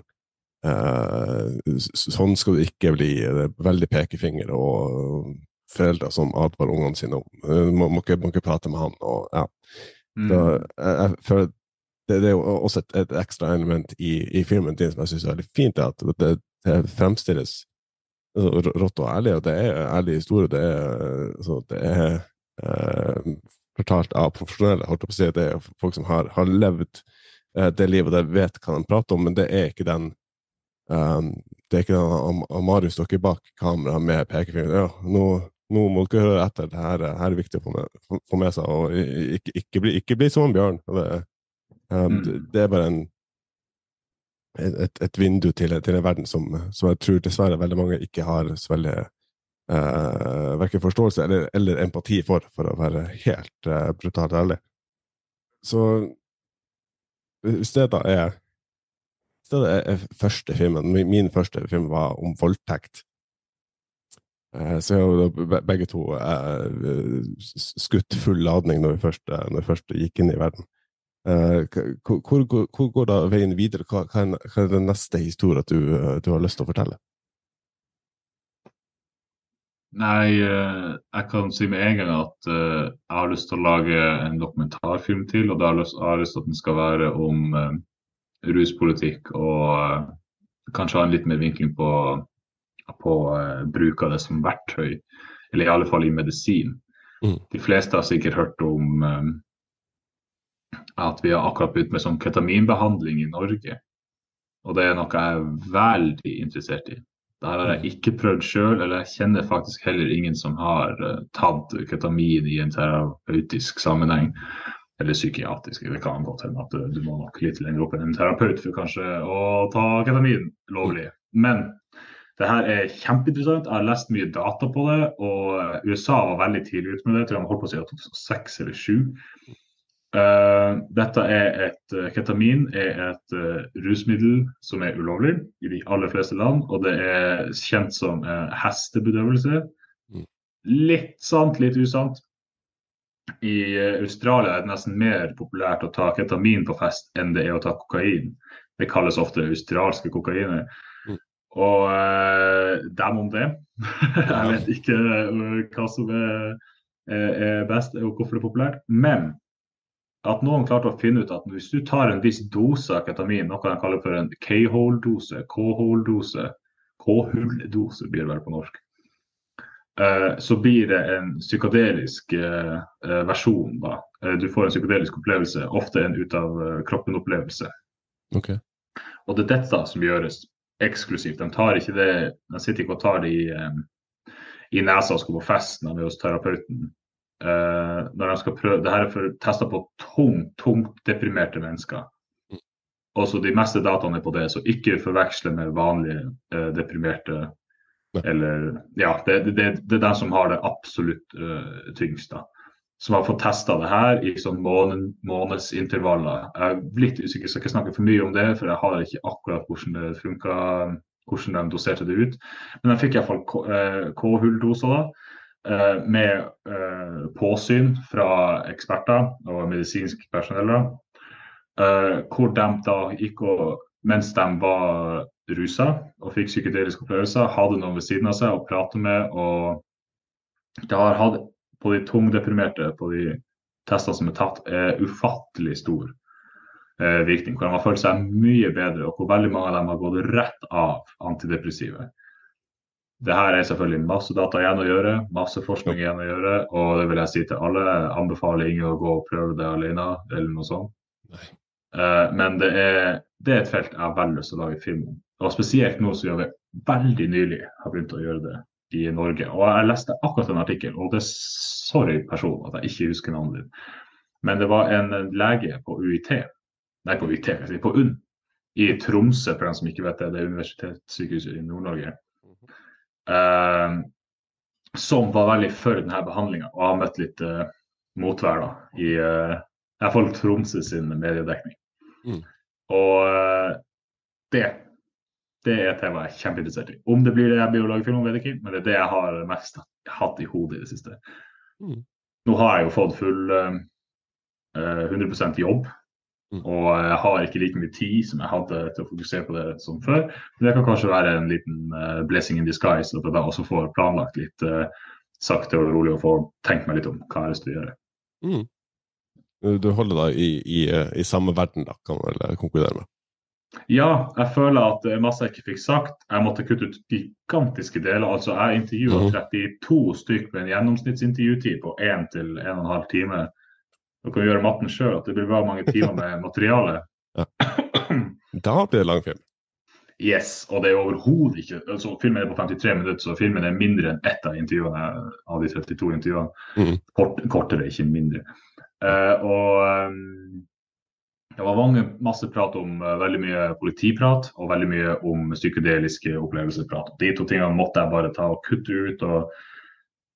uh, 0.66 1.52
Sånn 1.94 2.34
skal 2.36 2.58
du 2.58 2.64
ikke 2.64 2.94
bli. 2.96 3.12
Det 3.22 3.44
er 3.46 3.54
veldig 3.62 3.88
pekefinger 3.92 4.50
og 4.54 5.36
foreldre 5.72 6.10
som 6.14 6.32
advarer 6.38 6.74
ungene 6.74 6.98
sine 6.98 7.20
om. 7.20 7.28
Må, 7.76 7.90
må, 7.92 8.02
ikke, 8.02 8.18
må 8.22 8.32
ikke 8.32 8.46
prate 8.48 8.72
med 8.72 8.80
han. 8.80 8.96
Og, 9.04 9.28
ja. 9.36 9.44
Mm. 10.18 10.30
Da, 10.32 10.42
jeg, 10.80 11.16
jeg 11.28 11.48
det, 12.08 12.22
det, 12.22 12.28
er 12.30 12.30
jo 12.30 12.42
også 12.64 12.80
et, 12.80 12.94
et 12.96 13.10
ekstra 13.20 13.52
element 13.54 13.92
i, 13.98 14.12
i, 14.38 14.44
filmen 14.44 14.76
din 14.76 14.92
som 14.92 15.02
jeg 15.04 15.08
syns 15.12 15.24
er 15.26 15.34
veldig 15.34 15.48
fint, 15.56 15.78
er 15.78 15.92
at 15.92 16.04
det, 16.20 16.30
det 16.64 16.76
fremstilles 16.96 17.52
altså, 18.36 18.72
rått 18.80 19.02
og 19.02 19.10
ærlig, 19.12 19.34
og 19.36 19.44
det 19.44 19.54
er 19.60 19.82
ærlig 19.92 20.14
historie. 20.22 20.48
Det 20.48 20.62
er, 20.64 21.34
så 21.44 21.60
det 21.70 21.82
er 21.84 22.14
eh, 22.64 23.34
fortalt 23.76 24.16
av 24.16 24.32
profesjonelle. 24.38 24.88
holdt 24.88 25.04
på 25.04 25.12
å 25.12 25.18
si, 25.18 25.30
Det 25.36 25.44
er 25.50 25.68
folk 25.80 25.98
som 25.98 26.08
har, 26.08 26.32
har 26.32 26.48
levd 26.48 26.88
eh, 26.88 27.17
det 27.54 27.86
livet, 27.88 28.12
der 28.12 28.26
det 28.26 28.34
vet 28.34 28.58
hva 28.62 28.76
de 28.76 28.88
prater 28.88 29.16
om, 29.16 29.24
men 29.24 29.34
det 29.34 29.46
er 29.54 29.70
ikke 29.70 29.86
den 29.88 30.10
um, 30.92 31.30
det 31.68 31.78
er 31.78 31.84
ikke 31.84 32.00
den 32.00 32.42
Marius 32.64 32.98
dere 33.00 33.20
bak 33.20 33.40
kamera 33.60 33.98
med 33.98 34.28
pekefinger. 34.28 34.74
Ja, 34.84 34.90
nå 35.04 35.24
nå 35.68 35.82
må 35.92 36.06
dere 36.08 36.24
høre 36.24 36.44
etter. 36.46 36.68
Det 36.72 36.80
her, 36.80 37.02
her 37.18 37.26
er 37.26 37.34
viktig 37.36 37.58
å 37.60 37.64
få 37.66 37.72
med, 37.74 37.98
få 38.08 38.38
med 38.40 38.54
seg. 38.56 38.68
Og 38.72 38.94
ikke, 39.36 39.52
ikke, 39.60 39.82
bli, 39.84 39.92
ikke, 40.00 40.16
bli, 40.16 40.28
som 40.32 40.46
en 40.48 40.54
bjørn. 40.56 40.78
Det, 40.86 41.08
Um, 41.90 42.12
Mm. 42.12 42.24
det, 42.24 42.52
det 42.52 42.60
er 42.60 42.68
bare 42.68 42.86
en 42.86 42.98
et, 44.58 45.02
et 45.02 45.18
vindu 45.18 45.52
til, 45.52 45.80
til 45.80 45.94
en 45.94 46.04
verden 46.04 46.26
som, 46.26 46.44
som 46.72 46.90
jeg 46.90 46.98
tror 46.98 47.20
dessverre 47.22 47.58
veldig 47.60 47.76
mange 47.78 47.98
ikke 48.04 48.24
har 48.26 48.50
så 48.56 48.74
veldig 48.74 48.94
uh, 49.72 50.58
verken 50.60 50.82
forståelse 50.82 51.24
eller, 51.24 51.48
eller 51.54 51.80
empati 51.84 52.22
for, 52.26 52.44
for 52.56 52.68
å 52.68 52.76
være 52.76 53.04
helt 53.24 53.70
uh, 53.70 53.92
brutalt 53.96 54.34
ærlig. 54.34 54.58
Så 55.64 55.84
hvis 57.46 57.74
det 57.76 57.90
da 57.92 58.02
er 58.04 58.36
hvis 59.48 59.54
det 59.54 59.68
er, 59.72 60.06
første 60.20 60.54
filmen 60.54 60.92
Min, 60.92 61.30
første 61.32 61.62
film 61.68 61.88
var 61.90 62.18
om 62.20 62.34
voldtekt. 62.40 63.04
Eh, 64.54 64.80
Så 64.80 64.94
er 64.94 65.00
jo 65.00 65.28
begge 65.66 65.86
to 65.86 66.14
eh, 66.16 67.24
skutt 67.56 68.14
full 68.14 68.42
ladning 68.44 68.82
når 68.82 68.96
vi 68.96 69.00
først, 69.06 69.22
eh, 69.28 69.46
når 69.50 69.60
vi 69.60 69.66
først 69.66 69.94
gikk 69.94 70.20
inn 70.20 70.32
i 70.32 70.38
verden. 70.38 70.64
Hvor, 71.28 72.20
hvor, 72.24 72.66
hvor 72.76 72.90
går 72.92 73.04
da 73.04 73.16
veien 73.28 73.56
videre? 73.56 73.84
Hva, 73.84 74.06
hva, 74.08 74.38
er, 74.38 74.68
den 74.70 74.86
neste 74.88 75.18
historien 75.18 75.64
du, 75.68 75.80
du 76.24 76.30
har 76.32 76.40
lyst 76.40 76.56
til 76.56 76.64
å 76.64 76.70
fortelle? 76.70 76.96
Nei, 79.96 80.40
eh, 80.44 80.96
jeg 81.16 81.28
kan 81.30 81.52
si 81.52 81.66
med 81.70 81.80
en 81.80 81.96
gang 81.96 82.10
at 82.12 82.48
eh, 82.50 82.88
jeg 82.92 83.16
har 83.16 83.30
lyst 83.30 83.48
til 83.48 83.56
å 83.56 83.64
lage 83.64 84.00
en 84.26 84.36
dokumentarfilm 84.40 85.24
til, 85.30 85.48
og 85.48 85.62
da 85.62 85.70
har 85.70 85.78
jeg 85.78 86.26
lyst, 86.26 86.34
til 86.34 86.42
at 86.42 86.50
den 86.50 86.58
skal 86.58 86.76
være 86.76 87.08
om 87.16 87.56
eh, 87.56 87.78
ruspolitikk 88.52 89.32
og 89.32 90.10
kanskje 90.76 91.00
ha 91.00 91.06
en 91.06 91.14
litt 91.14 91.24
mer 91.26 91.40
vinkling 91.40 91.72
på, 91.78 91.90
på 93.00 93.14
bruk 93.72 94.04
av 94.04 94.12
det 94.12 94.20
som 94.20 94.44
verktøy, 94.44 94.98
eller 95.54 95.64
i 95.64 95.72
alle 95.72 95.88
fall 95.88 96.04
i 96.04 96.12
medisin. 96.12 96.76
Mm. 97.24 97.38
De 97.50 97.58
fleste 97.58 97.96
har 97.96 98.04
sikkert 98.04 98.36
hørt 98.36 98.62
om 98.62 99.00
at 101.00 101.24
vi 101.24 101.32
har 101.32 101.48
akkurat 101.48 101.72
begynt 101.72 101.96
med 101.96 102.04
sånn 102.04 102.20
ketaminbehandling 102.20 103.24
i 103.24 103.30
Norge. 103.32 103.80
Og 104.68 104.76
det 104.76 104.84
er 104.84 104.98
noe 104.98 105.08
jeg 105.08 105.40
er 105.40 105.72
veldig 105.72 106.34
interessert 106.44 106.92
i. 106.92 106.98
Det 107.38 107.46
har 107.46 107.68
jeg 107.70 107.92
ikke 107.92 108.16
prøvd 108.18 108.42
sjøl, 108.42 108.80
eller 108.82 109.04
jeg 109.04 109.12
kjenner 109.12 109.46
faktisk 109.46 109.84
heller 109.86 110.10
ingen 110.10 110.34
som 110.38 110.56
har 110.58 110.96
eh, 111.06 111.20
tatt 111.38 111.74
ketamin 111.90 112.48
i 112.50 112.58
en 112.64 112.72
terapeutisk 112.74 113.78
sammenheng. 113.82 114.32
Eller 114.98 115.14
psykiatrisk. 115.14 115.84
Det 115.86 116.00
kan 116.02 116.24
godt 116.26 116.42
hende 116.42 116.64
at 116.64 116.72
du, 116.74 117.00
må 117.04 117.20
nok 117.20 117.36
litt 117.44 117.60
lenger 117.62 117.84
opp 117.84 117.94
enn 117.94 118.08
en 118.08 118.16
terapeut 118.16 118.58
for 118.58 118.74
kanskje 118.74 119.04
å 119.22 119.68
ta 119.70 119.84
ketamin 120.08 120.48
lovlig. 120.74 121.06
Men 121.30 121.68
det 122.42 122.48
her 122.50 122.66
er 122.72 122.90
kjempeinteressant. 122.90 123.70
Jeg 123.70 123.76
har 123.76 123.86
lest 123.86 124.10
mye 124.14 124.26
data 124.34 124.66
på 124.74 124.88
det, 124.90 124.98
og 125.22 125.86
USA 125.86 126.18
var 126.32 126.42
veldig 126.42 126.64
tidlig 126.66 126.96
ute 126.96 127.06
med 127.06 127.14
det. 127.14 127.22
Jeg 127.22 127.30
tror 127.30 127.38
de 127.38 127.50
holdt 127.52 127.62
på 127.62 127.70
å 127.70 127.72
si 127.72 127.80
2006 127.94 128.60
eller 128.64 128.82
2007. 128.82 129.56
Eh, 130.16 130.78
dette 130.96 131.20
er 131.20 131.58
et 131.66 131.92
eh, 131.92 132.06
Ketamin 132.14 132.62
er 132.72 132.94
et 133.10 133.34
eh, 133.36 133.64
rusmiddel 133.84 134.46
som 134.64 134.80
er 134.80 134.96
ulovlig 134.96 135.34
i 135.60 135.68
de 135.68 135.82
aller 135.84 136.08
fleste 136.08 136.36
land, 136.38 136.62
og 136.72 136.86
det 136.86 136.94
er 136.96 137.50
kjent 137.52 137.92
som 137.92 138.22
hestebedøvelse. 138.56 139.60
Mm. 140.14 140.24
Litt 140.88 141.18
sant, 141.20 141.60
litt 141.60 141.76
usant. 141.76 142.22
I 143.44 143.76
Australia 144.00 144.54
er 144.56 144.62
det 144.64 144.70
nesten 144.70 144.96
mer 144.96 145.34
populært 145.36 145.84
å 145.84 145.90
ta 145.92 146.08
ketamin 146.16 146.64
på 146.64 146.78
fest 146.78 147.10
enn 147.20 147.34
det 147.36 147.44
er 147.44 147.58
å 147.58 147.60
ta 147.60 147.74
kokain. 147.76 148.30
Det 148.80 148.88
kalles 148.88 149.18
ofte 149.20 149.44
australske 149.44 150.08
kokainer. 150.14 150.62
Mm. 151.04 151.18
Og 151.60 151.84
eh, 151.92 152.86
dem 152.96 153.20
om 153.26 153.28
det. 153.34 153.50
Jeg 154.16 154.54
vet 154.54 154.72
ikke 154.78 154.96
hva 155.76 155.90
som 155.92 156.08
er, 156.08 156.56
er 157.12 157.68
best 157.68 157.92
og 158.00 158.16
hvorfor 158.16 158.38
det 158.38 158.40
er 158.40 158.46
populært. 158.46 158.80
Men 158.88 159.28
at 160.28 160.42
noen 160.44 160.66
klarte 160.68 160.90
å 160.90 160.98
finne 161.00 161.24
ut 161.24 161.32
at 161.32 161.46
hvis 161.48 161.70
du 161.72 161.80
tar 161.86 162.12
en 162.12 162.20
viss 162.24 162.40
dose 162.52 162.92
av 162.94 163.06
ketamin, 163.08 163.48
noe 163.48 163.62
de 163.64 163.78
kaller 163.80 164.02
for 164.04 164.16
en 164.16 164.28
K-hole-dose, 164.44 165.44
K-hole-dose, 165.52 166.50
K-hull-dose 167.04 168.10
blir 168.12 168.26
det 168.26 168.32
vel 168.32 168.42
på 168.44 168.52
norsk, 168.52 168.76
eh, 170.00 170.30
så 170.44 170.58
blir 170.60 170.90
det 170.92 171.00
en 171.14 171.32
psykadelisk 171.40 172.36
eh, 172.36 172.76
eh, 173.06 173.22
versjon. 173.30 173.80
da. 173.84 173.98
Du 174.40 174.48
får 174.52 174.68
en 174.68 174.74
psykadelisk 174.74 175.18
opplevelse, 175.20 175.64
ofte 175.68 176.04
en 176.04 176.16
ut 176.18 176.34
av 176.34 176.62
eh, 176.66 176.80
kroppen-opplevelse. 176.90 177.70
Okay. 178.36 178.60
Og 179.26 179.36
det 179.38 179.46
er 179.46 179.54
dette 179.56 179.82
som 179.88 180.04
gjøres 180.04 180.42
eksklusivt. 180.84 181.40
De 181.40 181.48
tar 181.54 181.78
ikke 181.78 181.96
det, 181.96 182.12
de 182.52 182.60
sitter 182.60 182.84
ikke 182.84 182.98
og 182.98 183.02
tar 183.02 183.22
det 183.24 183.32
i, 183.32 183.48
i 184.76 184.84
nesa 184.84 185.16
og 185.16 185.22
skal 185.22 185.38
på 185.38 185.46
fest 185.48 185.86
er 185.86 186.04
hos 186.04 186.20
terapeuten. 186.20 186.90
Eh, 187.38 188.00
når 188.18 188.32
jeg 188.32 188.38
skal 188.42 188.56
prøve, 188.58 188.82
det 188.82 188.90
her 188.92 189.06
er 189.06 189.12
for 189.12 189.30
testa 189.42 189.68
på 189.70 189.84
tungt, 190.02 190.56
tungt 190.58 190.98
deprimerte 191.06 191.62
mennesker. 191.62 192.02
Mm. 192.50 192.62
Også 193.22 193.40
de 193.42 193.54
meste 193.54 193.82
dataene 193.84 194.18
er 194.18 194.24
på 194.24 194.34
det, 194.34 194.48
så 194.50 194.62
ikke 194.66 194.98
forveksle 195.02 195.54
med 195.54 195.74
vanlige 195.76 196.24
uh, 196.54 196.68
deprimerte. 196.74 197.48
Nei. 198.16 198.22
Eller 198.24 198.68
Ja, 198.98 199.18
det, 199.26 199.44
det, 199.46 199.56
det, 199.56 199.66
det 199.86 199.98
er 199.98 200.06
den 200.08 200.18
som 200.18 200.32
har 200.32 200.50
det 200.50 200.62
absolutt 200.66 201.38
uh, 201.38 201.92
tyngst. 201.98 202.30
da 202.34 202.46
som 202.98 203.14
har 203.14 203.24
fått 203.24 203.42
testa 203.42 203.76
det 203.78 203.88
her 203.90 204.24
i 204.26 204.32
sånn 204.42 204.58
måned, 204.62 205.12
månedsintervaller. 205.26 206.48
Jeg 206.56 206.70
er 206.72 206.80
litt 206.98 207.20
usikker, 207.22 207.50
skal 207.50 207.62
ikke 207.62 207.70
snakke 207.70 207.92
for 207.94 208.06
mye 208.08 208.24
om 208.24 208.32
det, 208.34 208.46
for 208.58 208.70
jeg 208.70 208.80
har 208.80 209.04
ikke 209.04 209.20
akkurat 209.30 209.68
hvordan 209.70 209.94
det 209.94 210.08
funka, 210.18 210.56
hvordan 211.30 211.58
de 211.60 211.74
doserte 211.76 212.06
det 212.08 212.16
ut. 212.18 212.34
Men 212.82 212.94
jeg 212.94 213.02
fikk 213.04 213.18
iallfall 213.18 213.44
K-hulldoser 214.18 214.94
da, 214.96 215.27
med 216.06 216.44
eh, 216.68 217.24
påsyn 217.36 217.96
fra 218.10 218.62
eksperter 218.70 219.32
og 219.48 219.68
medisinsk 219.68 220.22
personell. 220.32 220.70
eh, 221.80 222.22
Hvor 222.30 222.54
de 222.54 222.68
da 222.86 222.98
gikk 223.18 223.42
og, 223.42 223.80
mens 224.04 224.32
de 224.34 224.46
var 224.60 225.26
rusa 225.50 225.88
og 226.22 226.32
fikk 226.34 226.46
psykedeliske 226.46 227.02
opplevelser, 227.02 227.48
hadde 227.48 227.80
noen 227.80 227.94
ved 227.98 228.06
siden 228.06 228.28
av 228.28 228.36
seg 228.38 228.54
å 228.54 228.64
prate 228.68 228.98
med. 228.98 229.30
og 229.32 229.84
det 230.88 230.96
har 230.96 231.14
hatt 231.18 231.40
på 231.82 231.92
de 231.94 232.04
tungdeprimerte 232.06 232.92
på 232.98 233.10
de 233.10 233.24
testene 233.88 234.14
som 234.14 234.28
er 234.28 234.36
tatt, 234.38 234.60
er 234.66 235.00
ufattelig 235.02 235.78
stor 235.82 236.10
eh, 237.00 237.22
virkning. 237.26 237.56
Hvor 237.56 237.66
de 237.66 237.74
har 237.74 237.82
følt 237.82 238.02
seg 238.02 238.22
mye 238.30 238.70
bedre, 238.74 239.08
og 239.08 239.16
hvor 239.16 239.30
veldig 239.30 239.50
mange 239.52 239.72
av 239.72 239.78
dem 239.78 239.90
har 239.92 240.00
gått 240.02 240.30
rett 240.30 240.68
av 240.70 241.02
antidepressive. 241.30 242.10
Det 243.26 243.34
her 243.34 243.56
er 243.56 243.64
selvfølgelig 243.66 244.06
masse 244.06 244.34
data 244.36 244.60
igjen 244.62 244.78
å 244.78 244.86
gjøre, 244.86 245.14
masse 245.34 245.62
forskning 245.64 245.98
igjen 245.98 246.20
å 246.22 246.26
gjøre. 246.26 246.52
Og 246.70 246.90
det 247.00 247.06
vil 247.10 247.20
jeg 247.22 247.32
si 247.32 247.44
til 247.48 247.64
alle. 247.66 247.82
Jeg 247.88 248.12
anbefaler 248.20 248.70
ingen 248.70 248.92
å 248.92 248.98
gå 249.00 249.14
og 249.16 249.24
prøve 249.30 249.56
det 249.58 249.66
alene, 249.66 250.04
eller 250.30 250.52
noe 250.52 250.66
sånt. 250.68 250.92
Eh, 251.96 252.26
men 252.38 252.60
det 252.62 252.68
er, 252.78 253.20
det 253.42 253.54
er 253.54 253.64
et 253.64 253.72
felt 253.72 253.94
jeg 253.94 254.02
har 254.04 254.14
veldig 254.16 254.38
lyst 254.38 254.54
til 254.54 254.60
å 254.60 254.64
lage 254.66 254.82
film 254.84 255.02
om. 255.10 255.16
Og 255.42 255.54
spesielt 255.54 256.02
nå 256.02 256.14
som 256.18 256.38
vi 256.38 256.48
veldig 256.86 257.28
nylig 257.32 257.62
har 257.82 257.94
begynt 257.94 258.14
å 258.14 258.22
gjøre 258.22 258.44
det 258.44 258.56
i 258.98 259.08
Norge. 259.14 259.48
Og 259.50 259.64
jeg 259.66 259.88
leste 259.88 260.16
akkurat 260.22 260.52
en 260.52 260.62
artikkel, 260.62 260.94
og 260.96 261.10
det 261.12 261.20
er 261.22 261.26
sorry 261.28 262.20
person 262.30 262.62
at 262.68 262.78
jeg 262.78 262.92
ikke 262.92 263.10
husker 263.14 263.34
navnet 263.34 263.64
ditt. 263.64 263.82
Men 264.46 264.62
det 264.62 264.70
var 264.70 264.92
en 264.94 265.10
lege 265.34 265.80
på 265.86 265.98
UiT, 265.98 266.30
nei 267.08 267.18
på 267.18 267.26
UiT, 267.26 267.50
på 267.82 267.94
UNN, 267.98 268.14
i 268.78 268.92
Tromsø, 269.02 269.56
for 269.56 269.66
dem 269.66 269.74
som 269.74 269.88
ikke 269.90 270.04
vet 270.06 270.20
det, 270.22 270.28
det 270.34 270.40
er 270.40 270.50
universitetssykehuset 270.52 271.56
i 271.58 271.64
Nord-Norge, 271.66 272.12
som 274.98 275.32
var 275.34 275.50
veldig 275.50 275.68
for 275.76 275.98
denne 276.00 276.20
behandlinga, 276.24 276.70
og 276.72 276.84
har 276.84 277.00
møtt 277.02 277.18
litt 277.20 277.42
eh, 277.44 277.66
motvær 278.18 278.62
da, 278.62 278.70
i 278.96 279.10
eh, 279.20 279.56
i 279.98 280.04
hvert 280.04 280.14
fall 280.14 280.30
Tromsø 280.34 280.82
sin 280.86 281.10
mediedekning. 281.10 281.74
Mm. 282.24 282.42
Og 282.94 283.16
eh, 283.28 283.72
det 284.54 284.66
det 285.66 285.74
er 285.74 285.88
et 285.90 285.98
tema 286.00 286.22
jeg 286.24 286.32
er 286.32 286.38
kjempeinteressert 286.38 286.90
i. 286.92 286.96
Om 287.10 287.24
det 287.26 287.32
blir 287.34 287.50
det 287.50 287.58
jeg 287.58 287.72
blir 287.72 287.84
å 287.84 287.88
lage 287.90 288.06
film 288.06 288.20
om, 288.20 288.26
vet 288.28 288.38
jeg 288.38 288.44
ikke, 288.44 288.60
men 288.62 288.72
det 288.72 288.78
er 288.78 288.86
det 288.86 288.94
jeg 288.94 289.10
har 289.10 289.38
mest 289.50 289.80
hatt 290.08 290.38
i 290.40 290.46
hodet 290.48 290.78
i 290.78 290.84
det 290.84 290.90
siste. 290.92 291.16
Mm. 291.82 291.98
Nå 292.48 292.58
har 292.60 292.76
jeg 292.76 292.86
jo 292.86 292.92
fått 292.94 293.16
full 293.18 293.54
eh, 293.56 293.80
eh, 294.78 295.02
100% 295.10 295.58
jobb. 295.60 295.88
Og 296.64 296.86
jeg 296.96 297.16
har 297.22 297.42
ikke 297.44 297.60
like 297.60 297.78
mye 297.78 297.92
tid 297.92 298.22
som 298.24 298.40
jeg 298.40 298.48
hadde 298.48 298.78
til 298.96 299.04
å 299.04 299.08
fokusere 299.10 299.44
på 299.44 299.56
det 299.56 299.66
som 299.84 300.00
før. 300.00 300.22
Men 300.58 300.68
det 300.68 300.74
kan 300.78 300.86
kanskje 300.86 301.10
være 301.12 301.36
en 301.36 301.48
liten 301.50 301.92
uh, 301.92 302.22
blessing 302.30 302.58
in 302.58 302.64
disguise, 302.64 303.12
at 303.12 303.24
jeg 303.24 303.34
da 303.34 303.42
også 303.44 303.66
får 303.68 303.90
planlagt 303.98 304.36
litt 304.40 304.64
uh, 304.64 304.86
sakte 305.44 305.78
og 305.78 305.92
rolig 305.92 306.14
og 306.16 306.22
får 306.24 306.40
tenkt 306.64 306.88
meg 306.88 306.98
litt 306.98 307.10
om 307.10 307.20
hva 307.28 307.42
jeg 307.42 307.44
har 307.44 307.52
lyst 307.52 307.66
til 307.66 307.74
å 307.74 307.78
gjøre. 307.78 307.94
Mm. 308.48 308.66
Du 309.82 309.90
holder 309.90 310.18
deg 310.24 310.36
i, 310.38 310.50
i, 310.62 310.80
eh, 310.88 311.08
i 311.18 311.24
samme 311.26 311.50
verden, 311.56 311.84
da, 311.84 311.96
kan 312.06 312.18
man 312.20 312.30
vel 312.30 312.44
eh, 312.46 312.56
konkludere 312.60 313.00
med. 313.00 313.08
Ja, 313.92 314.30
jeg 314.38 314.52
føler 314.54 314.80
at 314.80 315.02
det 315.04 315.12
er 315.16 315.20
masse 315.22 315.44
jeg 315.44 315.52
ikke 315.52 315.72
fikk 315.72 315.80
sagt. 315.82 316.22
Jeg 316.30 316.44
måtte 316.46 316.64
kutte 316.64 316.88
ut 316.88 316.98
gigantiske 317.12 318.00
deler. 318.00 318.24
Altså, 318.24 318.54
Jeg 318.54 318.82
intervjua 318.82 319.18
Mhm. 319.26 319.32
32 319.34 320.14
stykker 320.22 320.52
med 320.54 320.62
en 320.62 320.70
gjennomsnittsintervjutid 320.72 321.82
på 321.82 321.94
1 322.00 322.28
til 322.32 322.56
1 322.58 322.80
12 322.86 323.04
time. 323.10 323.48
Du 324.28 324.32
kan 324.34 324.44
gjøre 324.44 324.60
matten 324.60 324.90
sjøl, 324.92 325.14
at 325.16 325.28
det 325.28 325.38
blir 325.38 325.48
bra 325.48 325.62
mange 325.64 325.86
timer 325.88 326.12
med 326.18 326.40
materiale. 326.46 327.00
Da 328.64 328.86
blir 328.90 329.02
det 329.02 329.06
lang 329.06 329.20
film. 329.22 329.38
Yes, 330.18 330.66
og 330.72 330.82
det 330.82 330.90
er 330.90 330.98
overhodet 330.98 331.60
ikke 331.62 331.78
altså, 331.86 332.16
Filmen 332.18 332.42
er 332.42 332.48
på 332.50 332.56
53 332.58 332.94
minutter, 332.96 333.20
så 333.22 333.36
filmen 333.38 333.62
er 333.64 333.76
mindre 333.76 334.10
enn 334.10 334.24
ett 334.26 334.46
av 334.48 334.56
intervjuene 334.58 335.04
av 335.46 335.62
de 335.62 335.68
32 335.70 336.08
intervjuene. 336.16 336.64
Mm. 336.80 336.96
Kort, 337.14 337.38
kortere, 337.52 337.86
ikke 337.86 338.08
mindre. 338.08 338.42
Uh, 339.04 339.44
og 339.46 340.10
um, 340.10 340.64
det 341.54 341.66
var 341.68 341.78
mange, 341.78 342.02
masse 342.24 342.48
prat 342.50 342.74
om 342.80 342.98
uh, 343.04 343.14
veldig 343.20 343.42
mye 343.44 343.62
politiprat 343.78 344.50
og 344.56 344.72
veldig 344.72 344.90
mye 344.90 345.14
om 345.28 345.52
psykedeliske 345.54 346.34
opplevelsesprat. 346.40 347.14
De 347.22 347.30
to 347.38 347.46
tingene 347.46 347.78
måtte 347.78 348.02
jeg 348.02 348.12
bare 348.16 348.34
ta 348.34 348.50
og 348.56 348.64
kutte 348.66 349.04
ut 349.12 349.22
og 349.28 349.52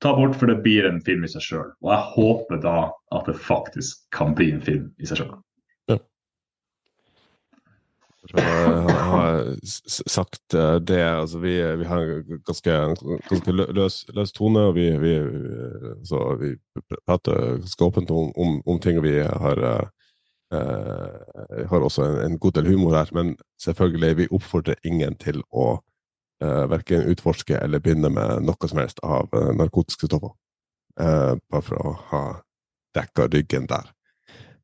ta 0.03 0.17
bort, 0.17 0.35
for 0.39 0.51
det 0.51 0.61
blir 0.65 0.89
en 0.89 1.01
film 1.07 1.25
i 1.25 1.31
seg 1.31 1.45
sjøl. 1.47 1.71
Og 1.85 1.95
jeg 1.95 2.11
håper 2.17 2.61
da 2.65 2.77
at 3.15 3.31
det 3.31 3.39
faktisk 3.39 4.03
kan 4.15 4.35
bli 4.39 4.51
en 4.57 4.63
film 4.65 4.91
i 4.99 5.09
seg 5.09 5.23
sjøl. 5.23 5.35
Jeg 8.33 8.99
har 9.03 9.49
sagt 9.67 10.55
eh, 10.55 10.77
det 10.79 11.01
altså 11.03 11.41
vi, 11.43 11.57
vi 11.81 11.85
har 11.85 12.23
ganske, 12.47 12.77
ganske 13.29 13.53
løs, 13.53 13.97
løs, 14.15 14.33
tone, 14.33 14.69
og 14.71 14.77
vi, 14.77 14.87
vi, 15.03 15.17
vi 16.39 16.53
prater 17.07 17.59
ganske 17.59 17.85
åpent 17.85 18.13
om, 18.15 18.31
om, 18.37 18.61
om, 18.67 18.79
ting. 18.81 19.01
Og 19.01 19.05
vi 19.09 19.17
har, 19.27 19.63
uh, 20.55 21.67
har 21.71 21.83
også 21.83 22.07
en, 22.07 22.21
en, 22.27 22.39
god 22.39 22.61
del 22.61 22.71
humor 22.71 22.95
her. 22.97 23.11
Men 23.13 23.35
selvfølgelig, 23.61 24.17
vi 24.23 24.31
oppfordrer 24.31 24.79
ingen 24.87 25.19
til 25.19 25.43
å 25.51 25.81
uh, 26.43 26.65
verken 26.71 27.07
utforske 27.13 27.57
eller 27.59 27.83
begynne 27.83 28.11
med 28.13 28.43
noe 28.47 28.69
som 28.71 28.83
helst 28.83 29.01
av 29.07 29.31
uh, 29.33 29.53
narkotiske 29.57 30.11
stoffer. 30.11 30.35
Uh, 31.01 31.39
bare 31.51 31.65
for 31.65 31.81
å 31.81 31.95
ha 32.11 32.23
dekka 32.97 33.31
ryggen 33.33 33.71
der. 33.71 33.89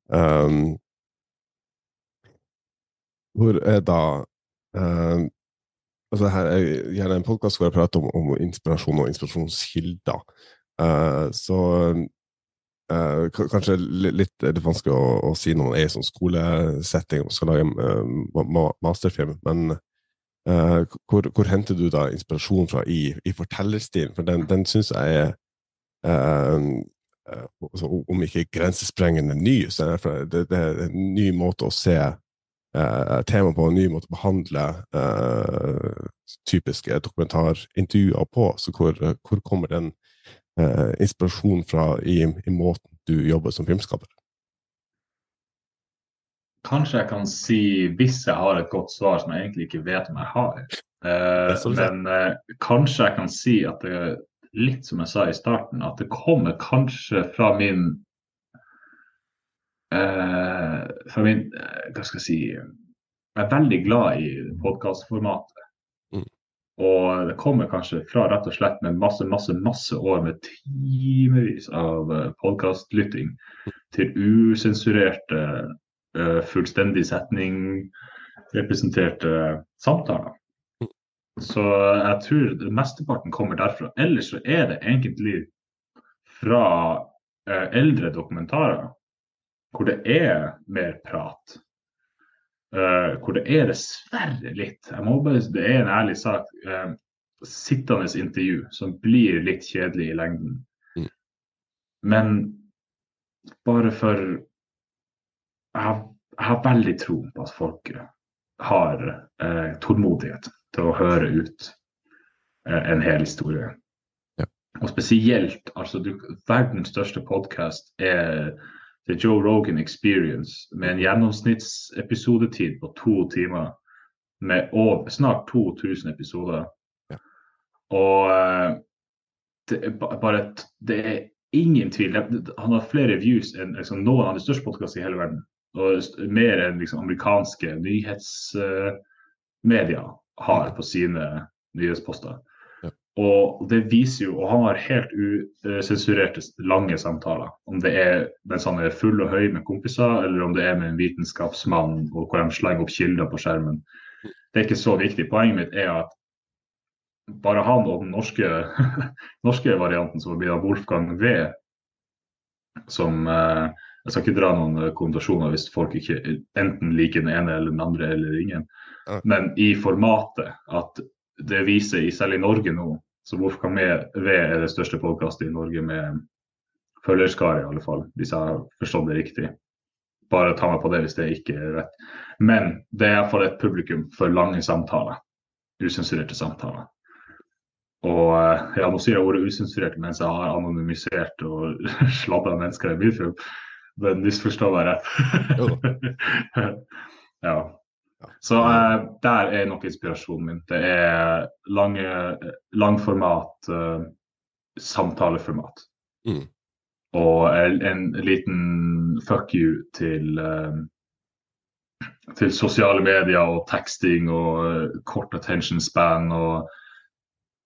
Um, 0.08 0.76
hvor 3.38 3.58
er 3.62 3.80
da 3.84 4.02
uh, 4.76 5.24
altså 6.12 6.28
her 6.32 6.46
er 6.52 6.92
gjerne 6.96 7.20
en 7.20 7.26
podkast 7.26 7.58
hvor 7.58 7.68
jeg 7.68 7.76
prater 7.76 8.00
om, 8.00 8.10
om, 8.14 8.36
inspirasjon 8.40 9.02
og 9.02 9.08
inspirasjonskilder. 9.08 10.22
Uh, 10.80 11.28
så 11.34 11.58
uh, 12.92 13.24
kanskje 13.34 13.76
litt, 13.78 14.34
litt 14.42 14.64
vanskelig 14.64 14.94
å, 14.94 15.04
å, 15.30 15.34
si 15.36 15.54
når 15.54 15.70
man 15.70 15.78
er 15.78 15.88
i 15.88 15.92
sånn 15.92 16.06
skolesetting 16.06 17.26
og 17.26 17.34
skal 17.34 17.52
lage 17.52 17.66
en 17.66 18.62
masterfilm, 18.84 19.36
men 19.46 19.76
hvor, 20.48 21.28
hvor, 21.34 21.44
henter 21.44 21.76
du 21.76 21.90
da 21.92 22.06
inspirasjon 22.08 22.68
fra 22.70 22.82
i, 22.88 23.12
i 23.24 23.32
fortellerstilen? 23.36 24.14
For 24.16 24.24
den, 24.24 24.46
den 24.48 24.64
syns 24.66 24.90
jeg 24.94 25.16
er 25.18 25.32
altså, 27.62 28.04
om 28.08 28.22
ikke 28.22 28.44
grensesprengende 28.44 29.34
ny, 29.34 29.68
så 29.68 29.84
er 29.84 30.24
det, 30.24 30.50
det, 30.50 30.58
er 30.58 30.86
en 30.86 31.14
ny 31.14 31.30
måte 31.36 31.68
å 31.68 31.74
se 31.74 31.96
uh, 32.76 33.20
tema 33.28 33.52
på 33.54 33.68
en 33.68 33.78
ny 33.78 33.86
måte 33.92 34.08
å 34.10 34.16
behandle 34.16 34.66
uh, 34.96 36.08
typiske 36.48 37.00
dokumentarintervjuer 37.04 38.30
på. 38.32 38.52
Så 38.58 38.74
hvor, 38.76 38.96
hvor 39.28 39.42
kommer 39.44 39.72
den 39.72 39.92
uh, 40.60 40.92
inspirasjonen 41.00 41.64
fra 41.68 41.90
i, 42.02 42.22
i, 42.24 42.54
måten 42.54 42.90
du 43.08 43.20
jobber 43.28 43.54
som 43.54 43.68
filmskaper? 43.68 44.08
Kanskje 46.66 46.98
jeg 46.98 47.08
kan 47.08 47.26
si, 47.30 47.62
hvis 47.98 48.24
jeg 48.26 48.34
har 48.34 48.58
et 48.58 48.70
godt 48.72 48.90
svar 48.90 49.20
som 49.22 49.32
jeg 49.32 49.44
egentlig 49.44 49.68
ikke 49.68 49.84
vet 49.86 50.10
om 50.10 50.18
jeg 50.18 50.32
har. 50.34 50.64
men 51.78 52.08
kanskje 52.60 53.04
jeg 53.04 53.14
kan 53.16 53.28
si 53.30 53.60
at 53.64 53.78
det 53.84 53.92
er 53.94 54.16
litt 54.56 54.86
som 54.86 55.02
jeg 55.02 55.10
sa 55.12 55.28
i 55.28 55.36
starten, 55.36 55.82
at 55.84 55.98
det 56.00 56.08
kommer 56.12 56.56
kanskje 56.60 57.24
fra 57.36 57.54
min 57.58 57.90
eh, 59.94 60.82
Fra 61.12 61.24
min, 61.24 61.46
uh, 61.54 61.86
hva 61.94 62.04
skal 62.04 62.20
jeg 62.20 62.26
si 62.26 62.40
Jeg 62.52 63.44
er 63.44 63.52
veldig 63.52 63.78
glad 63.84 64.18
i 64.18 64.30
podkastformatet. 64.62 65.66
Mm. 66.14 66.24
Og 66.82 67.28
det 67.28 67.36
kommer 67.38 67.68
kanskje 67.70 68.00
fra 68.10 68.26
rett 68.32 68.48
og 68.50 68.56
slett 68.56 68.80
med 68.82 68.98
masse, 68.98 69.24
masse, 69.26 69.54
masse 69.54 69.94
år 69.94 70.24
med 70.24 70.40
timevis 70.42 71.68
av 71.70 72.10
uh, 72.10 72.32
podkastlytting 72.42 73.30
mm. 73.30 73.76
til 73.94 74.10
usensurerte, 74.16 75.44
fullstendig 76.48 77.04
setning 77.06 77.58
representerte 78.56 79.30
samtaler. 79.84 80.32
Så 81.40 81.62
jeg 81.62 82.20
tror 82.24 82.70
mesteparten 82.74 83.34
kommer 83.34 83.58
derfra. 83.60 83.90
Ellers 84.00 84.30
så 84.32 84.40
er 84.44 84.64
det 84.72 84.78
egentlig 84.80 85.42
fra 86.40 86.64
eldre 87.46 88.10
dokumentarer 88.14 88.88
hvor 89.72 89.88
det 89.88 90.00
er 90.04 90.56
mer 90.66 90.98
prat. 91.04 91.58
Uh, 92.68 93.16
hvor 93.24 93.32
det 93.32 93.46
er 93.48 93.70
dessverre 93.70 94.50
litt 94.52 94.90
jeg 94.90 95.04
må 95.06 95.22
bare, 95.24 95.40
Det 95.40 95.62
er 95.64 95.82
en 95.82 95.92
ærlig 95.92 96.16
sak. 96.20 96.48
Sittende 97.46 98.08
intervju 98.18 98.64
som 98.74 98.96
blir 98.98 99.40
litt 99.46 99.62
kjedelig 99.62 100.08
i 100.10 100.16
lengden. 100.18 100.56
Mm. 100.96 101.10
Men 102.02 102.32
bare 103.64 103.92
for 103.94 104.40
jeg 105.74 105.82
har, 105.82 105.98
jeg 106.38 106.46
har, 106.46 106.62
veldig 106.64 106.94
tro 107.00 107.18
på 107.34 107.42
at 107.42 107.52
folk 107.56 107.90
har 108.60 109.04
eh, 109.42 109.74
tålmodighet 109.82 110.48
til 110.74 110.88
å 110.88 110.96
høre 110.98 111.28
ut 111.42 111.68
en 112.68 113.02
hel 113.02 113.22
historie. 113.24 113.70
Ja. 114.38 114.44
Og 114.82 114.90
spesielt 114.90 115.70
altså 115.76 116.02
du, 116.04 116.12
verdens 116.48 116.90
største 116.92 117.22
podkast 117.24 117.92
er 117.98 118.52
The 119.08 119.16
Joe 119.16 119.40
Rogan 119.42 119.78
Experience 119.78 120.68
med 120.72 120.90
en 120.90 120.98
gjennomsnittsepisodetid 121.00 122.80
på 122.80 122.92
to 122.96 123.28
timer. 123.32 123.72
Med 124.40 124.68
over, 124.72 125.08
snart 125.10 125.48
2000 125.48 126.12
episoder. 126.12 126.68
Ja. 127.10 127.16
Og 127.90 128.30
eh, 128.30 128.76
det 129.70 129.78
er 129.84 130.20
bare 130.20 130.54
Det 130.88 130.98
er 131.06 131.18
ingen 131.52 131.90
tvil. 131.90 132.16
Han 132.58 132.72
har 132.72 132.86
flere 132.90 133.16
views 133.18 133.54
enn 133.56 133.74
liksom, 133.76 134.04
noen 134.04 134.28
av 134.28 134.36
de 134.36 134.44
største 134.44 134.64
podkastene 134.64 135.02
i 135.02 135.08
hele 135.08 135.18
verden. 135.18 135.40
Mer 135.76 136.56
enn 136.64 136.80
liksom, 136.80 137.04
amerikanske 137.04 137.74
nyhetsmedier 137.76 140.06
uh, 140.06 140.16
har 140.40 140.70
på 140.76 140.82
sine 140.82 141.46
nyhetsposter. 141.76 142.38
Og 143.18 143.64
det 143.70 143.80
viser 143.90 144.28
jo, 144.28 144.36
og 144.38 144.50
han 144.52 144.64
har 144.68 144.84
helt 144.84 145.14
usensurerte 145.18 146.44
lange 146.62 146.94
samtaler. 147.02 147.50
Om 147.66 147.80
det 147.82 147.90
er 147.98 148.28
mens 148.46 148.66
han 148.68 148.78
er 148.78 148.94
full 148.94 149.18
og 149.24 149.32
høy 149.32 149.48
med 149.50 149.64
kompiser, 149.66 150.22
eller 150.22 150.44
om 150.46 150.54
det 150.54 150.68
er 150.68 150.78
med 150.78 150.92
en 150.92 151.00
vitenskapsmann 151.00 152.04
og 152.12 152.28
hvor 152.28 152.38
de 152.38 152.54
slenger 152.54 152.86
opp 152.86 152.94
kilder 152.94 153.26
på 153.26 153.40
skjermen. 153.42 153.80
Det 154.22 154.60
er 154.60 154.68
ikke 154.68 154.78
så 154.78 154.94
viktig. 155.00 155.26
Poenget 155.32 155.58
mitt 155.58 155.74
er 155.74 155.90
at 156.04 156.14
bare 157.42 157.66
han 157.66 157.90
og 157.90 158.04
den 158.04 158.14
norske, 158.14 158.46
norske 159.46 159.74
varianten, 159.82 160.22
som 160.22 160.38
blir 160.38 160.54
av 160.54 160.62
Wolfgang 160.62 161.16
V, 161.18 161.34
som 162.86 163.26
eh, 163.26 163.66
Jeg 164.08 164.14
skal 164.14 164.24
ikke 164.24 164.38
dra 164.40 164.54
noen 164.56 164.92
konnotasjoner 164.96 165.52
hvis 165.52 165.66
folk 165.68 165.92
ikke 165.98 166.16
enten 166.56 166.94
liker 166.96 167.20
den 167.20 167.28
ene 167.28 167.58
eller 167.58 167.74
den 167.74 167.82
andre 167.84 168.06
eller 168.14 168.38
ingen. 168.40 168.64
Men 169.28 169.50
i 169.60 169.74
formatet 169.76 170.54
at 170.72 171.02
det 171.48 171.60
viser, 171.68 172.06
selv 172.16 172.38
i 172.38 172.40
Norge 172.40 172.72
nå, 172.72 172.94
så 173.28 173.36
Wolfgang 173.36 173.76
vi 173.76 173.84
er 173.84 174.56
det 174.62 174.70
største 174.72 174.96
podkastet 175.02 175.50
i 175.50 175.52
Norge 175.52 175.82
med 175.84 176.22
følgerskare, 177.04 177.60
i 177.60 177.68
alle 177.68 177.84
fall, 177.84 178.06
hvis 178.16 178.32
jeg 178.32 178.48
har 178.48 178.62
forstått 178.80 179.10
det 179.10 179.18
riktig. 179.20 179.50
Bare 180.32 180.56
ta 180.56 180.72
meg 180.72 180.80
på 180.80 180.90
det 180.92 181.04
hvis 181.04 181.16
det 181.20 181.28
ikke 181.36 181.56
er 181.56 181.76
rett. 181.82 182.00
Men 182.40 182.78
det 182.96 183.08
er 183.10 183.18
iallfall 183.18 183.44
et 183.44 183.60
publikum 183.60 184.08
for 184.16 184.32
lange 184.32 184.64
samtaler. 184.64 185.20
Usensurerte 185.84 186.36
samtaler. 186.36 186.88
Og 188.08 188.32
eh, 188.32 188.66
ja, 188.80 188.88
nå 188.88 188.98
sier 189.02 189.18
jeg 189.18 189.26
ordet 189.26 189.46
usensurert 189.48 189.96
mens 190.00 190.20
jeg 190.22 190.30
har 190.30 190.56
anonymisert 190.56 191.44
og 191.46 191.80
sladda 192.22 192.56
mennesker 192.56 192.94
i 192.94 193.00
min 193.00 193.14
film. 193.14 193.34
Men 194.00 194.22
misforstår 194.22 194.70
bare. 194.70 194.98
ja. 197.48 197.56
Så 198.40 198.60
uh, 198.60 199.14
der 199.22 199.50
er 199.54 199.66
nok 199.66 199.84
inspirasjonen 199.84 200.46
min. 200.46 200.60
Det 200.68 200.78
er 200.84 201.46
lange, 201.70 202.36
langformat, 202.72 203.68
uh, 203.68 204.02
samtaleformat. 204.78 205.86
Mm. 206.26 206.46
Og 207.12 207.66
en, 207.66 207.82
en, 207.82 208.12
liten 208.12 209.22
fuck 209.28 209.54
you 209.54 209.82
til 209.94 210.38
uh, 210.38 210.74
til 212.36 212.52
sosiale 212.52 213.00
medier 213.00 213.40
og 213.40 213.64
teksting 213.70 214.30
og 214.30 214.90
kort 215.06 215.34
attention 215.34 215.80
span 215.80 216.32
og 216.32 216.68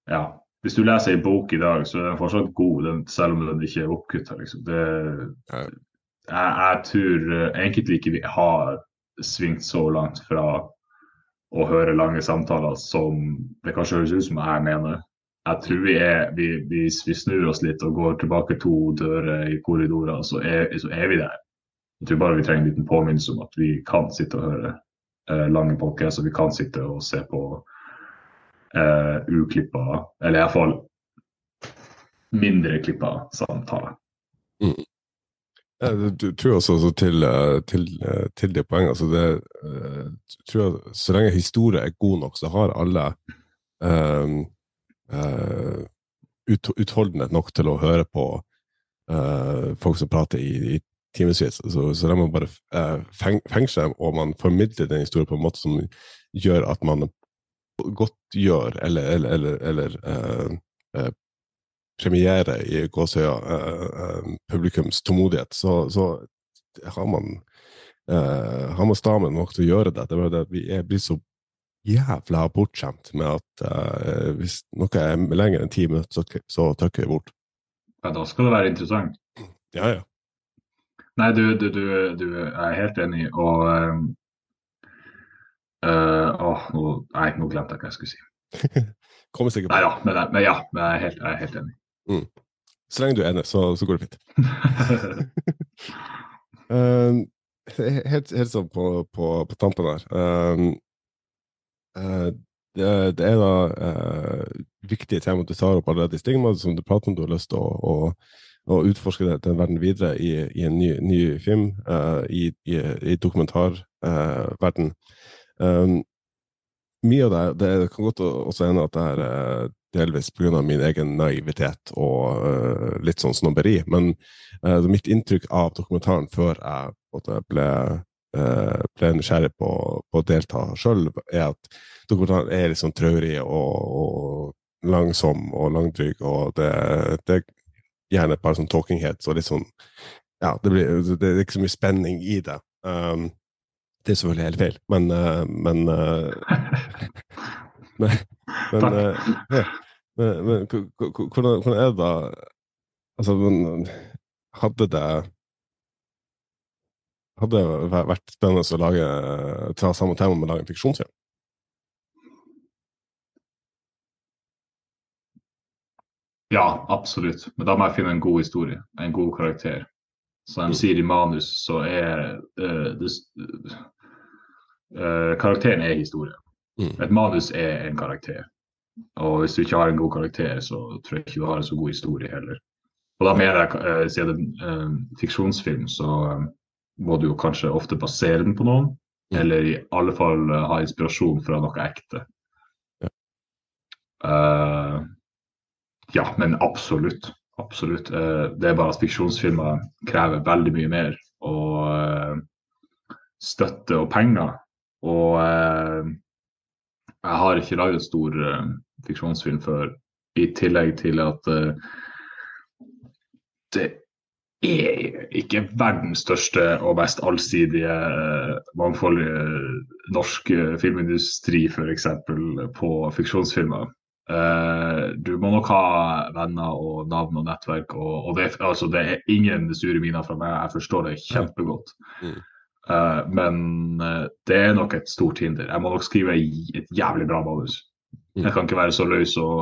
ja. 0.08 0.26
Hvis 0.62 0.74
du 0.74 0.84
leser 0.86 1.16
en 1.16 1.22
bok 1.22 1.52
i 1.52 1.58
dag, 1.58 1.86
så 1.86 1.98
er 1.98 2.04
den 2.06 2.18
fortsatt 2.18 2.52
god, 2.54 2.84
den, 2.86 3.06
selv 3.10 3.32
om 3.32 3.40
den 3.46 3.62
ikke 3.66 3.80
er 3.82 3.90
oppkutta. 3.90 4.36
Liksom. 4.38 4.60
Jeg, 6.30 6.52
jeg, 6.58 6.82
tror 6.84 7.32
egentlig 7.58 7.98
ikke 7.98 8.14
vi 8.16 8.22
har 8.24 8.78
svingt 9.22 9.64
så 9.64 9.88
langt 9.90 10.22
fra 10.28 10.44
å 11.52 11.66
høre 11.68 11.96
lange 11.96 12.22
samtaler 12.24 12.76
som 12.80 13.24
det 13.64 13.74
kanskje 13.76 13.98
høres 14.00 14.12
ut 14.12 14.28
som 14.30 14.40
jeg 14.40 14.64
mener. 14.64 15.02
Jeg 15.48 15.64
tror 15.64 15.80
vi 15.84 15.96
er, 15.98 16.30
vi, 16.36 16.46
Hvis 16.70 17.02
vi 17.06 17.14
snur 17.18 17.48
oss 17.50 17.62
litt 17.62 17.82
og 17.82 17.96
går 17.98 18.20
tilbake 18.20 18.56
to 18.62 18.92
dører 18.98 19.50
i 19.50 19.58
korridorer, 19.66 20.22
så 20.22 20.40
er, 20.40 20.70
så 20.78 20.88
er 20.94 21.10
vi 21.10 21.18
der. 21.20 21.34
Jeg 22.00 22.08
tror 22.08 22.22
bare 22.22 22.38
vi 22.38 22.46
trenger 22.46 22.62
en 22.62 22.70
liten 22.70 22.86
påminnelse 22.86 23.32
om 23.32 23.42
at 23.42 23.58
vi 23.58 23.74
kan 23.86 24.08
sitte 24.14 24.38
og 24.38 24.46
høre 24.50 24.72
eh, 25.30 25.48
lange 25.50 25.76
podcaster. 25.78 26.24
Vi 26.26 26.34
kan 26.34 26.54
sitte 26.54 26.82
og 26.86 27.02
se 27.02 27.20
på 27.30 27.42
eh, 28.74 29.18
uklippa, 29.28 30.00
eller 30.22 30.40
iallfall 30.40 30.78
mindre 32.32 32.78
klippa 32.82 33.28
samtaler. 33.34 33.94
Mm. 34.62 34.78
Jeg 35.82 36.34
tror 36.38 36.54
også 36.54 36.76
også 36.76 36.90
til, 36.94 37.22
eh, 37.26 37.60
til, 37.66 37.86
eh, 38.06 38.26
til 38.36 38.54
de 38.54 38.62
poengene 38.62 38.92
altså 38.92 39.06
det, 39.10 39.40
uh, 39.64 40.12
jeg, 40.54 40.94
Så 40.94 41.12
lenge 41.12 41.30
historie 41.30 41.80
er 41.80 41.90
god 41.98 42.18
nok, 42.18 42.38
så 42.38 42.48
har 42.48 42.74
alle 42.80 43.06
um, 43.80 44.46
uh, 45.12 45.82
ut, 46.50 46.70
utholdenhet 46.78 47.32
nok 47.32 47.50
til 47.54 47.68
å 47.68 47.80
høre 47.82 48.04
på 48.14 48.26
uh, 49.10 49.74
folk 49.82 49.98
som 49.98 50.08
prater 50.08 50.38
i, 50.38 50.76
i 50.76 50.80
timevis. 51.16 51.58
Så, 51.58 51.88
så 51.94 52.14
må 52.14 52.28
man 52.28 52.32
bare 52.32 53.02
feng, 53.12 53.42
fengsle 53.50 53.88
dem, 53.88 53.96
og 53.98 54.14
man 54.14 54.36
formidler 54.38 54.86
den 54.86 55.02
historien 55.02 55.26
på 55.26 55.34
en 55.34 55.42
måte 55.42 55.60
som 55.64 55.80
gjør 56.32 56.68
at 56.70 56.86
man 56.86 57.08
godtgjør 57.82 58.78
eller, 58.86 59.10
eller, 59.16 59.34
eller, 59.34 59.58
eller 59.66 61.10
premiere 62.02 62.58
i 62.66 62.84
gåsøya 62.92 63.32
uh, 63.32 63.86
uh, 64.02 64.34
publikums 64.50 65.00
tålmodighet, 65.06 65.54
så, 65.54 65.84
så, 65.92 66.12
har 66.84 67.06
man 67.06 67.34
eh, 68.10 68.70
har 68.76 68.84
man 68.84 68.96
stammen 68.96 69.34
nok 69.36 69.52
til 69.54 69.66
å 69.66 69.68
gjøre 69.68 69.92
det. 69.92 70.06
Det 70.08 70.18
er 70.18 70.32
det 70.32 70.40
at 70.46 70.52
vi 70.52 70.62
er 70.72 70.86
blitt 70.86 71.04
så 71.04 71.18
jævla 71.88 72.46
bortskjemt 72.54 73.12
med 73.18 73.26
at 73.40 73.64
eh, 73.66 74.30
hvis 74.38 74.62
noe 74.78 75.02
er 75.02 75.18
lenger 75.34 75.62
enn 75.64 75.72
ti 75.72 75.88
minutter, 75.90 76.10
så, 76.14 76.24
så 76.50 76.70
trykker 76.78 77.04
vi 77.04 77.10
bort. 77.10 77.34
Ja, 78.02 78.12
da 78.14 78.24
skal 78.26 78.48
det 78.48 78.54
være 78.54 78.72
interessant. 78.72 79.18
Ja, 79.74 79.90
ja. 79.98 80.02
Nei, 81.20 81.28
du, 81.36 81.44
du, 81.60 81.68
du, 81.68 81.84
du 82.16 82.26
er 82.40 82.72
helt 82.78 82.98
enig, 83.02 83.26
og 83.36 83.66
um, 83.68 84.04
uh, 85.84 86.30
Åh, 86.40 86.70
nå, 86.72 86.84
nei, 87.12 87.26
nå 87.36 87.48
glemte 87.52 87.76
jeg 87.76 87.82
hva 87.82 87.90
jeg 87.90 87.98
skulle 87.98 88.12
si. 88.14 88.86
Kommer 89.36 89.52
sikkert 89.52 89.74
på. 89.74 89.76
Nei, 89.76 89.82
ja, 89.84 89.92
men, 90.06 90.20
men 90.32 90.44
ja, 90.46 90.54
men 90.72 90.82
jeg 90.86 90.94
er 90.94 91.04
helt, 91.04 91.20
jeg 91.20 91.28
er 91.34 91.40
helt 91.42 91.58
enig. 91.60 91.76
Mm. 92.10 92.26
Så 92.92 93.02
lenge 93.02 93.16
du 93.16 93.22
er 93.22 93.30
enig, 93.30 93.46
så, 93.48 93.76
så 93.76 93.86
går 93.86 93.98
det 93.98 94.06
fint. 94.06 94.16
um, 96.76 97.22
helt, 97.78 98.32
helt 98.36 98.52
sånn 98.52 98.68
på, 98.72 98.86
på, 99.14 99.28
på 99.48 99.58
tampen 99.60 99.88
her 99.88 100.04
um, 100.12 100.72
uh, 101.96 102.30
det, 102.76 102.92
det, 103.18 103.26
er 103.28 103.40
da 103.40 103.54
uh, 103.72 104.62
viktige 104.88 105.20
tema 105.24 105.44
du 105.44 105.54
tar 105.54 105.78
opp 105.78 105.88
allerede 105.92 106.16
i 106.16 106.20
Stigma, 106.20 106.54
som 106.56 106.76
du 106.76 106.82
prater 106.84 107.12
om 107.12 107.16
du 107.16 107.24
har 107.24 107.32
lyst 107.32 107.50
til 107.52 107.60
å, 107.60 107.68
å, 107.68 108.12
å 108.72 108.80
utforske 108.88 109.28
det, 109.28 109.42
den 109.46 109.58
verden 109.60 109.80
videre 109.82 110.14
i, 110.16 110.32
i 110.56 110.64
en 110.68 110.78
ny, 110.80 110.94
ny 111.04 111.20
film, 111.42 111.70
uh, 111.88 112.24
i, 112.32 112.48
i, 112.64 112.80
i 113.12 113.18
dokumentarverden. 113.20 114.92
Um, 115.60 116.00
mye 117.04 117.28
av 117.28 117.34
det, 117.34 117.44
det 117.60 117.92
kan 117.92 118.08
godt 118.08 118.24
også 118.24 118.70
hende 118.70 118.86
at 118.88 118.96
det 118.96 119.06
er 119.12 119.70
delvis 119.92 120.30
pga. 120.30 120.62
min 120.62 120.80
egen 120.80 121.16
naivitet 121.16 121.92
og 121.92 122.46
uh, 122.46 122.96
litt 123.04 123.20
sånn 123.20 123.34
snobberi. 123.34 123.82
Men 123.86 124.14
uh, 124.66 124.80
mitt 124.88 125.08
inntrykk 125.08 125.48
av 125.50 125.72
dokumentaren 125.76 126.28
før 126.32 126.58
jeg 126.62 127.42
ble, 127.48 127.68
uh, 128.38 128.80
ble 128.98 129.12
nysgjerrig 129.18 129.52
på, 129.58 129.70
på, 130.10 130.22
å 130.22 130.26
delta 130.26 130.64
sjøl, 130.76 131.08
er 131.32 131.50
at 131.50 131.80
dokumentaren 132.10 132.52
er 132.52 132.72
litt 132.72 132.82
sånn 132.82 132.96
traurig 132.96 133.38
og, 133.42 133.76
og, 134.02 134.50
langsom 134.82 135.52
og 135.54 135.68
langdryg, 135.76 136.18
og 136.26 136.56
det, 136.58 136.72
det 137.28 137.36
er 137.36 137.44
gjerne 138.10 138.34
bare 138.42 138.58
sånn 138.58 138.66
talking 138.66 138.98
heads 138.98 139.28
og 139.30 139.36
litt 139.38 139.46
sånn 139.46 139.62
Ja, 140.42 140.56
det, 140.58 140.72
blir, 140.72 140.88
det 141.20 141.28
er 141.28 141.38
ikke 141.38 141.54
så 141.54 141.62
mye 141.62 141.70
spenning 141.70 142.16
i 142.18 142.40
det. 142.42 142.56
Um, 142.82 143.28
det 144.02 144.16
er 144.16 144.18
selvfølgelig 144.18 144.48
helt 144.48 144.58
feil, 144.58 144.80
men, 144.90 145.06
men 145.62 145.84
Men, 147.98 148.10
men. 148.72 149.64
Men, 150.18 150.44
men 150.46 150.66
hvordan, 150.68 151.62
hvordan, 151.62 151.76
er 151.76 151.86
det 151.90 151.98
da 151.98 152.12
Altså, 153.20 153.34
hadde 154.62 154.86
det 154.88 155.32
Hadde 157.40 157.58
det 157.58 157.90
vært 157.90 158.32
spennende 158.32 158.62
å 158.62 158.78
lage, 158.80 159.06
ta 159.80 159.92
samme 159.96 160.14
tema, 160.16 160.36
men 160.36 160.50
lage 160.50 160.62
en 160.62 160.68
fiksjonsfilm? 160.68 161.10
Ja, 166.52 166.86
absolutt. 166.88 167.48
Men 167.56 167.66
da 167.66 167.76
må 167.76 167.88
jeg 167.88 167.96
finne 167.96 168.12
en 168.12 168.20
god 168.20 168.38
historie, 168.42 168.78
en 169.00 169.12
god 169.16 169.32
karakter. 169.36 169.86
Som 170.48 170.68
de 170.68 170.76
mm. 170.76 170.78
sier 170.82 170.98
i 171.00 171.04
manus, 171.06 171.48
så 171.64 171.80
er 171.88 172.22
uh, 172.60 172.90
det, 173.00 173.10
uh, 174.98 175.32
Karakteren 175.40 175.80
er 175.80 175.96
historie. 175.96 176.34
Mm. 176.78 176.92
Et 177.00 177.14
manus 177.14 177.50
er 177.56 177.86
en 177.86 177.96
karakter. 177.96 178.44
Og 179.16 179.38
hvis 179.40 179.54
du 179.54 179.62
ikke 179.62 179.78
har 179.78 179.92
en 179.92 180.00
god 180.00 180.12
karakter, 180.12 180.60
så 180.60 180.78
tror 181.04 181.18
jeg 181.18 181.24
ikke 181.26 181.40
du 181.40 181.46
har 181.48 181.60
en 181.60 181.66
så 181.66 181.76
god 181.76 181.88
historie 181.88 182.30
heller. 182.32 182.58
Og 183.20 183.28
da 183.28 183.34
mener 183.38 183.60
jeg, 183.60 183.70
uh, 183.78 184.08
siden 184.10 184.42
en 184.66 184.96
fiksjonsfilm, 185.20 185.86
så 185.88 186.08
um, 186.34 186.48
må 186.98 187.16
du 187.16 187.28
jo 187.30 187.38
kanskje 187.38 187.72
ofte 187.72 187.96
basere 187.96 188.42
den 188.42 188.56
på 188.58 188.66
noen. 188.68 188.92
Eller 189.32 189.64
i 189.64 189.76
alle 189.96 190.12
fall 190.12 190.50
uh, 190.50 190.66
ha 190.68 190.80
inspirasjon 190.82 191.40
fra 191.46 191.60
noe 191.62 191.84
ekte. 191.86 192.26
Ja, 193.02 193.08
ja 196.14 196.24
men 196.38 196.58
absolutt. 196.62 197.32
Absolutt. 197.58 198.08
det 198.08 198.68
er 198.68 198.74
bare 198.74 198.92
at 198.94 199.00
fiksjonsfilmer 199.02 199.80
krever 200.08 200.44
veldig 200.46 200.72
mye 200.76 200.90
mer. 200.90 201.16
Og 201.46 202.38
støtte 203.42 203.98
og 203.98 204.08
penger. 204.12 204.54
Og 205.02 205.36
jeg 207.22 207.38
har 207.38 207.56
ikke 207.56 207.76
laget 207.76 207.94
en 207.94 208.04
stor 208.04 208.30
uh, 208.30 208.70
fiksjonsfilm 209.06 209.60
før, 209.62 209.90
i 210.36 210.46
tillegg 210.56 210.96
til 210.98 211.20
at 211.22 211.50
uh, 211.50 211.74
det 213.74 213.88
er 214.62 215.26
ikke 215.32 215.64
verdens 215.78 216.22
største 216.22 216.64
og 216.80 216.96
mest 216.98 217.22
allsidige, 217.22 217.94
uh, 217.94 218.58
mangfoldige 218.78 219.82
norsk 220.14 220.52
filmindustri 220.82 221.66
f.eks. 221.68 222.06
på 222.76 222.92
fiksjonsfilmer. 223.16 223.90
du 225.26 225.32
må 225.38 225.50
nok 225.50 225.66
ha 225.68 225.82
venner 226.32 226.78
og 226.78 227.08
navn 227.08 227.36
og 227.36 227.44
nettverk, 227.44 227.94
og, 227.94 228.28
og 228.28 228.36
det, 228.36 228.56
altså, 228.60 228.86
det, 228.86 229.00
er 229.00 229.16
ingen 229.28 229.74
sure 229.74 230.00
miner 230.00 230.22
fra 230.22 230.36
meg. 230.38 230.48
Jeg 230.48 230.72
forstår 230.72 231.08
det 231.08 231.18
kjempegodt. 231.26 231.90
Mm. 232.22 232.38
Uh, 232.90 233.22
men 233.30 234.00
uh, 234.02 234.26
det 234.46 234.56
er 234.58 234.74
nok 234.74 234.94
et 234.94 235.08
stort 235.08 235.38
hinder. 235.38 235.68
Jeg 235.70 235.82
må 235.82 235.92
nok 235.92 236.04
skrive 236.04 236.34
et 236.74 236.88
jævlig 236.96 237.28
bra 237.30 237.42
manus. 237.44 237.76
Mm. 238.34 238.42
Jeg 238.42 238.52
kan 238.52 238.66
ikke 238.66 238.80
være 238.80 238.92
så 238.92 239.06
løs 239.06 239.36
og 239.36 239.58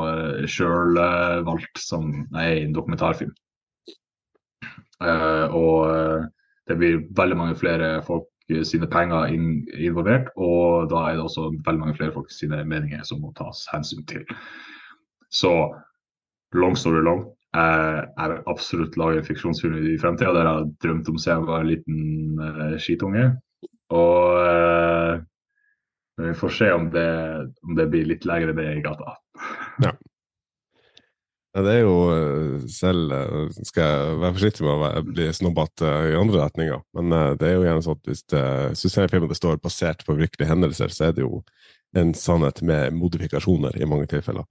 uh, 0.97 1.45
valgt 1.45 1.79
som 1.79 2.11
jeg 2.33 2.45
er 2.47 2.57
i 2.57 2.65
en 2.65 2.75
dokumentarfilm. 2.75 3.33
Uh, 5.01 5.47
og 5.57 6.27
det 6.69 6.77
blir 6.77 7.05
veldig 7.17 7.37
mange 7.37 7.55
flere 7.57 8.01
folk 8.05 8.27
sine 8.67 8.87
penger 8.87 9.31
in 9.31 9.67
involvert, 9.79 10.27
og 10.35 10.89
da 10.91 11.05
er 11.07 11.15
det 11.15 11.23
også 11.23 11.47
veldig 11.65 11.79
mange 11.79 11.95
flere 11.95 12.13
folk 12.13 12.31
sine 12.33 12.63
meninger 12.67 13.03
som 13.07 13.21
må 13.23 13.31
tas 13.37 13.63
hensyn 13.71 14.03
til. 14.09 14.25
Så 15.31 15.51
long 16.53 16.75
story 16.77 16.99
long, 17.05 17.23
jeg 17.51 18.29
vil 18.31 18.45
absolutt 18.47 18.97
lage 18.99 19.19
en 19.19 19.27
fiksjonsfilm 19.27 19.79
i 19.91 19.97
fremtida 19.99 20.31
der 20.35 20.47
jeg 20.47 20.59
har 20.59 20.69
drømt 20.85 21.09
om 21.11 21.17
siden 21.19 21.41
jeg 21.41 21.49
var 21.49 21.65
en 21.65 21.71
liten 21.71 22.39
uh, 22.39 22.77
skitunge. 22.79 23.25
Og 23.91 24.37
uh, 24.39 25.19
vi 26.21 26.37
får 26.37 26.55
se 26.55 26.69
om 26.71 26.87
det, 26.93 27.09
om 27.67 27.75
det 27.75 27.89
blir 27.91 28.07
litt 28.07 28.27
lenger 28.29 28.53
det 28.55 28.69
i 28.77 28.85
gata. 28.85 29.17
Ja. 29.83 29.91
ja. 31.51 31.63
Det 31.65 31.71
er 31.73 31.81
jo 31.81 31.95
eh, 32.13 32.59
selv 32.71 33.11
Skal 33.67 33.81
jeg 33.83 34.19
være 34.21 34.35
forsiktig 34.37 34.63
med 34.63 34.83
å 34.85 35.01
bli 35.03 35.25
snobbete 35.35 35.89
i 36.11 36.13
andre 36.15 36.45
retninger, 36.45 36.79
men 36.95 37.15
det 37.41 37.49
er 37.49 37.57
jo 37.57 37.65
gjerne 37.65 37.83
sånn 37.83 37.97
at 37.97 38.07
hvis 38.07 38.23
det, 38.31 38.43
systemfilmen 38.79 39.27
det 39.27 39.39
står 39.39 39.59
basert 39.59 40.05
på 40.07 40.15
virkelige 40.15 40.47
hendelser, 40.47 40.93
så 40.93 41.09
er 41.09 41.17
det 41.17 41.25
jo 41.25 41.41
en 41.99 42.13
sannhet 42.15 42.61
med 42.63 42.95
modifikasjoner 42.95 43.75
i 43.81 43.89
mange 43.89 44.07
tilfeller. 44.13 44.47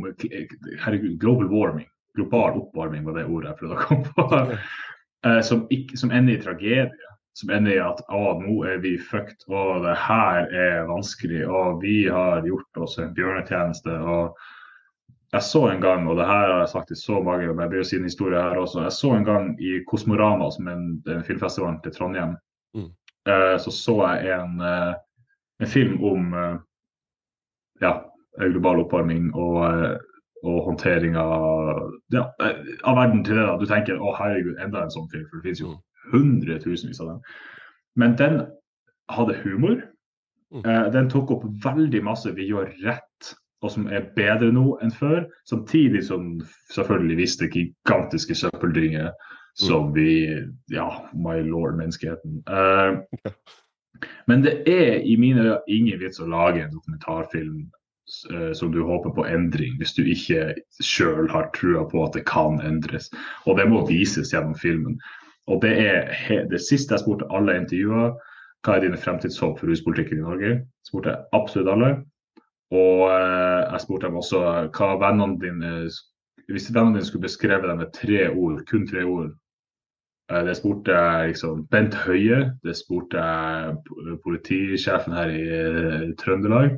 herregud, 0.82 1.20
global 1.22 1.48
warming. 1.54 1.90
Global 2.18 2.58
oppvarming 2.60 3.06
var 3.06 3.20
det 3.20 3.28
ordet 3.30 3.54
jeg 3.54 3.60
prøvde 3.62 3.78
å 3.78 3.88
komme 3.88 4.14
på. 4.18 4.58
som, 5.44 5.64
ikke, 5.74 5.98
som 6.00 6.12
ender 6.14 6.38
i 6.38 6.42
tragedie 6.42 7.08
som 7.38 7.50
ender 7.50 7.76
i 7.76 7.82
at 7.82 8.00
å, 8.10 8.22
nå 8.42 8.54
er 8.66 8.80
vi 8.82 8.96
fucked, 8.98 9.44
og 9.52 9.84
det 9.84 9.94
her 10.02 10.48
er 10.50 10.88
vanskelig, 10.90 11.44
og 11.46 11.84
vi 11.84 12.08
har 12.10 12.46
gjort 12.48 12.80
oss 12.82 12.98
en 12.98 13.12
bjørnetjeneste. 13.14 13.94
og 13.94 14.40
Jeg 15.36 15.46
så 15.46 15.62
en 15.70 15.84
gang, 15.84 16.08
og 16.10 16.18
det 16.18 16.26
her 16.26 16.48
har 16.50 16.64
jeg 16.64 16.72
sagt 16.72 16.96
i 16.96 16.98
så 16.98 17.20
mange 17.22 17.52
men 17.52 17.62
jeg 17.66 17.74
blir 17.74 17.84
jo 17.84 17.90
si 17.92 18.00
en 18.00 18.10
historie 18.10 18.42
her 18.42 18.58
også, 18.58 18.88
jeg 18.88 18.96
så 18.98 19.14
en 19.14 19.28
gang 19.28 19.52
i 19.62 19.76
Kosmorama, 19.86 20.50
som 20.56 20.66
er 20.72 20.80
en 20.80 21.28
filmfestivalen 21.28 21.78
til 21.84 21.94
Trondheim, 21.94 22.34
mm. 22.74 22.90
eh, 23.30 23.54
så 23.62 23.76
så 23.84 24.00
jeg 24.16 24.34
en, 24.40 24.58
eh, 24.72 24.96
en 25.62 25.74
film 25.76 26.02
om 26.10 26.34
eh, 26.34 26.58
ja, 27.86 28.00
global 28.48 28.82
oppvarming 28.88 29.30
og, 29.36 29.60
eh, 29.68 30.17
og 30.46 30.64
håndtering 30.68 31.18
av, 31.18 31.80
ja, 32.14 32.28
av 32.84 32.98
verden 32.98 33.24
til 33.26 33.40
det. 33.40 33.46
da. 33.48 33.58
Du 33.58 33.66
tenker 33.70 34.00
å 34.00 34.14
herregud, 34.18 34.58
enda 34.62 34.84
en 34.84 34.94
sånn 34.94 35.10
film, 35.14 35.26
for 35.30 35.40
det 35.40 35.48
finnes 35.48 35.64
jo 35.64 35.74
hundretusenvis 36.12 37.02
av 37.04 37.14
dem. 37.14 37.22
Men 37.98 38.16
den 38.20 38.42
hadde 39.10 39.38
humor. 39.44 39.82
Mm. 40.54 40.64
Eh, 40.64 40.86
den 40.94 41.10
tok 41.12 41.32
opp 41.36 41.48
veldig 41.64 42.04
masse 42.06 42.32
vi 42.38 42.48
gjør 42.48 42.70
rett, 42.86 43.34
og 43.66 43.74
som 43.74 43.88
er 43.90 44.12
bedre 44.16 44.52
nå 44.54 44.78
enn 44.84 44.94
før. 44.94 45.26
Samtidig 45.50 46.06
som 46.08 46.38
selvfølgelig 46.76 47.18
viste 47.24 47.50
gigantiske 47.52 48.38
søppeldringer 48.38 49.10
som 49.58 49.90
mm. 49.90 49.94
vi 49.98 50.12
Ja, 50.72 50.88
my 51.14 51.42
lord, 51.42 51.76
menneskeheten. 51.80 52.44
Eh, 52.48 53.34
men 54.30 54.46
det 54.46 54.62
er 54.70 55.02
i 55.02 55.18
mine 55.18 55.42
øyne 55.42 55.60
ingen 55.68 56.00
vits 56.00 56.22
å 56.22 56.30
lage 56.30 56.64
en 56.64 56.76
dokumentarfilm 56.76 57.66
som 58.08 58.72
du 58.72 58.80
håper 58.88 59.12
på 59.12 59.26
endring, 59.28 59.74
hvis 59.82 59.92
du 59.98 60.06
ikke 60.08 60.54
sjøl 60.80 61.28
har 61.28 61.50
trua 61.56 61.82
på 61.92 62.06
at 62.06 62.16
det 62.16 62.24
kan 62.30 62.62
endres. 62.64 63.10
Og 63.44 63.60
det 63.60 63.66
må 63.68 63.82
vises 63.90 64.32
gjennom 64.32 64.56
filmen. 64.56 64.96
Og 65.48 65.62
det 65.64 65.74
er 65.80 66.48
det 66.52 66.62
siste 66.64 66.96
jeg 66.96 67.04
spurte 67.04 67.28
alle 67.36 67.56
intervjuer. 67.60 68.16
Hva 68.66 68.76
er 68.76 68.84
dine 68.84 69.00
fremtidshåp 69.00 69.60
for 69.60 69.72
ruspolitikken 69.72 70.20
i 70.20 70.26
Norge? 70.26 70.54
Jeg 70.60 70.90
spurte 70.90 71.16
absolutt 71.36 71.72
alle. 71.72 71.92
Og 72.76 73.04
eh, 73.08 73.62
jeg 73.72 73.84
spurte 73.86 74.10
dem 74.10 74.20
også 74.20 74.44
hva 74.76 74.94
vennene 75.00 75.40
dine 75.40 75.74
Hvis 76.52 76.68
vennene 76.72 76.98
dine 76.98 77.08
skulle 77.08 77.28
beskrevet 77.28 77.70
dem 77.70 77.80
med 77.80 77.94
tre 77.96 78.28
ord, 78.28 78.60
kun 78.68 78.84
tre 78.88 79.06
ord 79.08 79.30
eh, 80.32 80.44
Det 80.50 80.56
spurte 80.60 80.92
jeg 80.92 81.32
liksom 81.32 81.64
Bent 81.72 81.96
Høie, 82.04 82.42
det 82.64 82.76
spurte 82.76 83.24
jeg 83.24 84.20
politisjefen 84.26 85.16
her 85.16 85.32
i 85.32 85.44
eh, 85.48 86.10
Trøndelag. 86.20 86.76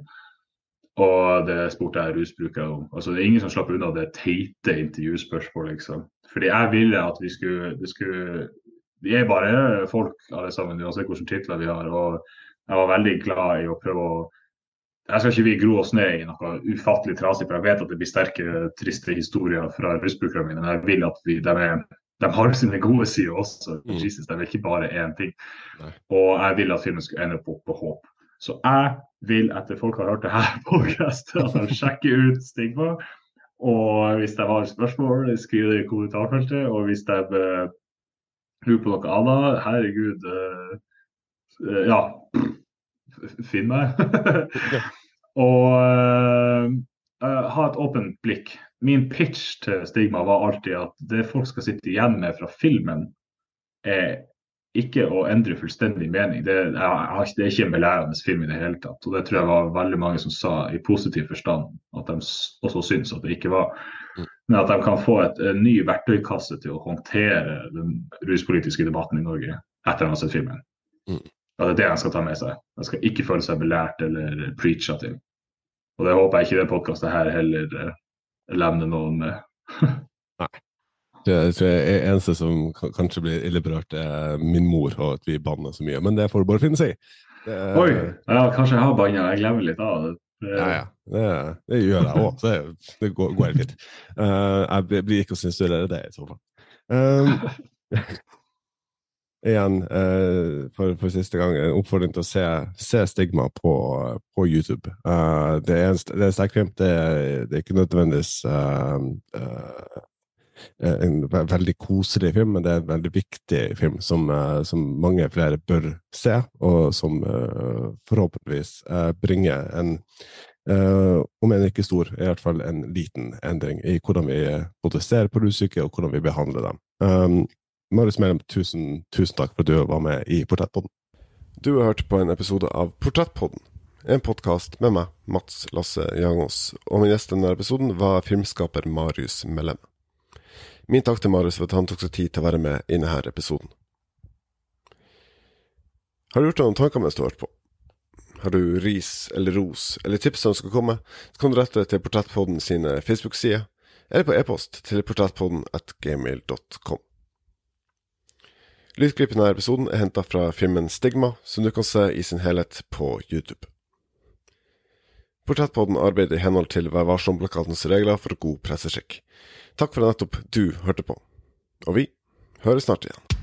Og 0.99 1.47
det 1.47 1.69
spurte 1.71 2.01
jeg 2.03 2.15
rusbrukere 2.17 2.67
om. 2.67 2.87
Altså, 2.93 3.11
det 3.11 3.21
er 3.21 3.29
ingen 3.29 3.43
som 3.43 3.51
slapper 3.53 3.77
unna 3.77 3.91
det 3.95 4.09
teite 4.17 4.75
intervjuspørsmålet, 4.83 5.77
liksom. 5.77 6.03
Fordi 6.33 6.49
jeg 6.49 6.71
ville 6.71 7.03
at 7.03 7.21
vi 7.21 7.29
skulle, 7.29 7.75
vi 7.79 7.87
skulle 7.89 8.49
Vi 9.01 9.13
er 9.15 9.23
bare 9.27 9.87
folk 9.87 10.13
alle 10.35 10.51
sammen, 10.51 10.81
uansett 10.83 11.07
hvilke 11.07 11.25
titler 11.25 11.57
vi 11.57 11.69
har. 11.71 11.87
Og 11.87 12.19
jeg 12.67 12.77
var 12.77 12.89
veldig 12.91 13.13
glad 13.23 13.61
i 13.63 13.69
å 13.71 13.79
prøve 13.79 14.09
å 14.09 14.17
Jeg 15.09 15.21
skal 15.21 15.31
ikke 15.31 15.43
vi 15.43 15.53
gro 15.61 15.77
oss 15.79 15.93
ned 15.97 16.19
i 16.19 16.25
noe 16.27 16.49
ufattelig 16.69 17.15
trasig, 17.17 17.47
for 17.47 17.55
jeg 17.57 17.65
vet 17.65 17.79
at 17.81 17.89
det 17.89 17.95
blir 17.97 18.09
sterke, 18.11 18.67
triste 18.77 19.15
historier 19.17 19.71
fra 19.73 19.95
rusbrukerne 19.97 20.51
mine. 20.51 20.61
Men 20.61 20.75
jeg 20.75 20.83
vil 20.85 21.05
at 21.07 21.17
vi, 21.25 21.39
de, 21.39 21.49
er, 21.49 21.79
de 22.21 22.29
har 22.35 22.53
sine 22.53 22.77
gode 22.83 23.07
sider 23.09 23.39
også. 23.39 23.79
Mm. 23.87 23.95
Jesus, 24.03 24.27
de 24.27 24.35
er 24.35 24.45
ikke 24.45 24.61
bare 24.67 24.91
én 24.91 25.15
ting. 25.17 25.31
Nei. 25.79 25.89
Og 26.13 26.29
jeg 26.43 26.59
vil 26.59 26.75
at 26.75 26.83
filmen 26.83 27.01
skulle 27.01 27.25
ende 27.25 27.39
opp 27.41 27.63
på 27.65 27.77
håp. 27.79 28.05
Så 28.39 28.55
jeg 28.63 28.95
vil, 29.27 29.49
etter 29.51 29.79
folk 29.79 29.97
har 29.99 30.09
hørt 30.13 30.23
det 30.23 30.31
her 30.31 30.59
podcastet, 30.69 31.41
at 31.43 31.69
de 31.69 31.75
sjekker 31.75 32.29
ut 32.29 32.43
Stigma. 32.43 32.93
Og 33.59 34.19
hvis 34.21 34.37
de 34.37 34.45
har 34.47 34.65
spørsmål, 34.65 35.37
skriv 35.37 35.71
det 35.71 35.83
i 35.83 35.87
kommentarfeltet. 35.87 36.67
Og 36.67 36.85
hvis 36.87 37.03
de 37.07 37.17
uh, 37.19 37.67
lurer 38.67 38.83
på 38.83 38.93
noe 38.93 39.17
annet, 39.17 39.59
herregud 39.65 40.29
uh, 40.29 40.77
Ja, 41.89 41.99
finn 43.51 43.67
meg. 43.67 43.99
og 45.47 45.75
uh, 45.75 46.71
ha 47.19 47.67
et 47.67 47.79
åpent 47.83 48.15
blikk. 48.23 48.55
Min 48.79 49.09
pitch 49.11 49.57
til 49.65 49.83
Stigma 49.87 50.23
var 50.23 50.45
alltid 50.47 50.77
at 50.79 51.07
det 51.11 51.27
folk 51.27 51.49
skal 51.49 51.65
sitte 51.65 51.91
igjen 51.91 52.15
med 52.21 52.37
fra 52.39 52.47
filmen, 52.61 53.09
er 53.83 54.21
ikke 54.81 55.05
å 55.07 55.25
endre 55.29 55.57
fullstendig 55.59 56.09
mening. 56.11 56.43
Det, 56.45 56.55
er, 56.55 56.73
det 56.73 57.45
er 57.45 57.49
ikke 57.51 57.67
en 57.67 57.73
belærende 57.75 58.19
film 58.25 58.43
i 58.45 58.49
det 58.49 58.59
hele 58.59 58.79
tatt. 58.83 59.07
Og 59.07 59.15
det 59.15 59.23
tror 59.27 59.39
jeg 59.39 59.49
var 59.49 59.71
veldig 59.75 59.99
mange 60.01 60.21
som 60.23 60.33
sa 60.33 60.53
i 60.73 60.81
positiv 60.85 61.29
forstand 61.31 61.69
at 61.99 62.11
de 62.11 62.17
også 62.67 62.83
syns 62.85 63.13
at 63.15 63.23
det 63.25 63.37
ikke 63.37 63.53
var. 63.53 63.73
Mm. 64.17 64.27
Men 64.49 64.59
at 64.61 64.71
de 64.71 64.77
kan 64.85 65.01
få 65.05 65.19
et, 65.25 65.41
en 65.51 65.63
ny 65.63 65.75
verktøykasse 65.87 66.59
til 66.63 66.75
å 66.75 66.83
håndtere 66.85 67.57
den 67.75 67.97
ruspolitiske 68.29 68.87
debatten 68.87 69.21
i 69.21 69.25
Norge 69.25 69.53
etter 69.87 69.93
at 69.93 70.05
de 70.05 70.11
har 70.11 70.21
sett 70.21 70.35
filmen. 70.35 70.61
Mm. 71.09 71.23
Ja, 71.59 71.67
det 71.67 71.71
er 71.73 71.79
det 71.81 71.89
de 71.91 72.03
skal 72.03 72.15
ta 72.15 72.23
med 72.23 72.39
seg. 72.39 72.55
De 72.79 72.87
skal 72.87 73.03
ikke 73.09 73.25
føle 73.27 73.43
seg 73.43 73.59
belært 73.59 73.99
eller 74.05 74.47
preacha 74.59 74.95
til. 75.01 75.17
Og 75.99 76.07
det 76.07 76.15
håper 76.15 76.39
jeg 76.39 76.47
ikke 76.47 76.61
det 76.61 76.71
podkastet 76.71 77.11
her 77.11 77.31
heller 77.33 77.79
eh, 77.83 77.95
levner 78.55 78.87
noen 78.87 79.19
med. 79.19 79.45
Nei. 80.39 80.53
Jeg 81.27 81.55
tror 81.57 81.67
jeg 81.67 81.81
er 81.95 82.05
eneste 82.11 82.35
som 82.37 82.69
kanskje 82.95 83.23
blir 83.25 83.43
ille 83.49 83.61
berørt, 83.61 83.93
er 83.93 84.39
min 84.39 84.67
mor, 84.69 84.93
og 84.97 85.17
at 85.17 85.27
vi 85.27 85.39
banner 85.43 85.75
så 85.75 85.83
mye. 85.83 85.99
Men 86.03 86.17
det 86.17 86.29
får 86.31 86.43
du 86.43 86.49
bare 86.49 86.63
finne 86.63 86.79
seg 86.79 86.95
i. 86.95 86.97
Oi! 87.49 87.91
Ja, 88.27 88.47
kanskje 88.55 88.77
jeg 88.77 88.83
har 88.83 88.97
banna. 88.97 89.29
Jeg 89.33 89.43
glemmer 89.43 89.65
litt 89.65 89.83
av 89.83 90.07
det. 90.07 90.15
Ja, 90.41 90.67
ja. 90.71 90.83
Det, 91.09 91.55
det 91.67 91.81
gjør 91.83 92.05
jeg 92.05 92.23
òg, 92.23 92.35
så 92.39 92.51
det, 92.51 92.91
det 93.01 93.11
går, 93.15 93.31
går 93.35 93.49
helt 93.49 93.63
fint. 93.63 93.87
Uh, 94.15 94.63
jeg 94.63 95.05
blir 95.07 95.23
ikke 95.23 95.35
å 95.35 95.39
sensurere 95.39 95.89
det, 95.91 96.03
i 96.07 96.15
så 96.15 96.27
fall. 96.29 96.39
Um, 96.89 97.31
igjen, 99.49 99.79
uh, 99.89 100.69
for, 100.77 100.93
for, 101.01 101.11
siste 101.11 101.41
gang, 101.41 101.57
en 101.57 101.75
oppfordring 101.79 102.13
til 102.15 102.23
å 102.23 102.27
se, 102.29 102.45
se 102.79 103.03
Stigma 103.11 103.49
på, 103.57 103.73
på 104.37 104.47
YouTube. 104.47 104.93
Uh, 105.03 105.59
det 105.65 105.75
er, 105.75 105.91
en, 105.91 105.99
det 106.13 106.29
er 106.29 106.37
sterk 106.37 106.55
film. 106.55 106.71
Det, 106.77 106.91
det, 107.49 107.59
er 107.59 107.65
ikke 107.65 107.79
nødvendigvis 107.81 108.37
Eh, 108.47 110.08
en 110.79 111.21
veldig 111.29 111.75
koselig 111.77 112.33
film, 112.35 112.55
men 112.55 112.65
det 112.65 112.71
er 112.71 112.81
en 112.81 112.91
veldig 112.91 113.11
viktig 113.15 113.63
film 113.79 113.99
som, 114.03 114.29
eh, 114.33 114.61
som 114.67 114.83
mange 115.01 115.27
flere 115.33 115.57
bør 115.57 115.91
se, 116.15 116.41
og 116.59 116.93
som 116.95 117.19
uh, 117.23 117.91
forhåpentligvis 118.09 118.71
bringer 119.21 119.69
en, 119.77 119.99
om 120.69 121.53
en 121.53 121.63
ikke 121.65 121.85
stor, 121.85 122.09
i 122.17 122.27
hvert 122.27 122.41
fall 122.41 122.59
en 122.61 122.83
liten 122.93 123.31
endring 123.45 123.79
i 123.87 123.95
hvordan 124.03 124.27
vi 124.27 124.41
både 124.83 125.01
ser 125.01 125.29
på 125.31 125.41
russyke, 125.41 125.81
og 125.83 125.93
hvordan 125.93 126.13
vi 126.13 126.21
behandler 126.25 126.67
dem. 126.67 126.81
Um, 127.01 127.39
Marius 127.91 128.19
Mellem, 128.19 128.41
tusen, 128.45 129.03
tusen 129.09 129.37
takk 129.37 129.55
for 129.55 129.65
at 129.65 129.69
du 129.69 129.79
var 129.89 130.03
med 130.03 130.27
i 130.29 130.43
Portrettpodden. 130.45 130.91
Du 131.61 131.77
har 131.77 131.89
hørt 131.89 132.05
på 132.09 132.19
en 132.21 132.29
episode 132.29 132.69
av 132.69 132.93
Portrettpodden. 133.01 133.63
En 134.07 134.21
podkast 134.23 134.77
med 134.79 134.93
meg, 134.95 135.09
Mats 135.27 135.65
Lasse 135.75 136.05
Jangås, 136.15 136.69
og 136.87 137.01
min 137.01 137.11
gjest 137.11 137.33
i 137.33 137.35
denne 137.35 137.55
episoden 137.57 137.97
var 137.99 138.21
filmskaper 138.23 138.87
Marius 138.87 139.41
Mellem. 139.43 139.81
Min 140.89 141.05
takk 141.05 141.21
til 141.21 141.29
Marius 141.29 141.59
for 141.59 141.69
at 141.69 141.75
han 141.77 141.85
tok 141.85 142.01
seg 142.01 142.11
tid 142.15 142.31
til 142.33 142.41
å 142.41 142.47
være 142.47 142.59
med 142.61 142.81
i 142.89 142.97
denne 142.97 143.21
episoden. 143.29 143.69
Har 146.33 146.41
du 146.41 146.49
gjort 146.49 146.61
deg 146.61 146.65
noen 146.65 146.77
tanker 146.79 147.03
mens 147.03 147.17
du 147.17 147.21
har 147.21 147.29
hørt 147.29 147.43
på? 147.43 147.49
Har 148.41 148.53
du 148.55 148.79
ris 148.81 149.29
eller 149.35 149.53
ros 149.53 149.99
eller 150.05 150.17
tips 150.17 150.45
som 150.47 150.55
skal 150.57 150.73
komme, 150.73 150.97
så 151.33 151.43
kan 151.43 151.53
du 151.53 151.59
rette 151.59 151.83
til 151.85 152.01
Portrettpodden 152.01 152.57
sine 152.63 152.95
Facebook-sider, 153.05 153.67
eller 154.09 154.25
på 154.25 154.33
e-post 154.33 154.81
til 154.87 155.03
portrettpodden 155.05 155.67
at 155.77 155.93
gmail.com. 156.01 157.01
Lydklippen 158.97 159.37
denne 159.37 159.53
episoden 159.53 159.91
er 159.93 160.01
henta 160.01 160.23
fra 160.25 160.49
filmen 160.51 160.89
Stigma, 160.89 161.35
som 161.45 161.63
du 161.63 161.69
kan 161.71 161.85
se 161.85 162.09
i 162.09 162.25
sin 162.25 162.41
helhet 162.41 162.81
på 162.89 163.19
YouTube. 163.29 163.69
Portrettpodden 165.49 165.97
arbeider 165.97 166.37
i 166.37 166.43
henhold 166.43 166.67
til 166.69 166.91
Vær 166.93 167.07
varsom-plakatens 167.09 167.81
regler 167.89 168.19
for 168.21 168.37
god 168.37 168.59
presseskikk. 168.67 169.15
Takk 169.81 169.95
for 169.95 170.05
at 170.05 170.11
nettopp 170.13 170.37
du 170.53 170.75
hørte 170.85 171.01
på. 171.07 171.15
Og 171.89 171.95
vi 171.97 172.03
høres 172.67 172.85
snart 172.85 173.09
igjen. 173.09 173.38